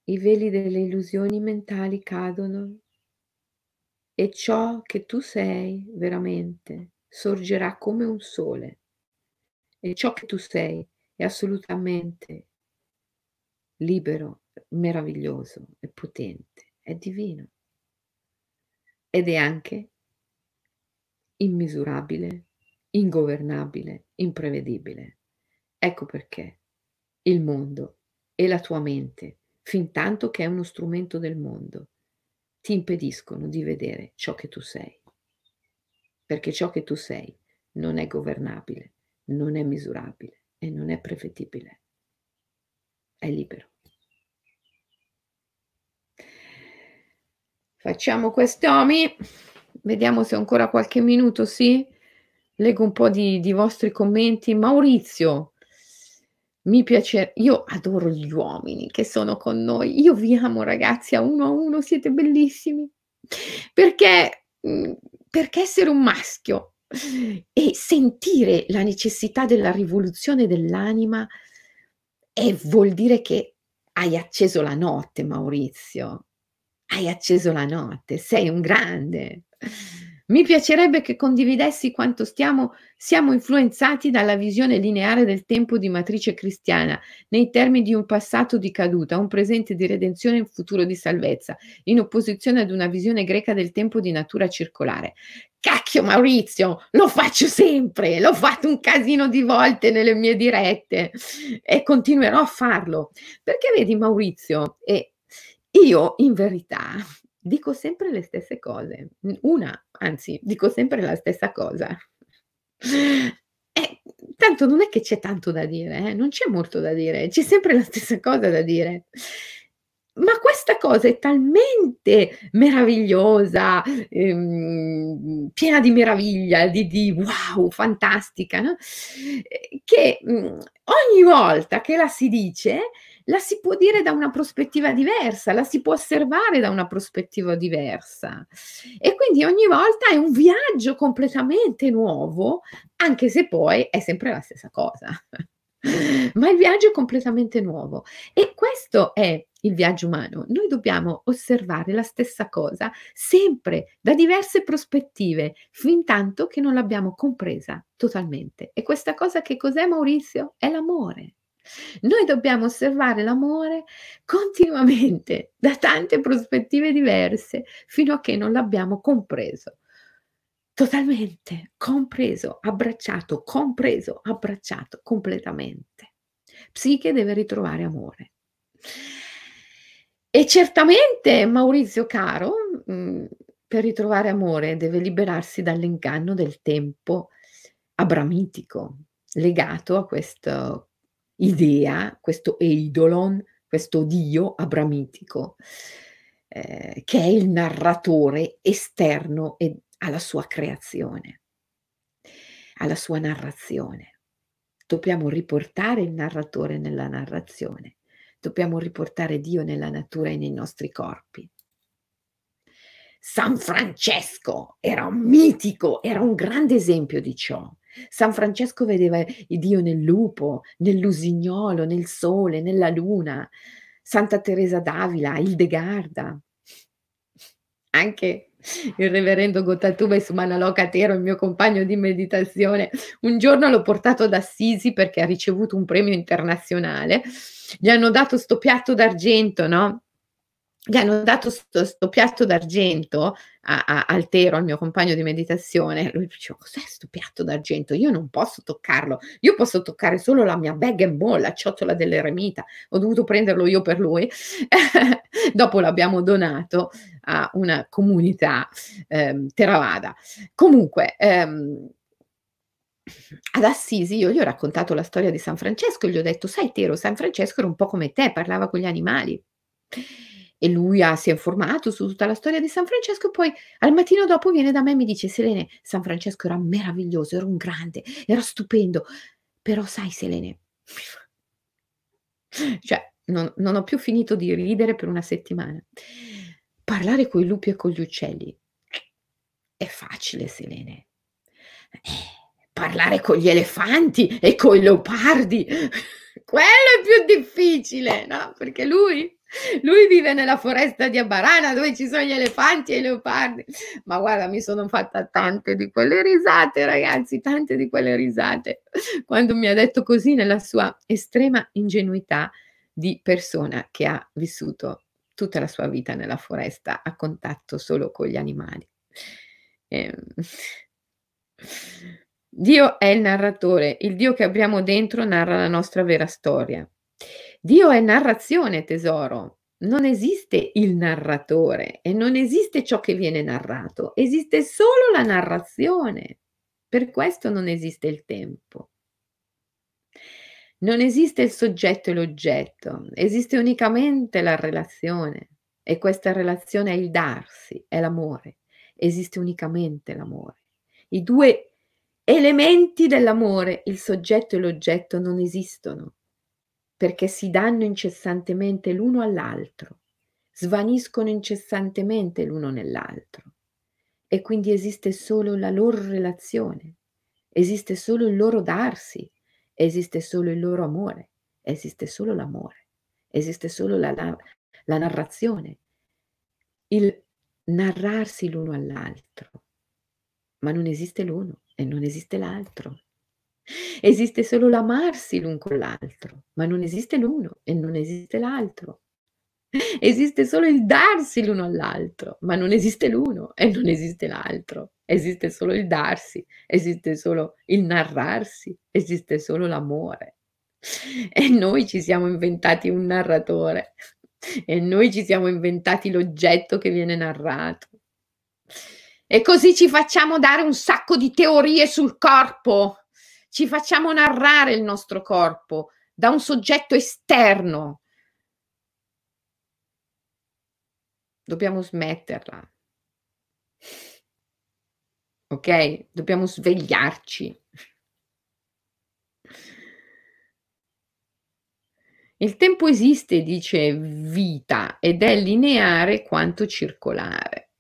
i 0.06 0.18
veli 0.18 0.50
delle 0.50 0.80
illusioni 0.80 1.42
mentali 1.42 2.02
cadono 2.02 2.80
e 4.14 4.32
ciò 4.32 4.82
che 4.82 5.06
tu 5.06 5.20
sei 5.20 5.86
veramente 5.96 6.92
sorgerà 7.10 7.78
come 7.78 8.06
un 8.06 8.22
sole. 8.22 8.80
E 9.82 9.94
ciò 9.96 10.14
che 10.14 10.26
tu 10.26 10.38
sei 10.38 10.88
è 11.14 11.26
assolutamente 11.26 12.48
libero, 13.80 14.44
meraviglioso 14.70 15.66
e 15.82 15.90
potente, 15.90 16.76
è 16.80 16.96
divino 16.96 17.50
ed 19.16 19.30
è 19.30 19.38
anche 19.38 19.92
immisurabile, 21.38 22.48
ingovernabile, 22.90 24.08
imprevedibile. 24.16 25.20
Ecco 25.78 26.06
perché 26.06 26.60
il 27.22 27.42
mondo 27.42 28.00
e 28.36 28.46
la 28.50 28.60
tua 28.60 28.82
mente, 28.82 29.38
fin 29.62 29.94
tanto 29.94 30.30
che 30.32 30.44
è 30.44 30.48
uno 30.48 30.64
strumento 30.64 31.18
del 31.18 31.38
mondo, 31.38 31.92
ti 32.60 32.74
impediscono 32.74 33.48
di 33.48 33.64
vedere 33.64 34.12
ciò 34.16 34.36
che 34.36 34.50
tu 34.50 34.60
sei. 34.60 35.02
Perché 36.26 36.52
ciò 36.52 36.70
che 36.70 36.84
tu 36.84 36.96
sei 36.96 37.34
non 37.76 37.98
è 37.98 38.08
governabile, 38.08 38.96
non 39.28 39.56
è 39.56 39.64
misurabile 39.64 40.42
e 40.58 40.70
non 40.70 40.90
è 40.90 41.00
prevedibile. 41.00 41.84
È 43.16 43.30
libero. 43.30 43.75
Facciamo 47.86 48.32
quest'omi, 48.32 49.16
vediamo 49.84 50.24
se 50.24 50.34
ho 50.34 50.40
ancora 50.40 50.72
qualche 50.72 51.02
minuto, 51.02 51.46
sì? 51.46 51.86
Leggo 52.56 52.84
un 52.84 52.92
po' 52.92 53.10
di, 53.10 53.40
di 53.40 53.52
vostri 53.52 53.92
commenti. 53.92 54.56
Maurizio, 54.56 55.52
mi 56.64 56.82
piace, 56.82 57.34
io 57.36 57.64
adoro 57.64 58.10
gli 58.10 58.32
uomini 58.32 58.90
che 58.90 59.04
sono 59.04 59.38
con 59.38 59.64
noi, 59.64 60.02
io 60.02 60.16
vi 60.16 60.36
amo 60.36 60.64
ragazzi 60.64 61.16
a 61.16 61.22
uno 61.22 61.46
a 61.46 61.50
uno, 61.50 61.80
siete 61.82 62.10
bellissimi, 62.10 62.90
perché, 63.72 64.46
mm, 64.68 64.94
perché 65.30 65.62
essere 65.62 65.92
un 65.92 66.02
maschio 66.02 66.74
e 67.54 67.76
sentire 67.76 68.66
la 68.70 68.82
necessità 68.82 69.46
della 69.46 69.70
rivoluzione 69.70 70.48
dell'anima 70.48 71.28
e 72.34 72.58
vuol 72.64 72.94
dire 72.94 73.22
che 73.22 73.58
hai 73.94 74.18
acceso 74.18 74.64
la 74.64 74.74
notte, 74.74 75.24
Maurizio, 75.24 76.26
hai 76.88 77.10
acceso 77.10 77.52
la 77.52 77.66
notte, 77.66 78.18
sei 78.18 78.50
un 78.50 78.62
grande. 78.62 79.44
Mi 80.28 80.42
piacerebbe 80.42 81.02
che 81.02 81.16
condividessi 81.16 81.92
quanto 81.92 82.26
stiamo, 82.26 82.74
siamo 82.98 83.32
influenzati 83.32 84.10
dalla 84.10 84.36
visione 84.36 84.80
lineare 84.80 85.24
del 85.24 85.46
tempo 85.46 85.78
di 85.78 85.88
matrice 85.88 86.34
cristiana, 86.34 87.00
nei 87.28 87.52
termini 87.52 87.86
di 87.86 87.94
un 87.94 88.08
passato 88.08 88.58
di 88.58 88.72
caduta, 88.72 89.20
un 89.20 89.28
presente 89.28 89.76
di 89.76 89.86
redenzione 89.86 90.38
e 90.38 90.40
un 90.40 90.48
futuro 90.48 90.84
di 90.84 90.96
salvezza, 90.96 91.56
in 91.84 92.00
opposizione 92.00 92.62
ad 92.62 92.72
una 92.72 92.88
visione 92.88 93.24
greca 93.24 93.54
del 93.54 93.72
tempo 93.72 94.00
di 94.00 94.12
natura 94.12 94.48
circolare. 94.48 95.14
Cacchio 95.60 96.02
Maurizio, 96.02 96.80
lo 96.92 97.08
faccio 97.08 97.46
sempre, 97.46 98.20
l'ho 98.20 98.34
fatto 98.34 98.68
un 98.68 98.80
casino 98.80 99.28
di 99.28 99.44
volte 99.44 99.92
nelle 99.92 100.16
mie 100.16 100.36
dirette 100.36 101.12
e 101.62 101.84
continuerò 101.84 102.40
a 102.40 102.46
farlo. 102.46 103.12
Perché 103.44 103.72
vedi 103.76 103.96
Maurizio, 103.96 104.78
e 104.84 105.15
io 105.84 106.16
in 106.18 106.34
verità 106.34 106.96
dico 107.40 107.74
sempre 107.74 108.12
le 108.12 108.24
stesse 108.24 108.60
cose. 108.60 109.10
Una, 109.42 109.86
anzi, 110.00 110.40
dico 110.42 110.70
sempre 110.70 111.02
la 111.02 111.16
stessa 111.16 111.52
cosa. 111.52 111.96
Eh, 113.78 114.02
tanto 114.38 114.66
non 114.66 114.82
è 114.82 114.90
che 114.90 115.02
c'è 115.02 115.20
tanto 115.20 115.52
da 115.52 115.66
dire, 115.66 115.98
eh? 115.98 116.14
non 116.14 116.30
c'è 116.30 116.50
molto 116.50 116.80
da 116.80 116.94
dire, 116.94 117.28
c'è 117.28 117.42
sempre 117.42 117.74
la 117.74 117.84
stessa 117.84 118.20
cosa 118.22 118.50
da 118.50 118.62
dire. 118.62 119.08
Ma 120.16 120.40
questa 120.40 120.78
cosa 120.78 121.08
è 121.10 121.20
talmente 121.20 122.50
meravigliosa, 122.54 123.84
ehm, 124.10 125.50
piena 125.54 125.80
di 125.82 125.92
meraviglia, 125.92 126.68
di, 126.68 126.88
di 126.88 127.12
wow, 127.12 127.70
fantastica, 127.70 128.62
no? 128.62 128.76
che 129.84 130.20
mh, 130.22 130.32
ogni 130.32 131.24
volta 131.24 131.82
che 131.82 131.98
la 131.98 132.08
si 132.08 132.30
dice 132.30 132.80
la 133.26 133.40
si 133.40 133.60
può 133.60 133.76
dire 133.76 134.02
da 134.02 134.12
una 134.12 134.30
prospettiva 134.30 134.92
diversa, 134.92 135.52
la 135.52 135.64
si 135.64 135.82
può 135.82 135.94
osservare 135.94 136.60
da 136.60 136.70
una 136.70 136.86
prospettiva 136.88 137.56
diversa. 137.56 138.46
E 139.00 139.16
quindi 139.16 139.44
ogni 139.44 139.66
volta 139.66 140.08
è 140.12 140.16
un 140.16 140.32
viaggio 140.32 140.96
completamente 140.96 141.90
nuovo, 141.90 142.62
anche 142.98 143.30
se 143.30 143.48
poi 143.48 143.88
è 143.90 144.00
sempre 144.00 144.32
la 144.32 144.42
stessa 144.42 144.70
cosa. 144.70 145.08
Ma 146.36 146.50
il 146.50 146.58
viaggio 146.58 146.90
è 146.90 146.92
completamente 146.92 147.62
nuovo 147.62 148.06
e 148.34 148.54
questo 148.56 149.14
è 149.14 149.44
il 149.66 149.74
viaggio 149.74 150.08
umano. 150.08 150.46
Noi 150.48 150.68
dobbiamo 150.68 151.22
osservare 151.26 151.92
la 151.94 152.04
stessa 152.04 152.50
cosa 152.50 152.92
sempre 153.14 153.98
da 154.00 154.14
diverse 154.14 154.64
prospettive, 154.64 155.56
fin 155.72 156.04
tanto 156.04 156.48
che 156.48 156.62
non 156.62 156.74
l'abbiamo 156.74 157.14
compresa 157.14 157.84
totalmente. 157.96 158.72
E 158.74 158.84
questa 158.84 159.14
cosa 159.14 159.42
che 159.42 159.58
cos'è 159.58 159.86
Maurizio? 159.86 160.56
È 160.58 160.70
l'amore. 160.70 161.36
Noi 162.02 162.26
dobbiamo 162.26 162.66
osservare 162.66 163.24
l'amore 163.24 163.86
continuamente, 164.24 165.54
da 165.58 165.76
tante 165.76 166.20
prospettive 166.20 166.92
diverse, 166.92 167.66
fino 167.88 168.14
a 168.14 168.20
che 168.20 168.38
non 168.38 168.52
l'abbiamo 168.52 169.02
compreso. 169.02 169.78
Totalmente, 170.74 171.72
compreso, 171.78 172.60
abbracciato, 172.62 173.44
compreso, 173.44 174.20
abbracciato 174.22 175.00
completamente. 175.02 176.14
Psiche 176.72 177.14
deve 177.14 177.34
ritrovare 177.34 177.84
amore. 177.84 178.32
E 180.36 180.46
certamente 180.46 181.46
Maurizio 181.46 182.06
caro, 182.06 182.56
mh, 182.86 182.94
mm, 182.94 183.26
per 183.66 183.86
ritrovare 183.86 184.28
amore 184.28 184.76
deve 184.76 185.00
liberarsi 185.00 185.62
dall'inganno 185.62 186.34
del 186.34 186.62
tempo 186.62 187.30
abramitico, 187.94 188.98
legato 189.36 189.96
a 189.96 190.06
questo 190.06 190.90
idea, 191.36 192.18
questo 192.20 192.60
eidolon, 192.60 193.42
questo 193.66 194.04
dio 194.04 194.56
abramitico, 194.56 195.56
eh, 196.50 197.02
che 197.06 197.18
è 197.18 197.28
il 197.28 197.50
narratore 197.50 198.58
esterno 198.62 199.58
e, 199.58 199.84
alla 200.00 200.20
sua 200.20 200.46
creazione, 200.48 201.44
alla 202.80 202.96
sua 202.96 203.20
narrazione. 203.20 204.20
Dobbiamo 204.86 205.30
riportare 205.30 206.02
il 206.02 206.12
narratore 206.12 206.78
nella 206.78 207.08
narrazione, 207.08 207.95
dobbiamo 208.48 208.80
riportare 208.80 209.40
Dio 209.40 209.64
nella 209.64 209.90
natura 209.90 210.30
e 210.30 210.38
nei 210.38 210.52
nostri 210.52 210.92
corpi. 210.92 211.50
San 213.20 213.58
Francesco 213.58 214.78
era 214.80 215.06
un 215.06 215.18
mitico, 215.18 216.04
era 216.04 216.22
un 216.22 216.36
grande 216.36 216.76
esempio 216.76 217.20
di 217.22 217.36
ciò. 217.36 217.68
San 218.10 218.34
Francesco 218.34 218.86
vedeva 218.86 219.24
Dio 219.48 219.82
nel 219.82 220.04
lupo, 220.04 220.62
nell'usignolo, 220.78 221.86
nel 221.86 222.06
sole, 222.06 222.62
nella 222.62 222.90
luna. 222.90 223.50
Santa 224.02 224.40
Teresa 224.40 224.80
d'Avila, 224.80 225.40
Hildegarda. 225.40 226.40
Anche 227.92 228.52
il 228.98 229.10
reverendo 229.10 229.64
Gottatuba 229.64 230.16
e 230.16 230.22
Sumana 230.22 230.58
Locatero, 230.58 231.14
il 231.14 231.22
mio 231.22 231.36
compagno 231.36 231.84
di 231.84 231.96
meditazione, 231.96 232.90
un 233.22 233.38
giorno 233.38 233.70
l'ho 233.70 233.82
portato 233.82 234.24
ad 234.24 234.34
Assisi 234.34 234.94
perché 234.94 235.22
ha 235.22 235.26
ricevuto 235.26 235.76
un 235.76 235.86
premio 235.86 236.14
internazionale. 236.14 237.22
Gli 237.80 237.90
hanno 237.90 238.10
dato 238.10 238.38
sto 238.38 238.58
piatto 238.58 238.94
d'argento, 238.94 239.68
no? 239.68 240.05
Gli 240.88 240.98
hanno 240.98 241.24
dato 241.24 241.52
questo 241.72 242.10
piatto 242.10 242.46
d'argento 242.46 243.36
a, 243.62 243.84
a, 243.88 244.06
al 244.08 244.30
Tero, 244.30 244.56
al 244.56 244.64
mio 244.64 244.78
compagno 244.78 245.16
di 245.16 245.24
meditazione. 245.24 246.12
Lui 246.14 246.28
diceva: 246.28 246.60
Cos'è 246.60 246.80
questo 246.80 247.08
piatto 247.10 247.44
d'argento? 247.44 247.96
Io 247.96 248.12
non 248.12 248.30
posso 248.30 248.62
toccarlo, 248.62 249.18
io 249.40 249.56
posso 249.56 249.82
toccare 249.82 250.20
solo 250.20 250.44
la 250.44 250.56
mia 250.56 250.74
bag 250.74 251.02
and 251.02 251.18
ball, 251.18 251.42
la 251.42 251.54
ciotola 251.54 251.96
dell'eremita. 251.96 252.64
Ho 252.90 253.00
dovuto 253.00 253.24
prenderlo 253.24 253.66
io 253.66 253.82
per 253.82 254.00
lui. 254.00 254.30
Dopo 255.54 255.80
l'abbiamo 255.80 256.22
donato 256.22 256.92
a 257.22 257.50
una 257.54 257.88
comunità 257.90 258.70
ehm, 259.08 259.48
Theravada. 259.54 260.16
Comunque. 260.54 261.16
Ehm, 261.18 261.90
ad 263.52 263.64
Assisi 263.64 264.18
io 264.18 264.32
gli 264.32 264.40
ho 264.40 264.44
raccontato 264.44 264.96
la 264.96 265.04
storia 265.04 265.30
di 265.30 265.38
San 265.38 265.58
Francesco 265.58 266.08
e 266.08 266.10
gli 266.10 266.18
ho 266.18 266.24
detto, 266.24 266.48
sai 266.48 266.72
Tero, 266.72 266.96
San 266.96 267.16
Francesco 267.16 267.60
era 267.60 267.70
un 267.70 267.76
po' 267.76 267.86
come 267.86 268.12
te, 268.12 268.32
parlava 268.32 268.68
con 268.68 268.80
gli 268.80 268.86
animali 268.86 269.40
e 270.58 270.70
lui 270.70 271.02
ha, 271.02 271.16
si 271.16 271.30
è 271.30 271.34
informato 271.34 271.92
su 271.92 272.08
tutta 272.08 272.26
la 272.26 272.34
storia 272.34 272.60
di 272.60 272.68
San 272.68 272.86
Francesco 272.86 273.28
e 273.28 273.32
poi 273.32 273.54
al 273.80 273.94
mattino 273.94 274.26
dopo 274.26 274.52
viene 274.52 274.72
da 274.72 274.82
me 274.82 274.92
e 274.92 274.96
mi 274.96 275.06
dice 275.06 275.28
Selene, 275.28 275.68
San 275.82 276.02
Francesco 276.02 276.48
era 276.48 276.58
meraviglioso, 276.58 277.36
era 277.36 277.46
un 277.46 277.58
grande, 277.58 278.04
era 278.26 278.42
stupendo, 278.42 279.06
però 279.62 279.84
sai 279.84 280.10
Selene, 280.10 280.60
cioè 282.82 283.14
non, 283.26 283.52
non 283.58 283.76
ho 283.76 283.84
più 283.84 283.98
finito 283.98 284.36
di 284.36 284.54
ridere 284.54 284.96
per 284.96 285.08
una 285.08 285.22
settimana. 285.22 285.84
Parlare 286.84 287.28
con 287.28 287.42
i 287.42 287.46
lupi 287.46 287.72
e 287.72 287.76
con 287.76 287.92
gli 287.92 288.02
uccelli 288.02 288.56
è 289.76 289.86
facile 289.86 290.48
Selene. 290.48 291.08
Eh, 291.90 292.00
parlare 292.72 293.22
con 293.22 293.38
gli 293.38 293.50
elefanti 293.50 294.38
e 294.40 294.56
con 294.56 294.76
i 294.76 294.82
leopardi, 294.82 295.66
quello 296.46 296.66
è 296.66 297.26
più 297.26 297.36
difficile, 297.36 298.26
no? 298.26 298.54
Perché 298.58 298.86
lui 298.86 299.35
lui 299.82 300.08
vive 300.08 300.34
nella 300.34 300.58
foresta 300.58 301.08
di 301.08 301.18
Abarana 301.18 301.74
dove 301.74 301.96
ci 301.96 302.08
sono 302.08 302.24
gli 302.24 302.32
elefanti 302.32 302.94
e 302.94 302.98
i 302.98 303.02
leopardi. 303.02 303.66
Ma 304.06 304.20
guarda, 304.20 304.48
mi 304.48 304.62
sono 304.62 304.88
fatta 304.88 305.26
tante 305.26 305.76
di 305.76 305.92
quelle 305.92 306.22
risate, 306.22 306.86
ragazzi, 306.86 307.42
tante 307.42 307.76
di 307.76 307.90
quelle 307.90 308.16
risate. 308.16 308.84
Quando 309.26 309.56
mi 309.56 309.68
ha 309.68 309.74
detto 309.74 310.04
così 310.04 310.34
nella 310.34 310.60
sua 310.60 310.96
estrema 311.06 311.68
ingenuità 311.74 312.52
di 312.92 313.20
persona 313.22 313.88
che 313.92 314.06
ha 314.06 314.30
vissuto 314.34 315.04
tutta 315.34 315.60
la 315.60 315.68
sua 315.68 315.88
vita 315.88 316.16
nella 316.16 316.38
foresta 316.38 317.04
a 317.04 317.16
contatto 317.16 317.78
solo 317.78 318.12
con 318.12 318.28
gli 318.28 318.38
animali. 318.38 318.88
Eh, 319.88 320.16
Dio 322.50 323.00
è 323.00 323.08
il 323.08 323.20
narratore, 323.20 323.98
il 324.00 324.16
Dio 324.16 324.34
che 324.34 324.44
abbiamo 324.44 324.82
dentro 324.82 325.26
narra 325.26 325.58
la 325.58 325.68
nostra 325.68 326.04
vera 326.04 326.26
storia. 326.26 326.88
Dio 327.66 327.90
è 327.90 328.00
narrazione, 328.00 328.84
tesoro. 328.84 329.62
Non 329.78 330.06
esiste 330.06 330.70
il 330.76 330.96
narratore 330.96 332.00
e 332.04 332.14
non 332.14 332.36
esiste 332.36 332.84
ciò 332.84 333.00
che 333.00 333.16
viene 333.16 333.42
narrato, 333.42 334.16
esiste 334.16 334.62
solo 334.62 335.10
la 335.12 335.24
narrazione. 335.24 336.42
Per 336.88 337.10
questo 337.10 337.50
non 337.50 337.68
esiste 337.68 338.06
il 338.06 338.24
tempo. 338.24 338.92
Non 340.82 341.02
esiste 341.02 341.42
il 341.42 341.50
soggetto 341.50 342.12
e 342.12 342.14
l'oggetto, 342.14 343.08
esiste 343.16 343.58
unicamente 343.58 344.44
la 344.44 344.56
relazione 344.56 345.50
e 345.82 345.98
questa 345.98 346.32
relazione 346.34 346.92
è 346.92 346.94
il 346.94 347.10
darsi, 347.10 347.84
è 347.88 348.00
l'amore. 348.00 348.58
Esiste 348.96 349.40
unicamente 349.40 350.14
l'amore. 350.14 350.62
I 351.10 351.24
due 351.24 351.72
elementi 352.24 353.08
dell'amore, 353.08 353.82
il 353.86 353.98
soggetto 353.98 354.56
e 354.56 354.60
l'oggetto, 354.60 355.18
non 355.18 355.40
esistono 355.40 356.14
perché 356.98 357.28
si 357.28 357.50
danno 357.50 357.84
incessantemente 357.84 358.94
l'uno 358.94 359.22
all'altro, 359.22 360.00
svaniscono 360.52 361.30
incessantemente 361.30 362.46
l'uno 362.46 362.70
nell'altro 362.70 363.54
e 364.28 364.42
quindi 364.42 364.72
esiste 364.72 365.12
solo 365.12 365.56
la 365.56 365.70
loro 365.70 366.02
relazione, 366.02 366.96
esiste 367.50 367.96
solo 367.96 368.28
il 368.28 368.36
loro 368.36 368.62
darsi, 368.62 369.30
esiste 369.74 370.22
solo 370.22 370.52
il 370.52 370.60
loro 370.60 370.84
amore, 370.84 371.32
esiste 371.62 372.08
solo 372.08 372.34
l'amore, 372.34 372.88
esiste 373.28 373.68
solo 373.68 373.98
la, 373.98 374.12
la, 374.12 374.36
la 374.86 374.98
narrazione, 374.98 375.80
il 376.88 377.24
narrarsi 377.66 378.50
l'uno 378.50 378.72
all'altro, 378.72 379.64
ma 380.60 380.72
non 380.72 380.86
esiste 380.86 381.24
l'uno 381.24 381.62
e 381.76 381.84
non 381.84 382.04
esiste 382.04 382.38
l'altro. 382.38 383.05
Esiste 384.02 384.44
solo 384.44 384.70
l'amarsi 384.70 385.40
l'un 385.40 385.58
con 385.58 385.78
l'altro, 385.78 386.44
ma 386.54 386.66
non 386.66 386.84
esiste 386.84 387.18
l'uno 387.18 387.60
e 387.64 387.74
non 387.74 387.96
esiste 387.96 388.38
l'altro. 388.38 389.02
Esiste 390.00 390.46
solo 390.46 390.68
il 390.68 390.86
darsi 390.86 391.44
l'uno 391.44 391.66
all'altro, 391.66 392.38
ma 392.42 392.56
non 392.56 392.72
esiste 392.72 393.10
l'uno 393.10 393.52
e 393.56 393.70
non 393.70 393.88
esiste 393.88 394.28
l'altro. 394.28 394.92
Esiste 395.04 395.50
solo 395.50 395.74
il 395.74 395.88
darsi, 395.88 396.44
esiste 396.66 397.16
solo 397.16 397.56
il 397.66 397.84
narrarsi, 397.84 398.76
esiste 398.92 399.40
solo 399.40 399.68
l'amore. 399.68 400.38
E 401.32 401.50
noi 401.50 401.88
ci 401.88 402.02
siamo 402.02 402.28
inventati 402.28 402.90
un 402.90 403.06
narratore 403.06 403.94
e 404.66 404.80
noi 404.80 405.12
ci 405.12 405.24
siamo 405.24 405.48
inventati 405.48 406.12
l'oggetto 406.12 406.78
che 406.78 406.92
viene 406.92 407.16
narrato. 407.16 407.88
E 409.28 409.42
così 409.42 409.74
ci 409.74 409.90
facciamo 409.90 410.38
dare 410.38 410.62
un 410.62 410.74
sacco 410.74 411.18
di 411.18 411.32
teorie 411.32 411.88
sul 411.88 412.18
corpo 412.18 413.05
ci 413.56 413.68
facciamo 413.68 414.12
narrare 414.12 414.74
il 414.74 414.84
nostro 414.84 415.22
corpo 415.22 415.92
da 416.14 416.30
un 416.30 416.42
soggetto 416.42 416.94
esterno. 416.94 418.02
Dobbiamo 421.42 421.82
smetterla. 421.82 422.74
Ok? 425.54 426.08
Dobbiamo 426.12 426.46
svegliarci. 426.46 427.64
Il 432.36 432.58
tempo 432.58 432.88
esiste, 432.88 433.42
dice 433.42 433.94
Vita, 433.98 435.00
ed 435.00 435.24
è 435.24 435.34
lineare 435.34 436.24
quanto 436.24 436.68
circolare. 436.68 437.72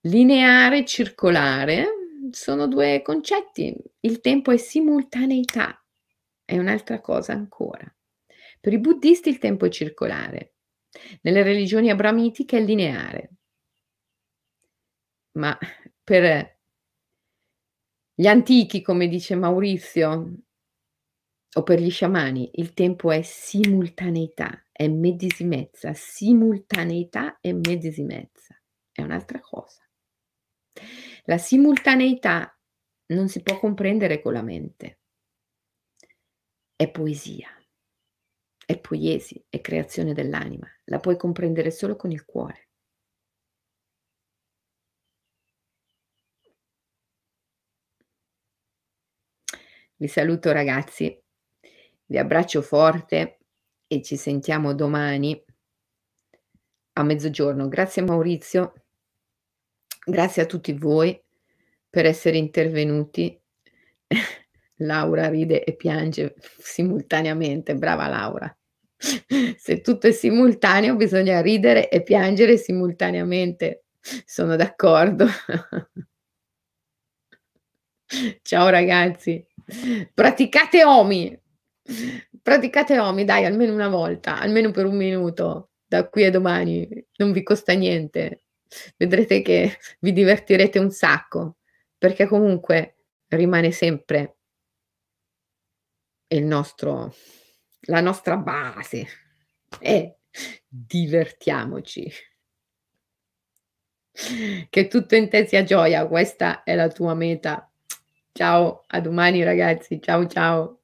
Lineare, 0.00 0.84
circolare 0.84 2.04
sono 2.30 2.66
due 2.66 3.02
concetti. 3.02 3.76
Il 4.00 4.20
tempo 4.20 4.50
è 4.50 4.56
simultaneità, 4.56 5.82
è 6.44 6.58
un'altra 6.58 7.00
cosa 7.00 7.32
ancora. 7.32 7.92
Per 8.60 8.72
i 8.72 8.78
buddisti 8.78 9.28
il 9.28 9.38
tempo 9.38 9.66
è 9.66 9.68
circolare, 9.68 10.54
nelle 11.22 11.42
religioni 11.42 11.90
abramitiche 11.90 12.58
è 12.58 12.60
lineare, 12.60 13.30
ma 15.32 15.56
per 16.02 16.58
gli 18.14 18.26
antichi, 18.26 18.80
come 18.80 19.08
dice 19.08 19.34
Maurizio, 19.34 20.36
o 21.56 21.62
per 21.62 21.80
gli 21.80 21.90
sciamani, 21.90 22.50
il 22.54 22.74
tempo 22.74 23.10
è 23.10 23.22
simultaneità, 23.22 24.66
è 24.72 24.88
medesimezza, 24.88 25.94
simultaneità 25.94 27.38
e 27.40 27.52
medesimezza, 27.52 28.60
è 28.92 29.02
un'altra 29.02 29.40
cosa. 29.40 29.80
La 31.28 31.38
simultaneità 31.38 32.56
non 33.06 33.28
si 33.28 33.42
può 33.42 33.58
comprendere 33.58 34.22
con 34.22 34.32
la 34.32 34.42
mente, 34.42 35.00
è 36.76 36.88
poesia, 36.88 37.48
è 38.64 38.78
poiesi, 38.78 39.44
è 39.48 39.60
creazione 39.60 40.12
dell'anima, 40.14 40.68
la 40.84 41.00
puoi 41.00 41.16
comprendere 41.16 41.72
solo 41.72 41.96
con 41.96 42.12
il 42.12 42.24
cuore. 42.24 42.68
Vi 49.96 50.06
saluto 50.06 50.52
ragazzi, 50.52 51.20
vi 52.04 52.18
abbraccio 52.18 52.62
forte 52.62 53.38
e 53.88 54.02
ci 54.02 54.16
sentiamo 54.16 54.74
domani 54.74 55.42
a 56.92 57.02
mezzogiorno. 57.02 57.66
Grazie 57.68 58.02
Maurizio, 58.02 58.85
grazie 60.06 60.42
a 60.42 60.46
tutti 60.46 60.72
voi 60.72 61.20
per 61.90 62.06
essere 62.06 62.36
intervenuti. 62.36 63.38
Laura 64.80 65.28
ride 65.28 65.64
e 65.64 65.74
piange 65.74 66.34
simultaneamente, 66.58 67.74
brava 67.74 68.06
Laura. 68.06 68.56
Se 69.56 69.80
tutto 69.80 70.06
è 70.06 70.12
simultaneo 70.12 70.94
bisogna 70.96 71.40
ridere 71.40 71.88
e 71.88 72.02
piangere 72.02 72.56
simultaneamente. 72.56 73.84
Sono 74.24 74.54
d'accordo. 74.56 75.26
Ciao 78.42 78.68
ragazzi. 78.68 79.44
Praticate 80.14 80.84
Omi. 80.84 81.36
Praticate 82.40 82.98
Omi, 82.98 83.24
dai, 83.24 83.44
almeno 83.44 83.72
una 83.72 83.88
volta, 83.88 84.38
almeno 84.38 84.70
per 84.70 84.86
un 84.86 84.96
minuto, 84.96 85.70
da 85.84 86.08
qui 86.08 86.24
a 86.24 86.30
domani. 86.30 86.88
Non 87.16 87.32
vi 87.32 87.42
costa 87.42 87.72
niente. 87.72 88.42
Vedrete 88.96 89.42
che 89.42 89.78
vi 90.00 90.12
divertirete 90.12 90.78
un 90.78 90.90
sacco, 90.90 91.56
perché 91.98 92.26
comunque 92.26 92.96
rimane 93.28 93.72
sempre 93.72 94.36
nostro, 96.40 97.14
la 97.82 98.00
nostra 98.00 98.36
base. 98.36 99.06
E 99.80 100.18
divertiamoci. 100.68 102.10
Che 104.70 104.88
tutto 104.88 105.14
in 105.14 105.28
te 105.28 105.46
sia 105.46 105.62
gioia, 105.62 106.06
questa 106.06 106.62
è 106.62 106.74
la 106.74 106.88
tua 106.88 107.14
meta. 107.14 107.70
Ciao, 108.32 108.84
a 108.86 109.00
domani 109.00 109.42
ragazzi. 109.44 110.00
Ciao 110.00 110.26
ciao. 110.26 110.80